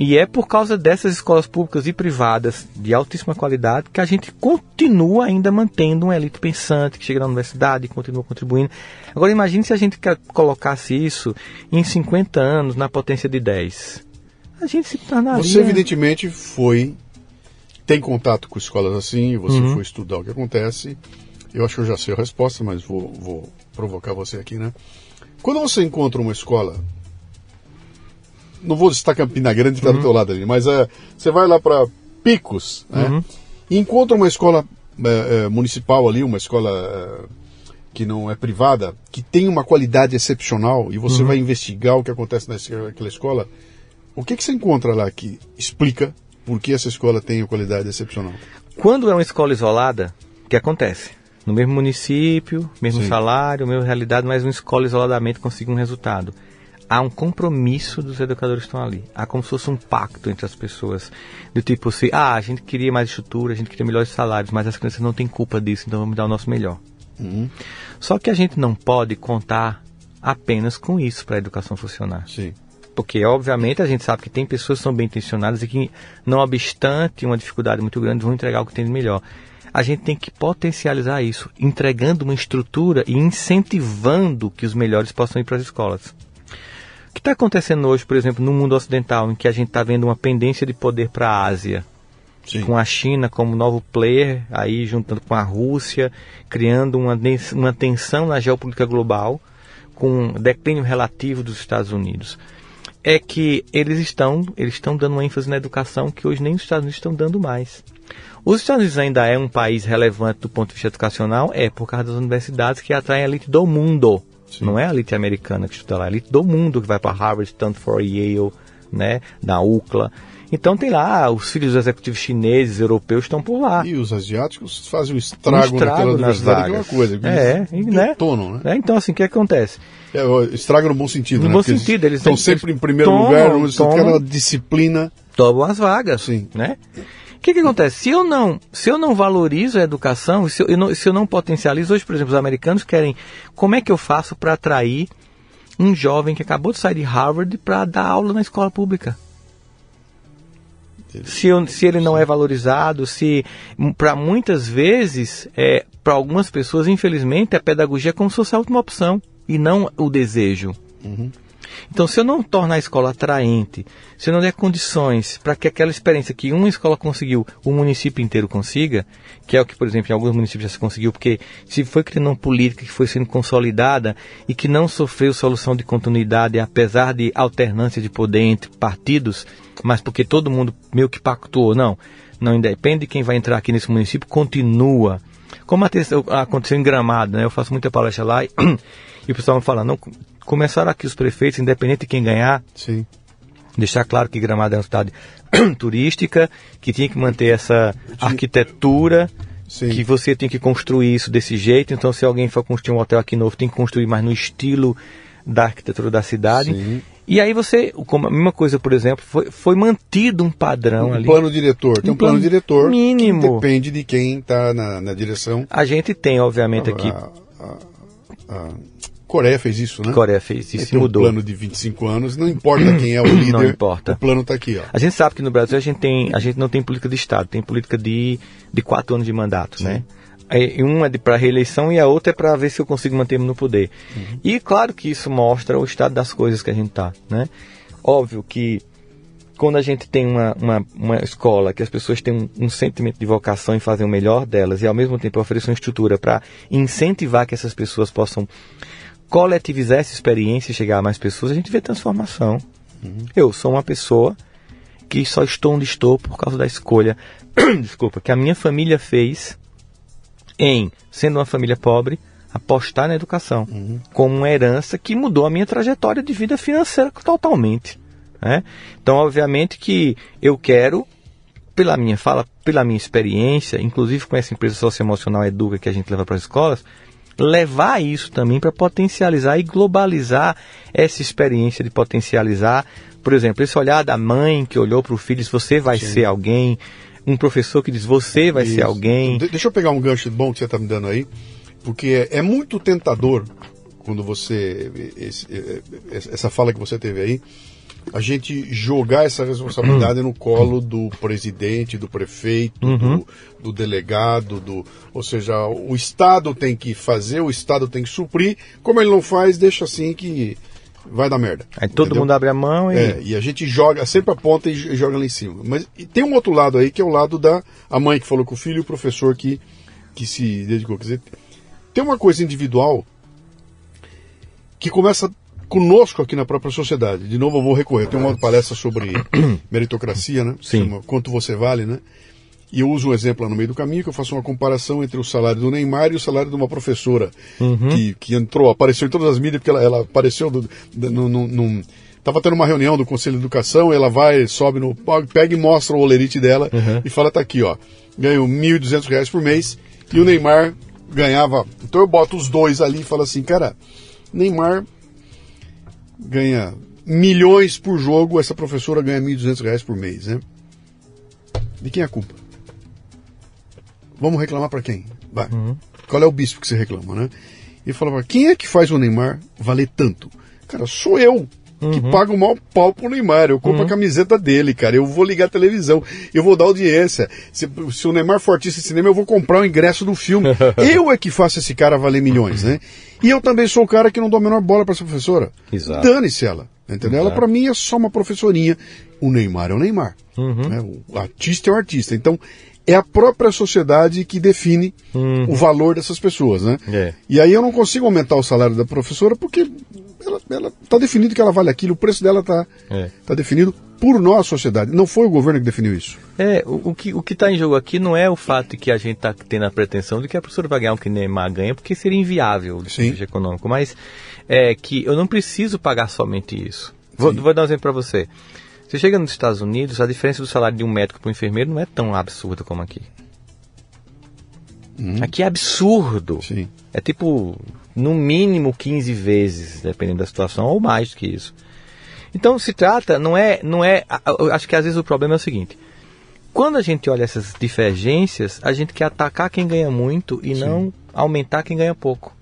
[0.00, 4.30] E é por causa dessas escolas públicas e privadas de altíssima qualidade que a gente
[4.30, 8.70] continua ainda mantendo uma elite pensante que chega na universidade e continua contribuindo.
[9.14, 11.34] Agora imagine se a gente ca- colocasse isso
[11.72, 14.06] em 50 anos na potência de 10.
[14.60, 15.42] A gente se tornaria...
[15.42, 16.94] Você, evidentemente, foi.
[17.86, 19.72] Tem contato com escolas assim, você Uhum.
[19.74, 20.96] foi estudar o que acontece.
[21.54, 24.72] Eu acho que eu já sei a resposta, mas vou, vou provocar você aqui, né?
[25.42, 26.76] Quando você encontra uma escola.
[28.62, 31.46] Não vou citar Campina Grande, que está do teu lado ali, mas é, você vai
[31.46, 31.86] lá para
[32.24, 33.08] Picos, né?
[33.08, 33.24] Uhum.
[33.70, 34.64] E encontra uma escola
[35.04, 40.16] é, é, municipal ali, uma escola é, que não é privada, que tem uma qualidade
[40.16, 43.48] excepcional, e você vai investigar o que acontece naquela escola.
[44.18, 46.12] O que, que você encontra lá que explica
[46.44, 48.32] por que essa escola tem uma qualidade excepcional?
[48.76, 50.12] Quando é uma escola isolada,
[50.44, 51.12] o que acontece?
[51.46, 53.06] No mesmo município, mesmo Sim.
[53.06, 56.34] salário, mesma realidade, mas uma escola isoladamente consegue um resultado.
[56.90, 59.04] Há um compromisso dos educadores que estão ali.
[59.14, 61.12] Há como se fosse um pacto entre as pessoas.
[61.54, 64.66] Do tipo assim, ah, a gente queria mais estrutura, a gente queria melhores salários, mas
[64.66, 66.80] as crianças não têm culpa disso, então vamos dar o nosso melhor.
[67.20, 67.48] Uhum.
[68.00, 69.80] Só que a gente não pode contar
[70.20, 72.28] apenas com isso para a educação funcionar.
[72.28, 72.52] Sim.
[72.98, 75.88] Porque, obviamente, a gente sabe que tem pessoas que são bem intencionadas e que,
[76.26, 79.22] não obstante uma dificuldade muito grande, vão entregar o que tem de melhor.
[79.72, 85.40] A gente tem que potencializar isso, entregando uma estrutura e incentivando que os melhores possam
[85.40, 86.12] ir para as escolas.
[87.08, 89.84] O que está acontecendo hoje, por exemplo, no mundo ocidental, em que a gente está
[89.84, 91.84] vendo uma pendência de poder para a Ásia,
[92.44, 92.62] Sim.
[92.62, 96.10] com a China como novo player, aí juntando com a Rússia,
[96.48, 97.16] criando uma,
[97.52, 99.40] uma tensão na geopolítica global,
[99.94, 102.36] com um declínio relativo dos Estados Unidos.
[103.02, 106.62] É que eles estão, eles estão dando uma ênfase na educação que hoje nem os
[106.62, 107.82] Estados Unidos estão dando mais.
[108.44, 111.86] Os Estados Unidos ainda é um país relevante do ponto de vista educacional, é por
[111.86, 114.22] causa das universidades que atraem a elite do mundo.
[114.46, 114.64] Sim.
[114.64, 116.98] Não é a elite americana que estuda lá, é a elite do mundo que vai
[116.98, 118.52] para Harvard, Stanford, Yale,
[118.90, 120.10] né, da UCLA.
[120.50, 123.84] Então tem lá, os filhos dos executivos chineses, europeus estão por lá.
[123.86, 125.56] E os asiáticos fazem um Um estrago,
[126.16, 126.86] nas que é uma vagas.
[126.88, 127.20] coisa.
[127.22, 128.08] É, e, né?
[128.08, 128.60] detonam, né?
[128.64, 129.78] É, então assim, o que acontece?
[130.14, 131.52] É, estraga no bom sentido, No né?
[131.54, 134.00] bom Porque sentido, eles estão sempre em primeiro tomam, lugar, eles têm tomam.
[134.00, 135.12] aquela disciplina.
[135.36, 136.48] Tomam as vagas, Sim.
[136.54, 136.76] né?
[137.36, 137.96] O que, que acontece?
[138.00, 141.12] Se eu não, se eu não valorizo a educação, se eu, eu não, se eu
[141.12, 143.14] não potencializo, hoje, por exemplo, os americanos querem,
[143.54, 145.08] como é que eu faço para atrair
[145.78, 149.16] um jovem que acabou de sair de Harvard para dar aula na escola pública?
[151.24, 153.44] Se, se ele não é valorizado, se
[153.96, 158.58] para muitas vezes, é, para algumas pessoas, infelizmente, a pedagogia é como se fosse a
[158.58, 160.74] última opção e não o desejo.
[161.04, 161.30] Uhum.
[161.90, 163.86] Então, se eu não tornar a escola atraente,
[164.16, 168.22] se eu não der condições para que aquela experiência que uma escola conseguiu, o município
[168.22, 169.06] inteiro consiga,
[169.46, 172.02] que é o que, por exemplo, em alguns municípios já se conseguiu, porque se foi
[172.02, 174.16] criando uma política que foi sendo consolidada
[174.48, 179.46] e que não sofreu solução de continuidade, apesar de alternância de poder entre partidos,
[179.84, 181.98] mas porque todo mundo meio que pactuou, não.
[182.40, 185.20] não independe de quem vai entrar aqui nesse município, continua.
[185.66, 187.44] Como aconteceu em Gramado, né?
[187.44, 188.50] Eu faço muita palestra lá e,
[189.28, 189.98] e o pessoal me fala, não,
[190.44, 193.04] começaram aqui os prefeitos, independente de quem ganhar, Sim.
[193.76, 195.12] deixar claro que Gramado é uma cidade
[195.78, 196.50] turística,
[196.80, 199.30] que tinha que manter essa arquitetura,
[199.68, 199.90] Sim.
[199.90, 201.92] que você tem que construir isso desse jeito.
[201.92, 204.96] Então, se alguém for construir um hotel aqui novo, tem que construir mais no estilo
[205.46, 206.72] da arquitetura da cidade.
[206.72, 207.02] Sim.
[207.28, 211.14] E aí você, como a mesma coisa, por exemplo, foi, foi mantido um padrão Um
[211.14, 211.24] ali.
[211.26, 212.00] plano diretor.
[212.00, 213.60] Tem um, Um plano, plano diretor mínimo.
[213.60, 215.66] depende de quem está na, na direção.
[215.68, 217.08] A gente tem, obviamente, aqui.
[217.08, 217.28] A,
[217.60, 217.78] a-
[218.48, 218.68] a
[219.26, 220.10] Coreia fez isso, né?
[220.10, 221.22] Coreia fez isso, tem um mudou.
[221.24, 224.12] plano de 25 anos, não importa quem é o líder, Não importa.
[224.12, 224.84] o plano está aqui, ó.
[224.90, 227.14] A gente sabe que no Brasil a gente, tem, a gente não tem política de
[227.14, 228.40] Estado, tem política de,
[228.72, 230.02] de quatro anos de mandato, né?
[230.48, 233.44] Aí, uma é para reeleição e a outra é para ver se eu consigo manter-me
[233.44, 233.90] no poder.
[234.42, 237.48] E claro que isso mostra o estado das coisas que a gente tá, né?
[238.02, 238.80] Óbvio que
[239.58, 243.18] quando a gente tem uma, uma, uma escola que as pessoas têm um, um sentimento
[243.18, 246.40] de vocação em fazer o melhor delas e ao mesmo tempo oferecer uma estrutura para
[246.70, 248.48] incentivar que essas pessoas possam
[249.28, 252.58] coletivizar essa experiência e chegar a mais pessoas, a gente vê transformação.
[253.36, 254.36] Eu sou uma pessoa
[255.08, 257.16] que só estou onde estou por causa da escolha,
[257.80, 259.58] desculpa, que a minha família fez
[260.58, 262.18] em, sendo uma família pobre,
[262.52, 263.66] apostar na educação
[264.12, 267.98] como uma herança que mudou a minha trajetória de vida financeira totalmente.
[268.40, 268.64] né?
[269.02, 271.06] Então, obviamente que eu quero,
[271.74, 276.10] pela minha fala, pela minha experiência, inclusive com essa empresa socioemocional Educa que a gente
[276.10, 276.84] leva para as escolas,
[277.38, 280.56] levar isso também para potencializar e globalizar
[280.92, 282.84] essa experiência de potencializar,
[283.22, 285.98] por exemplo, esse olhar da mãe que olhou para o filho e disse, você vai
[285.98, 286.78] ser alguém,
[287.30, 288.84] um professor que diz, você vai ser Isso.
[288.86, 289.38] alguém.
[289.38, 291.26] De- deixa eu pegar um gancho bom que você está me dando aí,
[291.84, 293.44] porque é, é muito tentador
[293.98, 294.90] quando você.
[295.16, 295.80] esse- é,
[296.10, 297.40] é, essa fala que você teve aí,
[298.12, 303.26] a gente jogar essa responsabilidade no colo do presidente, do prefeito, do,
[303.64, 304.84] do delegado, do.
[305.12, 308.56] Ou seja, o Estado tem que fazer, o Estado tem que suprir.
[308.82, 310.56] Como ele não faz, deixa assim que
[311.06, 311.66] vai dar merda.
[311.76, 312.22] Aí todo entendeu?
[312.22, 312.96] mundo abre a mão e...
[312.96, 315.62] É, e a gente joga, sempre aponta e joga lá em cima.
[315.64, 318.44] Mas tem um outro lado aí, que é o lado da a mãe que falou
[318.44, 319.60] com o filho e o professor que,
[320.14, 320.96] que se dedicou.
[320.98, 321.22] Quer dizer,
[321.94, 323.04] tem uma coisa individual
[324.78, 325.30] que começa
[325.68, 327.28] conosco aqui na própria sociedade.
[327.28, 328.06] De novo, eu vou recorrer.
[328.06, 329.12] Tem uma palestra sobre
[329.70, 330.54] meritocracia, né?
[330.62, 330.84] Sim.
[330.84, 331.98] Chama Quanto Você Vale, né?
[332.70, 335.02] E eu uso um exemplo lá no meio do caminho, que eu faço uma comparação
[335.02, 337.30] entre o salário do Neymar e o salário de uma professora
[337.88, 340.68] que, que entrou, apareceu em todas as mídias, porque ela, ela apareceu do,
[342.22, 344.94] Tava tendo uma reunião do Conselho de Educação, ela vai, sobe no
[345.32, 346.70] pega e mostra o olerite dela
[347.02, 347.74] e fala, tá aqui, ó,
[348.18, 349.78] ganho 1.200 reais por mês
[350.12, 350.74] e o Neymar
[351.10, 351.64] ganhava...
[351.82, 353.74] Então eu boto os dois ali e falo assim, cara,
[354.30, 354.84] Neymar
[356.18, 356.74] ganha
[357.06, 360.38] milhões por jogo, essa professora ganha 1.200 reais por mês, né?
[361.80, 362.34] De quem é a culpa?
[364.20, 365.04] Vamos reclamar para quem?
[365.32, 365.48] Vai.
[366.08, 367.30] Qual é o bispo que você reclama, né?
[367.86, 370.30] E falava, quem é que faz o Neymar valer tanto?
[370.66, 371.48] Cara, sou eu
[371.92, 373.50] que pago o maior pau pro Neymar.
[373.50, 374.96] Eu compro a camiseta dele, cara.
[374.96, 376.02] Eu vou ligar a televisão,
[376.34, 377.28] eu vou dar audiência.
[377.52, 380.48] Se, se o Neymar for artista de cinema, eu vou comprar o ingresso do filme.
[380.76, 382.80] eu é que faço esse cara valer milhões, né?
[383.22, 385.52] E eu também sou o cara que não dou a menor bola pra essa professora.
[385.72, 386.06] Exato.
[386.06, 386.68] Dane-se ela.
[386.88, 387.20] Entendeu?
[387.20, 387.40] Ela Exato.
[387.40, 388.76] pra mim é só uma professorinha.
[389.20, 390.16] O Neymar é o Neymar.
[390.36, 390.68] Uhum.
[390.68, 390.80] né?
[391.08, 392.14] O artista é o artista.
[392.14, 392.38] Então,
[392.88, 394.94] é a própria sociedade que define
[395.46, 396.78] o valor dessas pessoas, né?
[396.88, 396.94] Uhum.
[396.94, 397.14] É.
[397.28, 399.70] E aí eu não consigo aumentar o salário da professora porque
[400.26, 403.10] ela, ela tá definido que ela vale aquilo, o preço dela tá, É.
[403.26, 404.90] tá definido por nós, sociedade.
[404.94, 406.16] Não foi o governo que definiu isso.
[406.38, 408.90] É, o, o que o está em jogo aqui não é o fato de que
[408.90, 411.52] a gente está tendo a pretensão de que a professora vai ganhar o que Neymar
[411.52, 413.14] ganha, porque seria inviável do Sim.
[413.20, 413.94] econômico, mas
[414.48, 416.94] é que eu não preciso pagar somente isso.
[417.16, 418.28] Vou, vou dar um exemplo para você.
[418.88, 421.70] Você chega nos Estados Unidos, a diferença do salário de um médico para um enfermeiro
[421.70, 423.02] não é tão absurda como aqui.
[425.20, 426.40] Aqui é absurdo.
[426.42, 426.68] Sim.
[426.92, 427.54] É tipo,
[427.94, 431.54] no mínimo 15 vezes, dependendo da situação, ou mais do que isso.
[432.34, 434.04] Então se trata, não é, não é,
[434.52, 435.78] acho que às vezes o problema é o seguinte.
[436.52, 440.92] Quando a gente olha essas divergências, a gente quer atacar quem ganha muito e não
[441.12, 442.34] aumentar quem ganha pouco.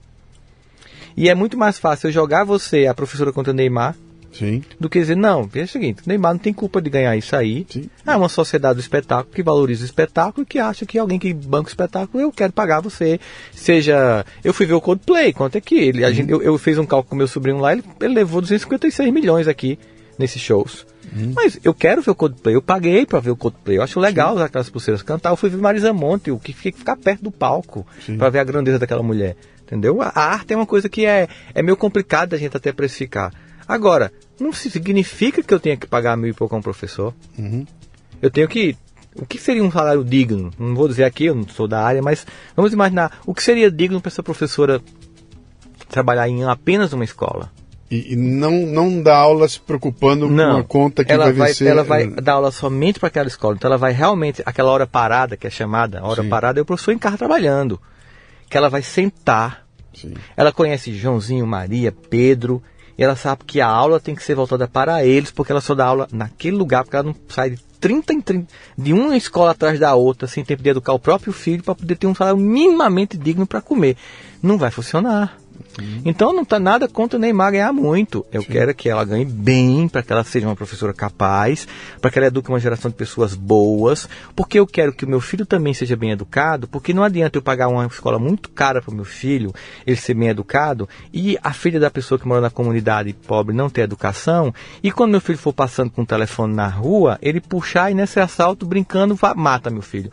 [1.17, 3.97] E é muito mais fácil eu jogar você, a professora contra o Neymar,
[4.39, 4.63] Sim.
[4.79, 7.67] do que dizer, não, é o seguinte, Neymar não tem culpa de ganhar isso aí.
[7.69, 7.89] Sim.
[8.07, 11.33] É uma sociedade do espetáculo que valoriza o espetáculo e que acha que alguém que
[11.33, 13.19] banca o espetáculo, eu quero pagar você.
[13.53, 16.79] Seja, eu fui ver o Coldplay, quanto é que ele, a gente, eu, eu fiz
[16.79, 19.79] um cálculo com meu sobrinho lá, ele, ele levou 256 milhões aqui
[20.19, 20.87] nesses shows.
[21.35, 24.35] Mas eu quero ver o Coldplay, eu paguei pra ver o Coldplay, eu acho legal
[24.35, 25.31] usar aquelas pulseiras cantar.
[25.31, 28.19] Eu fui ver Marisa Monte, o que fica ficar perto do palco Sim.
[28.19, 29.37] pra ver a grandeza daquela mulher.
[29.63, 30.03] Entendeu?
[30.03, 33.33] A, a arte é uma coisa que é, é meio complicado da gente até precificar.
[33.69, 37.15] Agora, não significa que eu tenha que pagar mil e pouco a um professor.
[37.39, 37.67] Uhum.
[38.23, 38.77] Eu tenho que
[39.15, 40.53] o que seria um salário digno?
[40.59, 43.71] Não vou dizer aqui, eu não sou da área, mas vamos imaginar o que seria
[43.71, 44.81] digno para essa professora
[45.89, 47.51] trabalhar em apenas uma escola.
[47.91, 51.33] E, e não, não dá aula se preocupando Não, com a conta que ela vai
[51.33, 51.69] vai, vencer.
[51.69, 53.55] ela vai dar aula somente para aquela escola.
[53.55, 56.29] Então ela vai realmente, aquela hora parada, que é chamada hora Sim.
[56.29, 57.81] parada, é o professor em casa trabalhando.
[58.51, 60.15] Que ela vai sentar, Sim.
[60.37, 62.61] ela conhece Joãozinho, Maria, Pedro,
[62.99, 65.75] e ela sabe que a aula tem que ser voltada para eles, porque ela só
[65.75, 69.51] dá aula naquele lugar, porque ela não sai de 30 em 30, de uma escola
[69.51, 72.39] atrás da outra, sem tempo de educar o próprio filho, para poder ter um salário
[72.39, 73.97] minimamente digno para comer.
[74.43, 75.37] Não vai funcionar.
[76.05, 78.25] Então não está nada contra o Neymar ganhar muito.
[78.33, 81.67] Eu quero que ela ganhe bem, para que ela seja uma professora capaz,
[82.01, 85.21] para que ela eduque uma geração de pessoas boas, porque eu quero que o meu
[85.21, 88.93] filho também seja bem educado, porque não adianta eu pagar uma escola muito cara para
[88.93, 89.53] o meu filho,
[89.87, 93.69] ele ser bem educado, e a filha da pessoa que mora na comunidade pobre não
[93.69, 94.53] ter educação,
[94.83, 98.21] e quando meu filho for passando com o telefone na rua, ele puxar e nesse
[98.21, 100.11] assalto brincando, mata meu filho.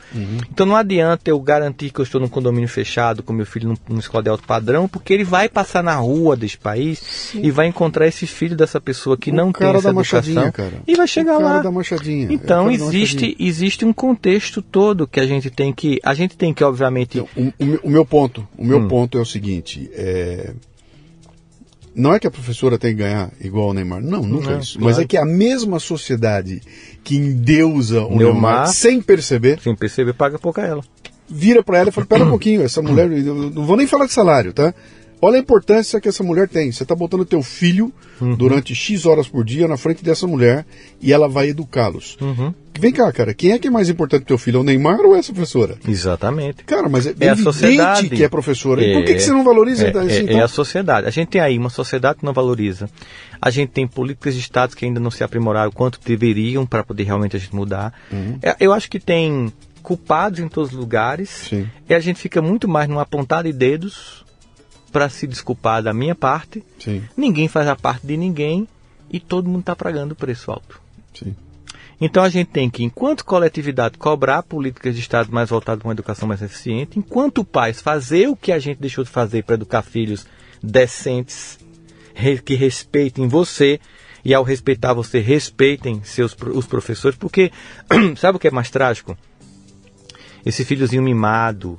[0.50, 3.76] Então não adianta eu garantir que eu estou num condomínio fechado com meu filho num,
[3.88, 7.68] numa escola de alto padrão, porque ele vai passar na rua desse país e vai
[7.68, 10.74] encontrar esse filho dessa pessoa que O não cara tem essa educação cara.
[10.88, 11.62] e vai chegar lá.
[11.64, 16.54] É Então existe existe um contexto todo que a gente tem que a gente tem
[16.54, 17.28] que obviamente o,
[17.60, 18.88] o meu- o meu ponto, o meu Hum.
[18.88, 20.54] ponto é o seguinte, é,
[21.96, 24.60] não é que a professora tem que ganhar igual o Neymar, não, nunca Não, é
[24.62, 24.74] isso.
[24.80, 24.86] claro.
[24.86, 26.62] Mas é que a mesma sociedade
[27.04, 30.84] que endeusa o Neymar- Neymar, sem perceber, sem perceber paga pouco a ela.
[31.30, 34.14] vira para ela e fala: Pera um pouquinho, essa mulher, não vou nem falar de
[34.14, 34.74] salário, tá?
[35.26, 36.72] Olha a importância que essa mulher tem.
[36.72, 38.36] Você está botando teu filho Uhum.
[38.36, 40.66] durante X horas por dia na frente dessa mulher
[41.02, 42.16] e ela vai educá-los.
[42.22, 42.54] Uhum.
[42.80, 44.58] Vem cá, cara, quem é que é mais importante teu filho?
[44.58, 45.78] É o Neymar ou essa professora?
[45.88, 46.64] Exatamente.
[46.64, 48.10] Cara, mas é, É a evidente sociedade.
[48.10, 48.84] que é professora.
[48.84, 50.44] E por que, É, que você não valoriza é, então, é, assim, é então?
[50.44, 51.08] a sociedade.
[51.08, 52.90] A gente tem aí uma sociedade que não valoriza.
[53.42, 57.04] A gente tem políticas de Estado que ainda não se aprimoraram quanto deveriam para poder
[57.04, 57.94] realmente a gente mudar.
[58.12, 58.38] Uhum.
[58.42, 59.52] É, eu acho que tem
[59.82, 61.30] culpados em todos os lugares.
[61.30, 61.68] Sim.
[61.90, 64.23] E a gente fica muito mais numa apontada de dedos
[64.94, 66.64] para se desculpar da minha parte.
[66.80, 68.68] Sim, Ninguém faz a parte de ninguém
[69.12, 70.80] e todo mundo está pagando preço alto.
[71.14, 71.36] sim.
[72.02, 75.94] Então a gente tem que, enquanto coletividade, cobrar políticas de Estado mais voltadas para uma
[75.94, 79.82] educação mais eficiente, enquanto pais, fazer o que a gente deixou de fazer para educar
[79.82, 80.26] filhos
[80.62, 81.58] decentes,
[82.44, 83.80] que respeitem você,
[84.26, 87.52] e ao respeitar você, respeitem seus, os professores, porque
[88.18, 89.18] sabe o que é mais trágico?
[90.46, 91.78] Esse filhozinho mimado,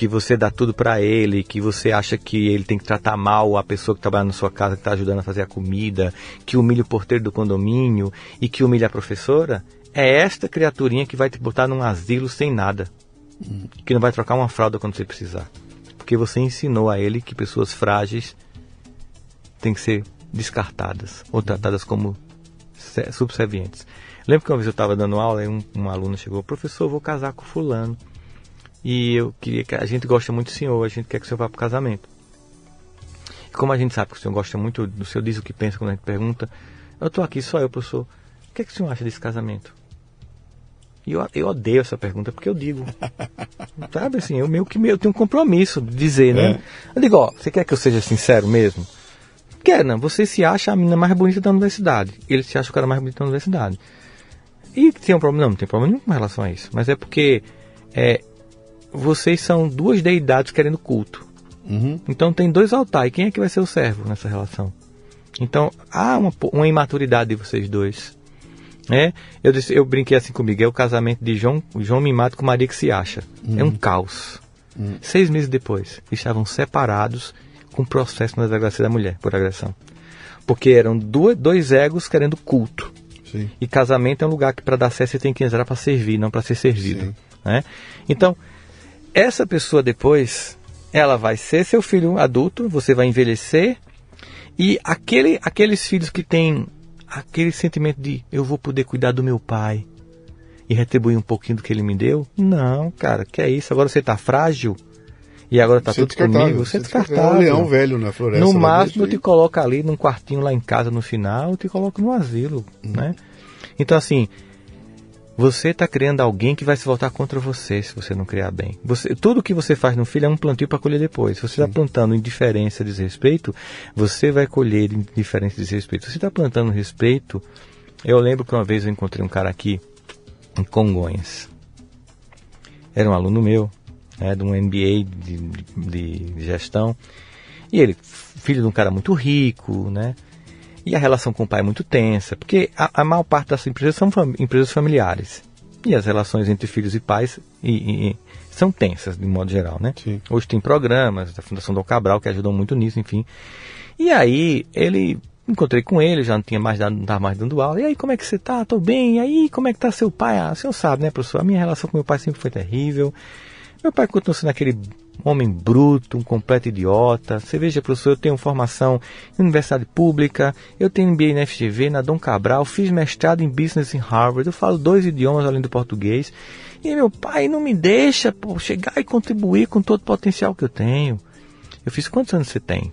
[0.00, 3.58] que você dá tudo para ele, que você acha que ele tem que tratar mal
[3.58, 6.14] a pessoa que trabalha na sua casa, que está ajudando a fazer a comida,
[6.46, 8.10] que humilha o porteiro do condomínio
[8.40, 9.62] e que humilha a professora,
[9.92, 12.88] é esta criaturinha que vai te botar num asilo sem nada,
[13.84, 15.50] que não vai trocar uma fralda quando você precisar,
[15.98, 18.34] porque você ensinou a ele que pessoas frágeis
[19.60, 20.02] têm que ser
[20.32, 22.16] descartadas ou tratadas como
[22.72, 23.86] se- subservientes.
[24.26, 27.02] Lembro que uma vez eu estava dando aula e um, um aluno chegou, professor, vou
[27.02, 27.98] casar com fulano.
[28.82, 31.28] E eu queria que a gente gosta muito do senhor, a gente quer que o
[31.28, 32.08] senhor vá para o casamento.
[33.48, 35.52] E como a gente sabe que o senhor gosta muito do senhor diz o que
[35.52, 36.48] pensa quando a gente pergunta,
[37.00, 38.02] eu estou aqui só eu, professor.
[38.02, 39.74] O que é que o senhor acha desse casamento?
[41.06, 42.84] E eu, eu odeio essa pergunta porque eu digo.
[43.92, 46.52] sabe assim, eu meio que eu tenho um compromisso de dizer, né?
[46.52, 46.60] É.
[46.94, 48.86] Eu digo, ó, você quer que eu seja sincero mesmo?
[49.62, 49.98] Quer, não.
[49.98, 52.12] Você se acha a menina mais bonita da universidade.
[52.28, 53.78] Ele se acha o cara mais bonito da universidade.
[54.74, 55.44] E tem um problema?
[55.44, 56.70] Não, não tem problema nenhum com relação a isso.
[56.72, 57.42] Mas é porque
[57.94, 58.22] é,
[58.92, 61.24] vocês são duas deidades querendo culto.
[61.68, 62.00] Uhum.
[62.08, 63.12] Então tem dois altares.
[63.12, 64.72] Quem é que vai ser o servo nessa relação?
[65.40, 68.16] Então há uma, uma imaturidade de vocês dois.
[68.88, 69.12] né?
[69.42, 70.62] Eu, disse- eu brinquei assim comigo.
[70.62, 73.22] É o casamento de João, João Mimado com Maria que se acha.
[73.56, 74.40] É um caos.
[75.02, 77.34] Seis meses depois, estavam separados
[77.72, 79.74] com processo na delegacia da mulher por agressão.
[80.46, 82.90] Porque eram duas, dois egos querendo culto.
[83.30, 83.48] Sim.
[83.60, 86.18] E casamento é um lugar que para dar certo você tem que entrar para servir,
[86.18, 87.14] não para ser servido.
[87.44, 87.62] Né?
[88.08, 88.34] Então,
[89.14, 90.58] essa pessoa depois,
[90.92, 93.76] ela vai ser seu filho adulto, você vai envelhecer,
[94.58, 96.66] e aquele, aqueles filhos que têm
[97.06, 99.84] aquele sentimento de eu vou poder cuidar do meu pai
[100.68, 103.72] e retribuir um pouquinho do que ele me deu, não, cara, que é isso?
[103.72, 104.76] Agora você está frágil
[105.50, 107.24] e agora está Você é tudo comigo, você é é descartável.
[107.24, 108.44] É um leão velho na floresta.
[108.44, 111.68] No lá máximo, te coloco ali num quartinho lá em casa no final, eu te
[111.68, 113.16] coloco no asilo, né?
[113.76, 114.28] Então, assim,
[115.40, 118.78] você está criando alguém que vai se voltar contra você se você não criar bem.
[118.84, 121.38] Você, tudo que você faz no filho é um plantio para colher depois.
[121.38, 123.54] Se você está plantando indiferença, desrespeito,
[123.96, 126.04] você vai colher indiferença e desrespeito.
[126.04, 127.42] Se você está plantando respeito,
[128.04, 129.80] eu lembro que uma vez eu encontrei um cara aqui
[130.58, 131.48] em Congonhas.
[132.94, 133.70] Era um aluno meu,
[134.18, 135.36] né, de um MBA de,
[135.76, 136.94] de- de gestão.
[137.72, 140.14] E ele, filho de um cara muito rico, né?
[140.84, 143.66] E a relação com o pai é muito tensa, porque a, a maior parte das
[143.66, 145.42] empresas são fam- empresas familiares.
[145.84, 148.16] E as relações entre filhos e pais e, e,
[148.50, 149.94] são tensas, de modo geral, né?
[150.02, 150.20] Sim.
[150.28, 153.24] Hoje tem programas da Fundação Dom Cabral que ajudam muito nisso, enfim.
[153.98, 157.60] E aí, ele encontrei com ele, já não tinha mais dado, não estava mais dando
[157.60, 157.80] aula.
[157.80, 158.64] E aí, como é que você tá?
[158.64, 159.16] Tô bem.
[159.16, 160.38] E aí, como é que tá seu pai?
[160.38, 161.40] Ah, o senhor sabe, né, professor?
[161.40, 163.12] A minha relação com meu pai sempre foi terrível.
[163.82, 164.78] Meu pai continua sendo aquele
[165.24, 167.38] homem bruto, um completo idiota.
[167.38, 169.00] Você veja, professor, eu tenho formação
[169.38, 173.94] em universidade pública, eu tenho MBA na FGV, na Dom Cabral, fiz mestrado em Business
[173.94, 176.32] em Harvard, eu falo dois idiomas além do português.
[176.82, 180.64] E meu pai não me deixa pô, chegar e contribuir com todo o potencial que
[180.64, 181.18] eu tenho.
[181.84, 182.92] Eu fiz quantos anos você tem?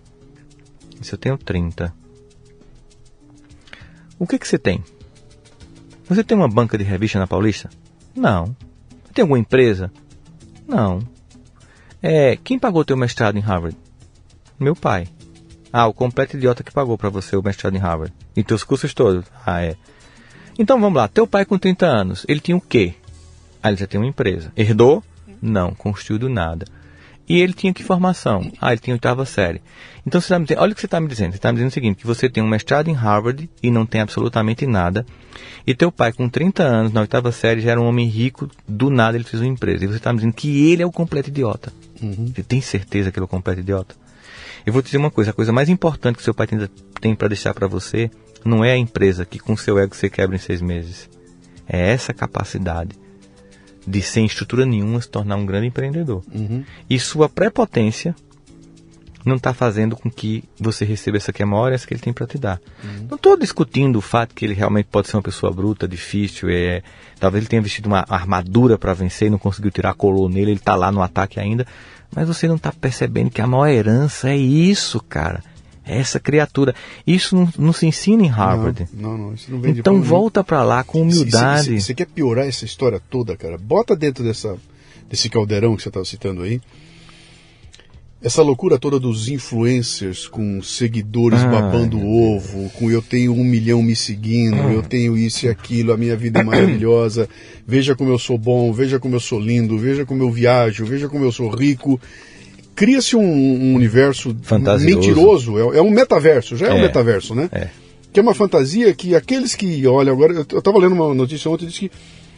[1.02, 1.94] Se eu tenho 30.
[4.20, 4.84] O que, que você tem?
[6.10, 7.70] Você tem uma banca de revista na Paulista?
[8.16, 8.56] Não.
[9.14, 9.92] Tem alguma empresa?
[10.68, 11.00] Não.
[12.02, 13.78] É, quem pagou teu mestrado em Harvard?
[14.60, 15.08] Meu pai.
[15.72, 18.14] Ah, o completo idiota que pagou para você o mestrado em Harvard.
[18.36, 19.26] E teus cursos todos?
[19.46, 19.76] Ah, é.
[20.58, 22.96] Então vamos lá, teu pai com 30 anos, ele tinha o quê?
[23.62, 24.52] Ah, ele já tem uma empresa.
[24.56, 25.04] Herdou?
[25.42, 26.66] Não, construiu do nada.
[27.28, 28.50] E ele tinha que formação?
[28.62, 29.62] Ah, ele tinha oitava série.
[30.06, 31.32] Então, você tá me dizendo, olha o que você está me dizendo.
[31.32, 33.86] Você está me dizendo o seguinte, que você tem um mestrado em Harvard e não
[33.86, 35.06] tem absolutamente nada.
[35.66, 38.90] E teu pai, com 30 anos, na oitava série, já era um homem rico, do
[38.90, 39.84] nada ele fez uma empresa.
[39.84, 41.74] E você está me dizendo que ele é o completo idiota.
[42.02, 42.32] Uhum.
[42.34, 43.96] Você tem certeza que ele é o completo idiota?
[44.66, 46.60] Eu vou te dizer uma coisa, a coisa mais importante que seu pai tem,
[47.02, 48.10] tem para deixar para você
[48.46, 51.10] não é a empresa que com seu ego você quebra em seis meses.
[51.68, 52.98] É essa capacidade
[53.88, 56.22] de sem estrutura nenhuma se tornar um grande empreendedor.
[56.34, 56.64] Uhum.
[56.90, 58.14] E sua prepotência
[59.24, 62.38] não está fazendo com que você receba essa que é que ele tem para te
[62.38, 62.62] dar.
[63.10, 66.82] Não estou discutindo o fato que ele realmente pode ser uma pessoa bruta, difícil, é,
[67.20, 70.52] talvez ele tenha vestido uma armadura para vencer e não conseguiu tirar a colô nele,
[70.52, 71.68] ele está lá no ataque ainda,
[72.16, 75.44] mas você não está percebendo que a maior herança é isso, cara.
[75.88, 76.76] Essa criatura.
[77.06, 78.88] Isso não, não se ensina em Harvard.
[78.94, 81.80] Não, não, isso não vem de Então volta para lá com humildade.
[81.80, 83.58] Você quer piorar essa história toda, cara?
[83.58, 84.58] Bota dentro dessa,
[85.10, 86.62] desse caldeirão que você estava citando aí.
[88.20, 93.84] Essa loucura toda dos influencers com seguidores Ai, babando ovo, com eu tenho um milhão
[93.84, 97.30] me seguindo, eu tenho isso e aquilo, a minha vida é maravilhosa,
[97.66, 101.08] veja como eu sou bom, veja como eu sou lindo, veja como eu viajo, veja
[101.08, 102.02] como eu sou rico.
[102.78, 104.86] Cria-se um, um universo Fantasioso.
[104.96, 106.82] mentiroso, é, é um metaverso, já é, um É.
[106.84, 107.50] metaverso, né?
[107.52, 107.68] É.
[108.14, 111.66] que é uma fantasia que aqueles que, olha, agora eu estava lendo uma notícia ontem
[111.68, 111.92] diz que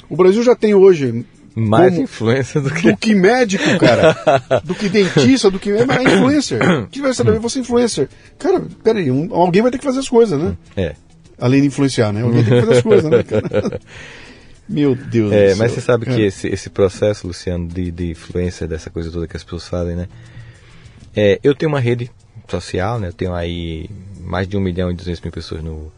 [0.10, 1.24] o Brasil já tem hoje
[1.56, 2.91] Mais como- influência do que.
[2.91, 4.16] do que médico, cara,
[4.64, 6.60] do que dentista, do que é é influencer.
[6.90, 8.10] Que vai saber você é influencer.
[8.38, 10.56] Cara, peraí, um, alguém vai ter que fazer as coisas, né?
[10.76, 10.95] É.
[11.38, 12.24] Além de influenciar, né?
[12.24, 13.80] Alguém tem que fazer as coisas, né, cara?
[14.69, 15.79] Meu Deus É, do mas céu.
[15.79, 16.25] você sabe que É.
[16.27, 20.07] esse, esse processo, Luciano, de, de influência dessa coisa toda que as pessoas fazem, né?
[21.15, 22.11] É, eu tenho uma rede
[22.47, 23.07] social, né?
[23.07, 23.89] Eu tenho aí
[24.21, 25.91] mais de 1 milhão e 200 mil pessoas no,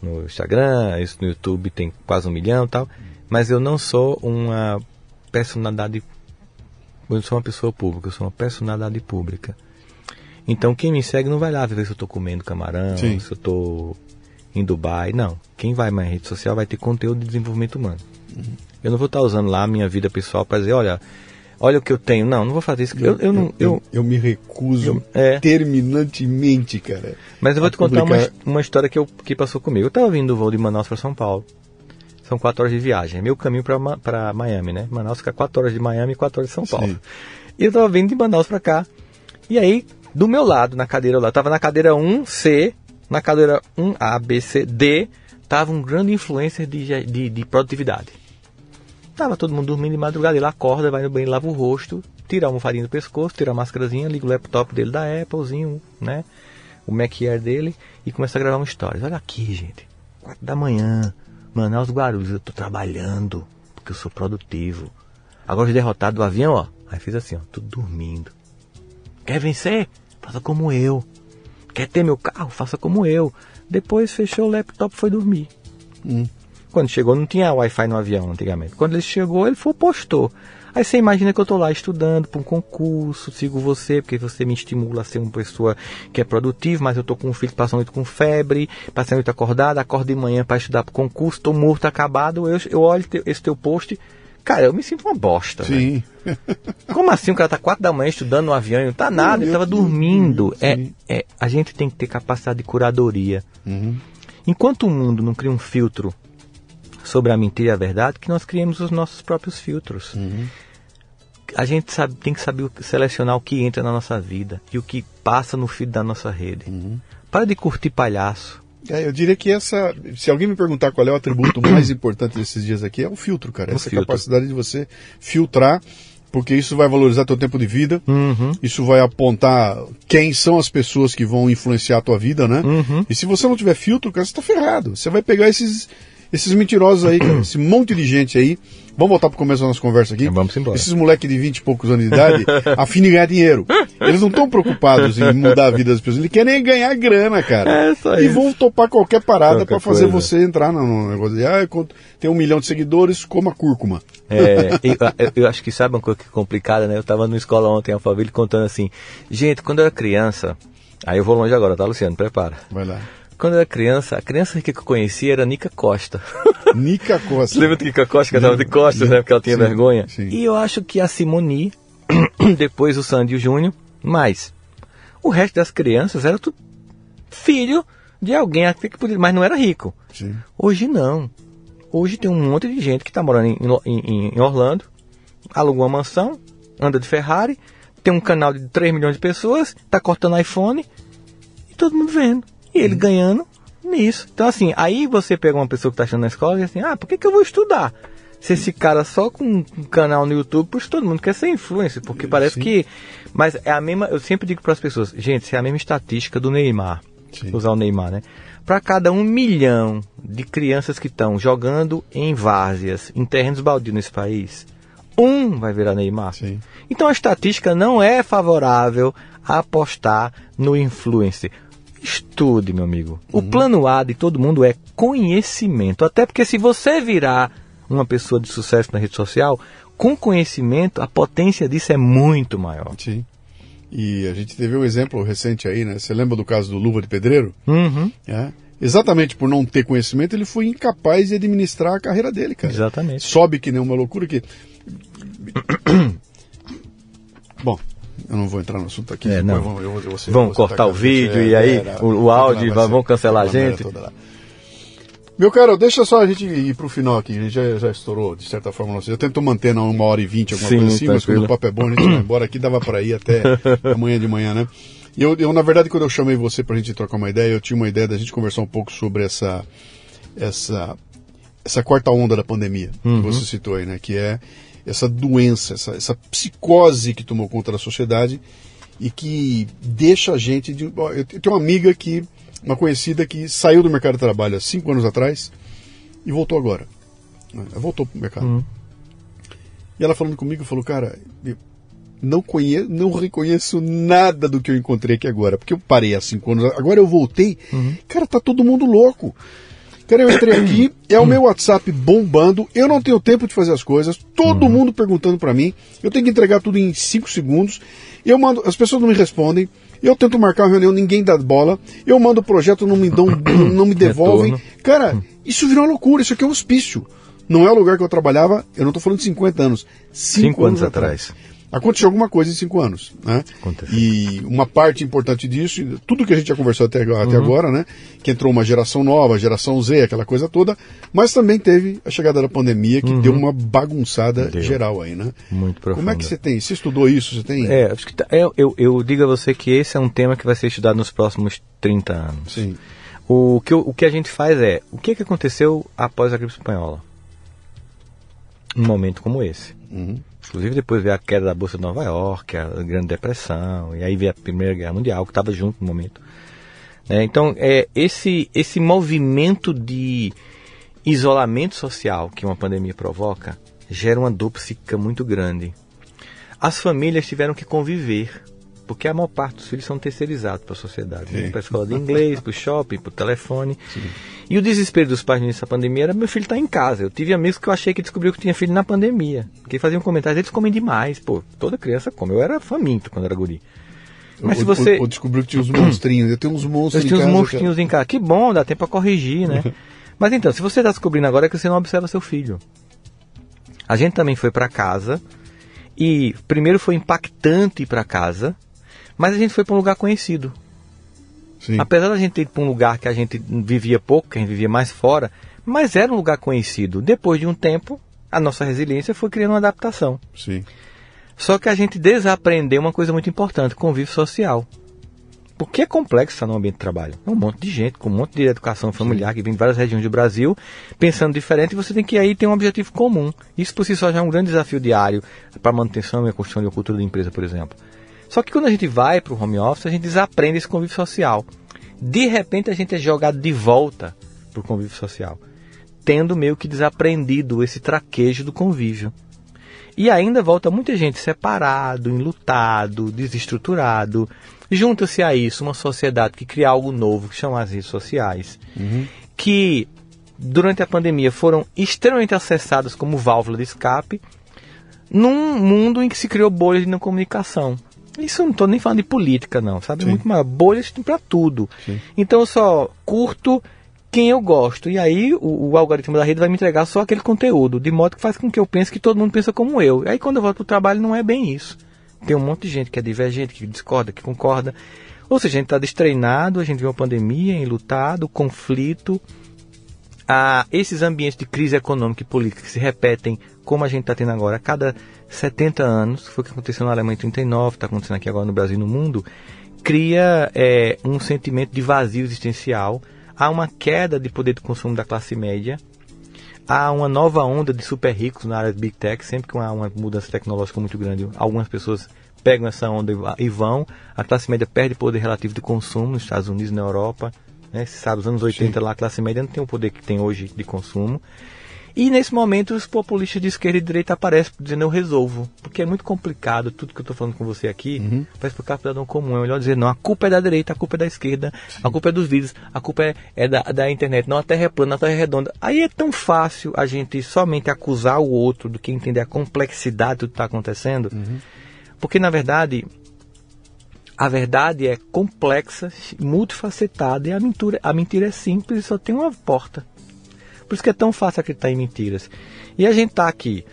[0.00, 2.88] no Instagram, isso no YouTube tem quase um milhão e tal.
[3.28, 4.80] Mas eu não sou uma
[5.32, 6.02] personalidade.
[7.10, 9.56] Eu não sou uma pessoa pública, eu sou uma personalidade pública.
[10.46, 13.18] Então quem me segue não vai lá ver se eu estou comendo camarão, Sim.
[13.18, 13.96] se eu estou
[14.58, 15.12] em Dubai.
[15.12, 15.38] Não.
[15.56, 17.96] Quem vai na rede social vai ter conteúdo de desenvolvimento humano.
[18.82, 21.00] Eu não vou estar usando lá a minha vida pessoal para dizer, olha,
[21.58, 22.26] olha o que eu tenho.
[22.26, 22.94] Não, não vou fazer isso.
[22.98, 25.38] Eu, eu não, eu, eu me recuso eu- é.
[25.40, 27.14] terminantemente, cara.
[27.40, 29.84] mas eu vou te contar uma, publicar- uma história que, eu, que passou comigo.
[29.86, 31.44] Eu estava vindo do voo de Manaus para São Paulo.
[32.28, 33.20] São quatro horas de viagem.
[33.20, 34.86] É meu caminho para Miami, né?
[34.90, 36.88] Manaus fica quatro horas de Miami e quatro horas de São Paulo.
[36.88, 36.98] Sim.
[37.58, 38.86] E eu estava vindo de Manaus para cá.
[39.48, 42.74] E aí, do meu lado, na cadeira lá, tava na cadeira 1C,
[43.08, 45.08] na cadeira 1A, B, C, D,
[45.48, 48.08] tava um grande influencer de, de, de produtividade.
[49.16, 52.46] Tava todo mundo dormindo de madrugada, ele acorda, vai no banheiro, lava o rosto, tira
[52.46, 56.24] a almofadinha do pescoço, tira a máscarazinha, liga o laptop dele da Applezinho, né?
[56.86, 57.74] O Mac Air dele
[58.04, 59.00] e começa a gravar uma história.
[59.02, 59.88] Olha aqui, gente.
[60.20, 61.14] Quatro da manhã,
[61.54, 64.90] Manaus Guarulhos, eu tô trabalhando, porque eu sou produtivo.
[65.48, 66.66] Agora os derrotados do avião, ó.
[66.90, 68.30] Aí fiz assim, ó, tudo dormindo.
[69.24, 69.88] Quer vencer?
[70.20, 71.02] Faça como eu.
[71.76, 72.48] Quer ter meu carro?
[72.48, 73.30] Faça como eu.
[73.68, 75.46] Depois fechou o laptop e foi dormir.
[76.02, 76.24] Hum.
[76.72, 78.74] Quando chegou, não tinha Wi-Fi no avião antigamente.
[78.74, 80.32] Quando ele chegou, ele foi postou.
[80.74, 84.46] Aí você imagina que eu tô lá estudando para um concurso, sigo você, porque você
[84.46, 85.76] me estimula a ser uma pessoa
[86.14, 88.70] que é produtiva, mas eu tô com um filho que passa a noite com febre,
[88.94, 92.58] passa a noite acordado, acordo de manhã para estudar para concurso, tô morto, acabado, eu,
[92.70, 93.98] eu olho esse teu post,
[94.46, 95.64] cara, eu me sinto uma bosta.
[95.64, 96.04] Sim.
[96.94, 99.42] Como assim o cara tá quatro da manhã estudando no avião e não tá nada,
[99.42, 100.56] ele tava dormindo.
[100.60, 100.94] É, Sim.
[101.08, 103.42] é, a gente tem que ter capacidade de curadoria.
[103.66, 103.98] Uhum.
[104.46, 106.14] Enquanto o mundo não cria um filtro
[107.02, 110.14] sobre a mentira e a verdade, que nós criemos os nossos próprios filtros.
[110.14, 110.46] Uhum.
[111.56, 114.82] A gente sabe, tem que saber selecionar o que entra na nossa vida e o
[114.82, 116.70] que passa no feed da nossa rede.
[116.70, 117.00] Uhum.
[117.32, 118.62] Para de curtir palhaço.
[118.88, 119.94] É, eu diria que essa.
[120.16, 123.16] Se alguém me perguntar qual é o atributo mais importante desses dias aqui, é o
[123.16, 123.72] filtro, cara.
[123.72, 124.06] O essa filtro.
[124.06, 124.86] capacidade de você
[125.18, 125.80] filtrar,
[126.30, 128.52] porque isso vai valorizar teu tempo de vida, Uhum.
[128.62, 129.76] isso vai apontar
[130.06, 132.60] quem são as pessoas que vão influenciar a tua vida, né?
[132.60, 133.04] Uhum.
[133.10, 134.94] E se você não tiver filtro, cara, você tá ferrado.
[134.96, 135.88] Você vai pegar esses,
[136.36, 138.58] esses mentirosos aí, cara, esse monte de gente aí.
[138.98, 140.26] Vamos voltar pro começo da nossa conversa aqui.
[140.30, 140.74] Vamos embora.
[140.74, 142.46] Esses moleques de 20 e poucos anos de idade,
[142.78, 143.66] a fim de ganhar dinheiro.
[144.00, 147.70] Eles não estão preocupados em mudar a vida das pessoas, eles querem ganhar grana, cara.
[147.70, 148.32] É só e isso.
[148.34, 150.20] vão topar qualquer parada pra fazer coisa.
[150.38, 151.68] você entrar no, negócio de, ah,
[152.18, 154.00] tem um milhão de seguidores, coma cúrcuma.
[154.30, 154.96] É, eu,
[155.42, 156.96] eu- acho que sabe uma coisa que é complicada, né?
[156.96, 158.88] Eu tava numa escola ontem, a família contando assim,
[159.30, 160.56] gente, quando eu era criança,
[161.06, 162.16] aí eu vou longe agora, tá, Luciano?
[162.16, 162.56] Prepara.
[162.70, 162.98] Vai lá.
[163.38, 166.22] Quando eu era criança, a criança que eu conhecia era Nica Costa.
[166.74, 167.54] Nica Costa.
[167.54, 169.16] Você lembra de Nica Costa, que tava de costas, né?
[169.18, 170.06] Porque ela tinha Sim, vergonha.
[170.08, 170.28] sim.
[170.28, 171.72] E eu acho que a Simoni,
[172.56, 173.72] depois o Sandy e o Júnior,
[174.02, 174.52] mas
[175.22, 176.56] o resto das crianças era tudo
[177.30, 177.84] filho
[178.20, 179.94] de alguém até que podia, mas não era rico.
[180.12, 180.34] Sim.
[180.58, 181.30] Hoje não.
[181.92, 184.84] Hoje tem um monte de gente que está morando em, em- em Orlando,
[185.54, 186.38] alugou uma mansão,
[186.80, 187.58] anda de Ferrari,
[188.02, 190.84] tem um canal de 3 milhões de pessoas, está cortando iPhone
[191.70, 192.44] e todo mundo vendo.
[192.76, 193.46] E ele ganhando
[193.84, 194.26] nisso.
[194.32, 196.80] Então, assim, aí você pega uma pessoa que está achando na escola e diz assim:
[196.80, 197.92] ah, por que, que eu vou estudar?
[198.40, 202.02] Se esse cara só com um canal no YouTube, pois todo mundo quer ser influencer,
[202.02, 202.60] porque parece Sim.
[202.60, 202.86] que.
[203.32, 204.06] Mas é a mesma.
[204.06, 207.00] Eu sempre digo para as pessoas: gente, isso é a mesma estatística do Neymar
[207.32, 207.50] Sim.
[207.52, 208.22] usar o Neymar, né?
[208.64, 214.10] Para cada um milhão de crianças que estão jogando em várzeas, em terrenos baldios nesse
[214.10, 214.66] país,
[215.16, 216.34] um vai virar Neymar.
[216.34, 216.60] Sim.
[216.90, 219.14] Então a estatística não é favorável
[219.46, 221.50] a apostar no influencer.
[222.06, 223.18] Estude, meu amigo.
[223.32, 226.04] O plano A de todo mundo é conhecimento.
[226.04, 227.50] Até porque se você virar
[227.90, 229.58] uma pessoa de sucesso na rede social,
[229.96, 232.94] com conhecimento, a potência disso é muito maior.
[232.96, 233.24] Sim.
[233.90, 235.98] E a gente teve um exemplo recente aí, né?
[235.98, 237.52] Você lembra do caso do Luva de Pedreiro?
[237.66, 238.52] Uhum, É.
[238.78, 242.70] Exatamente por não ter conhecimento, ele foi incapaz de administrar a carreira dele, cara.
[242.70, 243.24] exatamente.
[243.24, 244.42] Sobe que nem uma loucura que.
[247.64, 247.78] Bom,
[248.28, 249.28] eu não vou entrar no assunto aqui.
[249.30, 249.56] É, não.
[249.56, 252.12] eu vou- eu eu Vão eu cortar o vídeo gente, e aí era- o- o
[252.14, 253.84] toda lá áudio, vai vão cancelar a gente.
[255.38, 257.32] Meu caro, deixa só a gente ir pro final aqui.
[257.36, 258.94] A gente já, já estourou, de certa forma.
[258.94, 261.44] Você já tentou manter na uma hora e vinte, alguma Sim, coisa assim, mas quando
[261.44, 262.58] o papo é bom, a gente vai embora aqui.
[262.58, 263.42] Dava para ir até
[263.94, 264.66] amanhã de manhã, né?
[265.14, 267.60] E eu, eu, na verdade, quando eu chamei você pra gente trocar uma ideia, eu
[267.60, 269.62] tinha uma ideia da gente conversar um pouco sobre essa,
[270.38, 270.96] essa,
[271.62, 273.20] essa quarta onda da pandemia, Uhum.
[273.20, 273.98] que você citou aí, né?
[274.00, 274.38] Que é
[274.86, 278.40] essa doença, essa, essa psicose que tomou conta da sociedade
[279.00, 280.72] e que deixa a gente.
[280.72, 282.24] De, eu tenho uma amiga que,
[282.62, 285.50] uma conhecida que saiu do mercado de trabalho há cinco anos atrás
[286.24, 286.86] e voltou agora.
[287.52, 288.46] Ela voltou pro mercado.
[288.46, 288.64] Uhum.
[289.98, 291.18] E ela falando comigo, falou, cara,
[292.20, 296.20] não conheço, não reconheço nada do que eu encontrei aqui agora, porque eu parei há
[296.20, 297.56] cinco anos, agora eu voltei,
[298.06, 299.34] cara, tá todo mundo louco.
[300.06, 303.72] Cara, eu entrei aqui, é o meu WhatsApp bombando, eu não tenho tempo de fazer
[303.72, 307.80] as coisas, todo mundo perguntando pra mim, eu tenho que entregar tudo em cinco segundos,
[308.24, 309.68] eu mando, as pessoas não me respondem,
[310.02, 313.26] eu tento marcar uma reunião, ninguém dá bola, eu mando o projeto, não me dão,
[313.72, 314.52] não me devolvem.
[314.52, 314.82] Retorno.
[314.82, 317.06] Cara, isso virou uma loucura, isso aqui é um hospício.
[317.48, 319.86] Não é o lugar que eu trabalhava, eu não estou falando de 50 anos.
[320.12, 321.32] Cinco, Cinco anos atrás.
[321.76, 323.44] Aconteceu alguma coisa em cinco anos, né?
[323.60, 323.96] Aconteceu.
[323.98, 327.20] E uma parte importante disso, tudo que a gente já conversou até, Uhum.
[327.20, 327.84] até agora, né?
[328.22, 330.76] Que entrou uma geração nova, geração Z, aquela coisa toda,
[331.12, 334.50] mas também teve a chegada da pandemia que deu uma bagunçada Uhum.
[334.50, 334.62] Deu.
[334.62, 335.32] geral aí, né?
[335.50, 336.02] Muito profundo.
[336.04, 336.58] Como é que você tem?
[336.60, 337.36] Você estudou isso?
[337.36, 337.66] Você tem?
[337.66, 340.36] É, acho que tá- eu, eu, eu digo a você que esse é um tema
[340.36, 342.52] que vai ser estudado nos próximos 30 anos.
[342.54, 342.76] Sim.
[343.28, 346.52] O que, o que a gente faz é, o que, que aconteceu após a gripe
[346.52, 347.02] espanhola?
[348.76, 349.74] Um momento como esse.
[349.90, 350.18] Uhum.
[350.48, 354.16] Inclusive depois veio a queda da Bolsa de Nova York, a Grande Depressão, e aí
[354.16, 356.20] veio a Primeira Guerra Mundial, que estava junto no momento.
[357.08, 357.22] né?
[357.22, 360.32] então, é, esse, esse movimento de
[361.04, 363.58] isolamento social que uma pandemia provoca
[363.88, 365.72] gera uma dor psíquica muito grande.
[366.60, 368.42] As famílias tiveram que conviver,
[368.86, 371.30] porque a maior parte dos filhos são terceirizados para a sociedade.
[371.30, 371.50] Sim.
[371.50, 373.78] Para a escola de inglês, para o shopping, para o telefone.
[374.48, 377.02] E o desespero dos pais nessa pandemia era meu filho estar em casa.
[377.02, 379.48] Eu tive amigos que eu achei que descobriu que tinha filho na pandemia.
[379.62, 381.18] Porque faziam comentários, eles comem demais.
[381.18, 382.32] Pô, toda criança come.
[382.34, 383.60] Eu era faminto quando era guri.
[384.40, 386.30] Mas se Ou- você- ou- descobriu que tinha uns monstrinhos.
[386.30, 388.04] Eu tenho uns monstros Eu em tinha uns casa, monstrinhos em casa.
[388.04, 389.64] Que bom, dá tempo para corrigir, né?
[390.18, 392.58] Mas então, se você está descobrindo agora é que você não observa seu filho.
[393.88, 395.20] A gente também foi para casa
[395.96, 398.54] e primeiro foi impactante ir para casa,
[399.16, 400.52] mas a gente foi para um lugar conhecido.
[401.60, 401.78] Sim.
[401.80, 404.40] Apesar da gente ter ido para um lugar que a gente vivia pouco, que a
[404.40, 405.30] gente vivia mais fora,
[405.64, 407.02] mas era um lugar conhecido.
[407.02, 410.20] Depois de um tempo, a nossa resiliência foi criando uma adaptação.
[410.36, 410.64] Sim.
[411.36, 414.66] Só que a gente desaprendeu uma coisa muito importante, convívio social.
[415.58, 417.14] Porque é complexo estar no ambiente de trabalho.
[417.26, 419.76] É um monte de gente, com um monte de educação familiar que vem de várias
[419.76, 420.56] regiões do Brasil,
[420.98, 423.32] pensando diferente, e você tem que aí ter um objetivo comum.
[423.56, 425.22] Isso por si só já é um grande desafio diário
[425.62, 427.76] para a manutenção e a construção de uma cultura de empresa, por exemplo.
[428.28, 430.94] Só que quando a gente vai para o home office, a gente desaprende esse convívio
[430.94, 431.44] social.
[432.00, 434.16] De repente a gente é jogado de volta
[434.52, 435.38] para o convívio social,
[436.04, 439.12] tendo meio que desaprendido esse traquejo do convívio.
[439.96, 444.28] E ainda volta muita gente separado, enlutado, desestruturado.
[444.70, 449.06] Junta-se a isso uma sociedade que cria algo novo, que chama as redes sociais, uhum.
[449.34, 449.88] que
[450.38, 454.20] durante a pandemia foram extremamente acessadas como válvula de escape,
[455.10, 457.78] num mundo em que se criou bolhas de não comunicação.
[458.18, 460.04] Isso eu não estou nem falando de política, não, sabe?
[460.04, 460.10] Sim.
[460.10, 460.44] Muito mais.
[460.44, 461.68] Bolhas tem para tudo.
[461.84, 462.00] Sim.
[462.16, 463.62] Então eu só curto
[464.10, 464.88] quem eu gosto.
[464.88, 468.16] E aí o, o, algoritmo da rede vai me entregar só aquele conteúdo, de modo
[468.16, 470.04] que faz com que eu pense que todo mundo pensa como eu.
[470.06, 471.76] Aí quando eu volto para o trabalho não é bem isso.
[472.26, 474.74] Tem um monte de gente que é divergente, que discorda, que concorda.
[475.28, 479.20] Ou seja, a gente está destreinado, a gente viu uma pandemia, enlutado, conflito.
[480.28, 484.14] Ah, esses ambientes de crise econômica e política que se repetem, como a gente está
[484.14, 484.94] tendo agora, a cada
[485.28, 488.52] 70 anos, foi o que aconteceu na Alemanha em 39, está acontecendo aqui agora no
[488.52, 489.24] Brasil e no mundo,
[489.84, 493.00] cria é, um sentimento de vazio existencial,
[493.36, 495.78] há uma queda de poder de consumo da classe média,
[496.66, 499.70] há uma nova onda de super ricos na área de Big Tech, sempre que há
[499.70, 502.08] uma mudança tecnológica muito grande, algumas pessoas
[502.42, 503.86] pegam essa onda e vão,
[504.16, 507.32] a classe média perde poder relativo de consumo nos Estados Unidos e na Europa,
[507.72, 507.84] né?
[507.84, 508.84] Você sabe, os anos 80 Sim.
[508.84, 511.20] lá a classe média não tem o poder que tem hoje de consumo.
[511.96, 515.48] E nesse momento os populistas de esquerda e direita aparecem dizendo eu resolvo.
[515.62, 518.26] Porque é muito complicado tudo que eu estou falando com você aqui uhum.
[518.38, 519.38] para explicar para o cidadão comum.
[519.38, 521.80] É melhor dizer, não, a culpa é da direita, a culpa é da esquerda, Sim.
[521.82, 524.64] a culpa é dos vídeos, a culpa é, é da, da, internet, não a terra
[524.64, 525.50] é plana, a terra é redonda.
[525.58, 530.20] Aí é tão fácil a gente somente acusar o outro do que entender a complexidade
[530.20, 531.08] do que está acontecendo.
[531.10, 531.38] Uhum.
[531.98, 532.84] Porque na verdade
[534.16, 539.14] a verdade é complexa, multifacetada e a mentira, a mentira é simples e só tem
[539.14, 539.86] uma porta.
[540.66, 542.30] Por isso que é tão fácil acreditar em mentiras.
[542.78, 543.64] E a gente está aqui,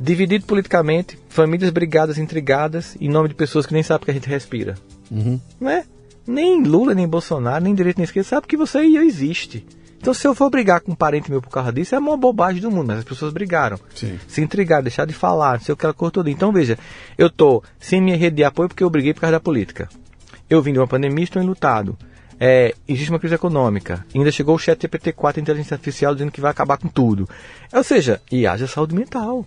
[0.00, 4.28] dividido politicamente, famílias brigadas, intrigadas, em nome de pessoas que nem sabem que a gente
[4.28, 4.76] respira.
[5.10, 5.40] Uhum.
[5.60, 5.84] Não é?
[6.26, 9.66] Nem Lula, nem Bolsonaro, nem direita nem esquerda sabe que você aí existe.
[10.02, 12.60] Então, se eu for brigar com um parente meu por causa disso, é uma bobagem
[12.60, 13.78] do mundo, mas as pessoas brigaram.
[13.94, 14.18] Sim.
[14.26, 16.26] Se intrigaram, deixar de falar, não sei o que ela cortou.
[16.26, 16.76] Então, veja,
[17.16, 19.88] eu tô sem minha rede de apoio porque eu briguei por causa da política.
[20.50, 21.96] Eu vim de uma pandemia e estou enlutado.
[22.40, 24.04] É, existe uma crise econômica.
[24.12, 27.28] Ainda chegou o chat GPT-4, inteligência artificial, dizendo que vai acabar com tudo.
[27.72, 29.46] Ou seja, e haja saúde mental.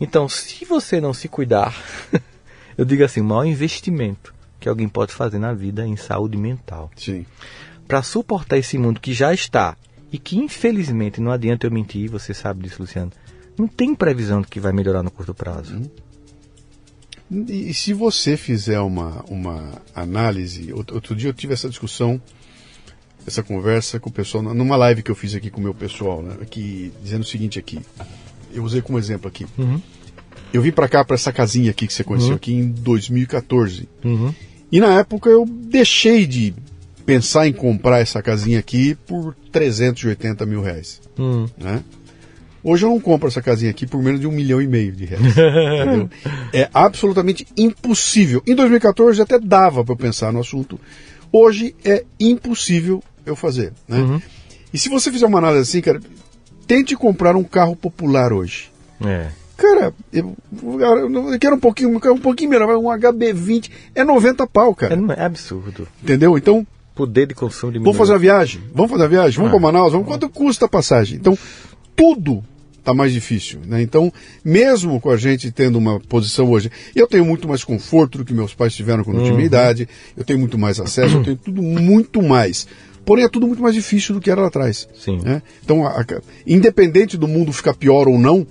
[0.00, 1.76] Então, se você não se cuidar,
[2.78, 6.38] eu digo assim, o maior investimento que alguém pode fazer na vida é em saúde
[6.38, 6.90] mental.
[6.96, 7.26] Sim
[7.92, 9.76] para suportar esse mundo que já está
[10.10, 13.12] e que infelizmente não adianta eu mentir, você sabe disso, Luciano.
[13.58, 15.76] Não tem previsão de que vai melhorar no curto prazo.
[15.76, 17.44] Hum.
[17.50, 22.18] E, se você fizer uma, uma análise, outro dia eu tive essa discussão,
[23.26, 26.22] essa conversa com o pessoal, numa live que eu fiz aqui com o meu pessoal,
[26.22, 27.78] né, aqui, dizendo o seguinte aqui,
[28.54, 29.46] eu usei como exemplo aqui.
[29.58, 29.78] Uhum.
[30.50, 32.36] Eu vim para cá, para essa casinha aqui que você conheceu uhum.
[32.36, 33.86] aqui em 2014.
[34.02, 34.34] Uhum.
[34.70, 36.54] E na época eu deixei de
[37.12, 41.00] pensar em comprar essa casinha aqui por 380 mil reais.
[41.18, 41.46] Hum.
[41.58, 41.82] Né?
[42.64, 45.04] Hoje eu não compro essa casinha aqui por menos de um milhão e meio de
[45.04, 45.24] reais.
[46.52, 48.42] é absolutamente impossível.
[48.46, 50.78] Em 2014 até dava para eu pensar no assunto.
[51.32, 53.72] Hoje é impossível eu fazer.
[53.88, 53.98] Né?
[53.98, 54.22] Uhum.
[54.72, 56.00] E se você fizer uma análise assim, cara,
[56.66, 58.70] tente comprar um carro popular hoje.
[59.04, 59.28] É.
[59.56, 64.94] Cara, eu, eu quero um pouquinho, um pouquinho melhor, um HB20 é 90 pau, cara.
[64.94, 65.86] É, é absurdo.
[66.02, 66.36] Entendeu?
[66.36, 68.60] Então, poder de consumo Vamos fazer a viagem?
[68.74, 69.36] Vamos fazer a viagem?
[69.36, 69.52] Vamos ah.
[69.52, 69.92] para Manaus?
[69.92, 70.06] Vamos...
[70.06, 71.16] Quanto custa a passagem?
[71.16, 71.36] Então,
[71.96, 72.42] tudo
[72.82, 73.60] está mais difícil.
[73.64, 73.80] Né?
[73.80, 74.12] Então,
[74.44, 78.34] mesmo com a gente tendo uma posição hoje, eu tenho muito mais conforto do que
[78.34, 79.40] meus pais tiveram quando eu tinha uhum.
[79.40, 82.66] idade, eu tenho muito mais acesso, eu tenho tudo muito mais.
[83.04, 84.88] Porém, é tudo muito mais difícil do que era lá atrás.
[84.94, 85.20] Sim.
[85.22, 85.42] Né?
[85.64, 86.04] Então, a, a,
[86.46, 88.46] independente do mundo ficar pior ou não,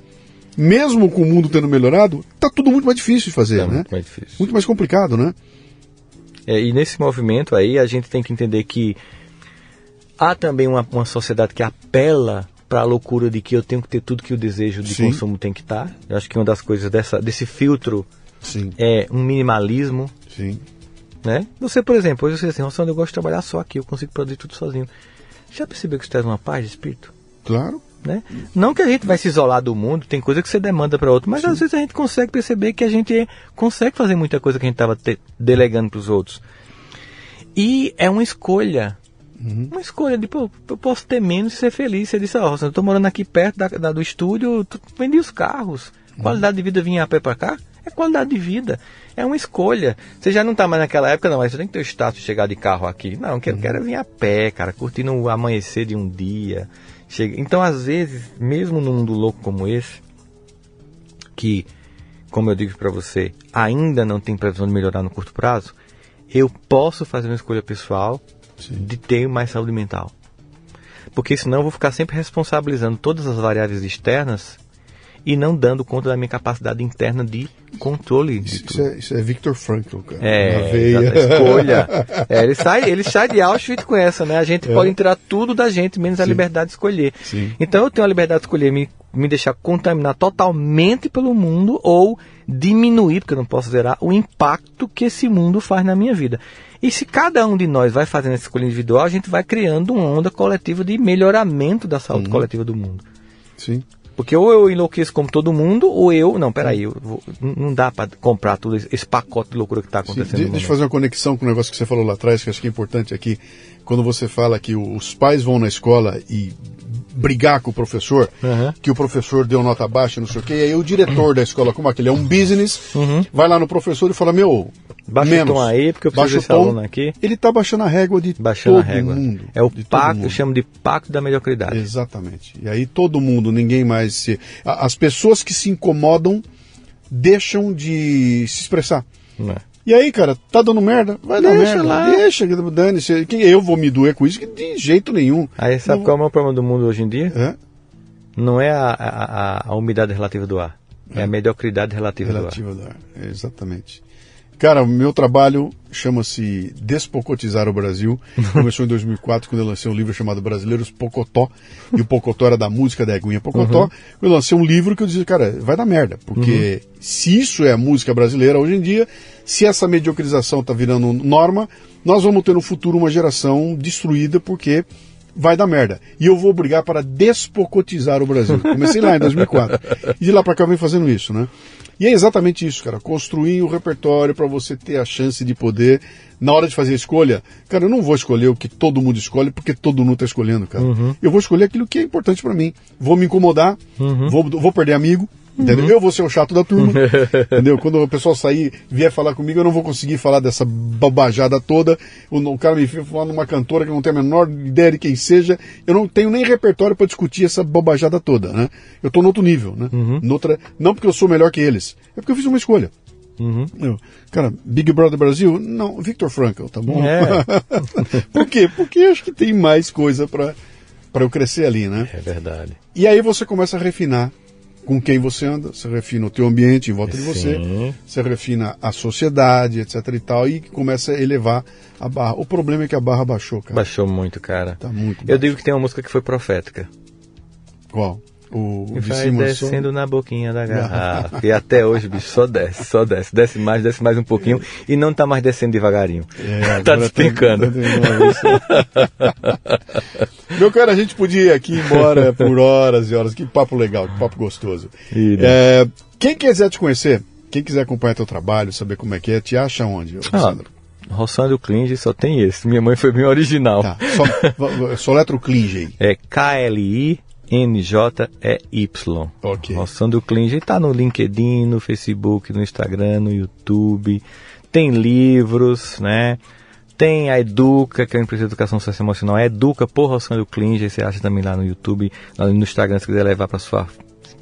[0.58, 3.60] mesmo com o mundo tendo melhorado, está tudo muito mais difícil de fazer.
[3.60, 3.76] Tá né?
[3.76, 4.36] Muito mais difícil.
[4.40, 5.34] Muito mais complicado, né?
[6.46, 8.96] É, e nesse movimento aí a gente tem que entender que
[10.18, 13.88] há também uma, uma sociedade que apela para a loucura de que eu tenho que
[13.88, 15.08] ter tudo que o desejo de Sim.
[15.08, 15.88] consumo tem que estar.
[15.88, 15.96] Tá.
[16.08, 18.06] Eu acho que uma das coisas dessa, desse filtro
[18.40, 18.72] Sim.
[18.78, 20.10] é um minimalismo.
[20.34, 20.60] Sim.
[21.24, 21.46] Né?
[21.60, 24.12] Você, por exemplo, hoje você diz assim, eu gosto de trabalhar só aqui, eu consigo
[24.12, 24.88] produzir tudo sozinho.
[25.52, 27.14] Já percebeu que isso traz uma paz de espírito?
[27.44, 27.82] Claro.
[28.04, 28.24] Né?
[28.56, 31.12] Não que a gente vai se isolar do mundo, tem coisa que você demanda para
[31.12, 31.48] outro, mas Sim.
[31.48, 34.70] às vezes a gente consegue perceber que a gente consegue fazer muita coisa que a
[34.70, 34.98] gente estava
[35.40, 36.42] delegando para os outros.
[37.56, 38.98] E é uma escolha.
[39.40, 39.70] Uhum.
[39.72, 42.10] Uma escolha de, pô, eu posso ter menos e ser feliz.
[42.10, 44.66] Você disse, ó, oh, eu estou morando aqui perto da, da, do estúdio,
[44.98, 45.92] vendi os carros.
[46.18, 46.24] Uhum.
[46.24, 47.58] Qualidade de vida vinha a pé para cá.
[47.86, 48.80] É qualidade de vida.
[49.16, 49.98] É uma escolha.
[50.20, 52.20] Você já não está mais naquela época, não, mas você tem que ter o status
[52.20, 53.18] de chegar de carro aqui.
[53.18, 53.62] Não, eu quero, uhum.
[53.62, 56.70] quero vir a pé, cara, curtindo o amanhecer de um dia.
[57.12, 57.40] Chega...
[57.40, 60.02] Então, às vezes, mesmo num mundo louco como esse,
[61.36, 61.66] que,
[62.32, 65.76] como eu digo para você, ainda não tem previsão de melhorar no curto prazo,
[66.30, 68.22] eu posso fazer uma escolha pessoal
[68.58, 68.86] Sim.
[68.86, 70.10] de ter mais saúde mental.
[71.14, 74.58] Porque senão eu vou ficar sempre responsabilizando todas as variáveis externas
[75.26, 78.40] e não dando conta da minha capacidade interna de controle.
[78.40, 80.22] De isso, é, isso, é, Victor Frankl, cara.
[80.22, 81.88] É, escolha.
[82.30, 84.38] É, ele, sai, ele sai de Auschwitz com essa, né?
[84.38, 84.74] A gente é.
[84.74, 86.24] pode tirar tudo da gente, menos Sim.
[86.24, 87.14] a liberdade de escolher.
[87.24, 87.52] Sim.
[87.60, 92.18] Então eu tenho a liberdade de escolher me, me deixar contaminar totalmente pelo mundo ou
[92.48, 96.40] diminuir, porque eu não posso zerar, o impacto que esse mundo faz na minha vida.
[96.82, 99.94] E se cada um de nós vai fazendo essa escolha individual, a gente vai criando
[99.94, 102.32] uma onda coletiva de melhoramento da saúde uhum.
[102.32, 103.04] coletiva do mundo.
[103.56, 103.84] Sim.
[104.16, 106.38] Porque ou eu enlouqueço como todo mundo, ou eu.
[106.38, 110.00] Não, peraí, eu vou, não dá para comprar todo esse pacote de loucura que está
[110.00, 110.46] acontecendo.
[110.46, 112.50] Sim, deixa eu fazer uma conexão com o negócio que você falou lá atrás, que
[112.50, 113.40] acho que é importante aqui.
[113.86, 116.54] Quando você fala que os pais vão na escola e
[117.14, 118.74] brigar com o professor, uhum.
[118.82, 121.34] que o professor deu nota baixa, não sei o quê, e aí o diretor uhum.
[121.34, 123.26] da escola, como aquele é um business, uhum.
[123.34, 124.72] vai lá no professor e fala, meu,
[125.08, 125.50] Baixa menos.
[125.50, 127.14] o tom aí, porque eu preciso desse aluno aqui.
[127.22, 129.16] Ele está baixando a régua de baixando todo a régua.
[129.16, 129.44] mundo.
[129.54, 131.78] É o pacto, eu chamo de pacto da mediocridade.
[131.78, 132.54] Exatamente.
[132.62, 134.40] E aí todo mundo, ninguém mais se...
[134.64, 136.42] As pessoas que se incomodam
[137.10, 139.06] deixam de se expressar.
[139.40, 139.71] É.
[139.86, 141.18] E aí, cara, tá dando merda?
[141.24, 141.84] Vai dar merda.
[141.84, 142.10] Lá.
[142.10, 143.28] Deixa, dane-se.
[143.32, 145.48] Eu vou me doer com isso de jeito nenhum.
[145.58, 146.06] Aí sabe não...
[146.06, 147.32] qual é o maior problema do mundo hoje em dia?
[147.36, 147.56] É?
[148.38, 150.80] Não é a, a, a, umidade relativa do ar.
[151.14, 152.88] É, é a mediocridade relativa, relativa do ar.
[152.88, 153.28] do ar.
[153.28, 154.04] Exatamente.
[154.62, 158.22] Cara, o meu trabalho chama-se Despocotizar o Brasil.
[158.54, 161.50] Começou em 2004, quando eu lancei um livro chamado Brasileiros Pocotó.
[161.92, 163.86] E o Pocotó era da música da Eguinha Pocotó.
[163.86, 163.90] Uhum.
[164.22, 166.20] Eu lancei um livro que eu dizia, cara, vai dar merda.
[166.28, 166.92] Porque uhum.
[167.00, 169.08] se isso é a música brasileira hoje em dia,
[169.44, 171.68] se essa mediocrização está virando norma,
[172.06, 174.86] nós vamos ter no futuro uma geração destruída porque
[175.36, 176.00] vai dar merda.
[176.20, 178.60] E eu vou brigar para despocotizar o Brasil.
[178.60, 179.80] Comecei lá em 2004.
[180.20, 181.48] E de lá para cá eu venho fazendo isso, né?
[182.00, 183.00] E é exatamente isso, cara.
[183.00, 186.02] Construir o um repertório para você ter a chance de poder,
[186.40, 189.20] na hora de fazer a escolha, cara, eu não vou escolher o que todo mundo
[189.20, 190.84] escolhe porque todo mundo está escolhendo, cara.
[190.84, 191.16] Uhum.
[191.22, 192.74] Eu vou escolher aquilo que é importante para mim.
[193.00, 194.30] Vou me incomodar, uhum.
[194.30, 195.86] vou, vou perder amigo, Entendeu?
[195.86, 195.92] Uhum.
[195.92, 196.94] Eu vou ser o chato da turma.
[197.52, 197.78] entendeu?
[197.78, 201.98] Quando o pessoal sair vier falar comigo, eu não vou conseguir falar dessa babajada toda.
[202.30, 205.16] O, o cara me falar numa cantora que não tem a menor ideia de quem
[205.16, 205.60] seja.
[205.86, 208.70] Eu não tenho nem repertório para discutir essa babajada toda, né?
[209.04, 209.90] Eu estou no outro nível, né?
[209.92, 210.20] Uhum.
[210.24, 212.92] Noutra, não porque eu sou melhor que eles, é porque eu fiz uma escolha.
[213.40, 213.66] Uhum.
[213.80, 213.98] Eu,
[214.30, 215.60] cara, Big Brother Brasil?
[215.60, 217.04] Não, Victor Frankl, tá bom?
[217.04, 217.44] É.
[218.32, 218.70] Por quê?
[218.76, 220.54] Porque acho que tem mais coisa para
[221.12, 222.08] para eu crescer ali, né?
[222.14, 222.72] É verdade.
[222.96, 224.32] E aí você começa a refinar
[224.86, 227.24] com quem você anda, você refina o teu ambiente em volta Sim.
[227.24, 231.64] de você, você refina a sociedade, etc e tal, e começa a elevar
[232.00, 232.34] a barra.
[232.34, 233.76] O problema é que a barra baixou, cara.
[233.76, 234.76] Baixou muito, cara.
[234.80, 236.90] Tá muito Eu digo que tem uma música que foi profética.
[237.92, 238.22] Qual?
[238.52, 239.94] O, o vai descendo som...
[239.94, 241.40] na boquinha da garrafa.
[241.42, 243.34] e até hoje, bicho, só desce, só desce.
[243.34, 244.60] Desce mais, desce mais um pouquinho.
[244.88, 246.26] E não tá mais descendo devagarinho.
[246.38, 247.72] É, tá te explicando.
[250.60, 253.34] Meu cara, a gente podia ir aqui embora por horas e horas.
[253.34, 254.90] Que papo legal, que papo gostoso.
[255.16, 255.88] É,
[256.20, 259.56] quem quiser te conhecer, quem quiser acompanhar teu trabalho, saber como é que é, te
[259.56, 260.70] acha onde, Sandro?
[260.70, 262.68] Ah, Rossandro Klinge só tem esse.
[262.68, 263.82] Minha mãe foi bem original.
[263.82, 265.94] Tá, só, só letra o Klinge.
[266.00, 267.20] É K-L-I
[267.52, 268.90] NJEY.
[269.42, 269.76] Ok.
[269.76, 270.46] Roçando Clean.
[270.46, 274.24] está no LinkedIn, no Facebook, no Instagram, no YouTube.
[274.72, 276.38] Tem livros, né?
[276.98, 279.38] Tem a Educa, que é a empresa de educação socioemocional.
[279.38, 280.78] É Educa por Roçando Clean.
[280.78, 283.88] Você acha também lá no YouTube, no Instagram, se quiser levar para sua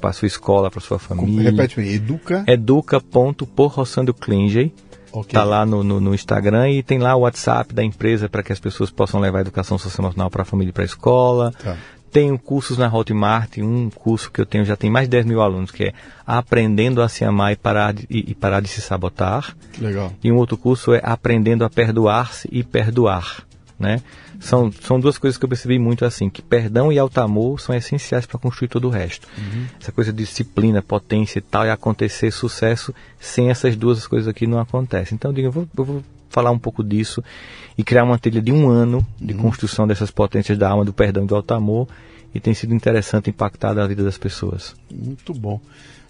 [0.00, 1.50] para sua escola, para sua família.
[1.50, 2.42] Repete me Educa.
[2.46, 4.72] Educa.porroçandoclinge.
[5.12, 5.32] Okay.
[5.32, 8.52] Tá lá no, no, no, Instagram e tem lá o WhatsApp da empresa para que
[8.52, 11.52] as pessoas possam levar a educação socioemocional para a família e para a escola.
[11.52, 11.76] Tá.
[12.12, 15.40] Tenho cursos na Hotmart, um curso que eu tenho já tem mais de 10 mil
[15.40, 15.92] alunos, que é
[16.26, 19.56] Aprendendo a se amar e parar de, e, e parar de se sabotar.
[19.78, 20.12] Legal.
[20.22, 23.44] E um outro curso é Aprendendo a perdoar-se e perdoar.
[23.78, 24.02] Né?
[24.40, 27.74] São, são duas coisas que eu percebi muito assim, que perdão e alto amor são
[27.74, 29.28] essenciais para construir todo o resto.
[29.38, 29.66] Uhum.
[29.80, 34.46] Essa coisa de disciplina, potência e tal, e acontecer sucesso, sem essas duas coisas aqui
[34.46, 35.14] não acontece.
[35.14, 37.22] Então eu digo, eu vou, eu vou falar um pouco disso
[37.80, 39.40] e criar uma trilha de um ano de uhum.
[39.40, 41.88] construção dessas potências da alma, do perdão e do alto amor.
[42.34, 44.76] E tem sido interessante impactar a vida das pessoas.
[44.92, 45.58] Muito bom.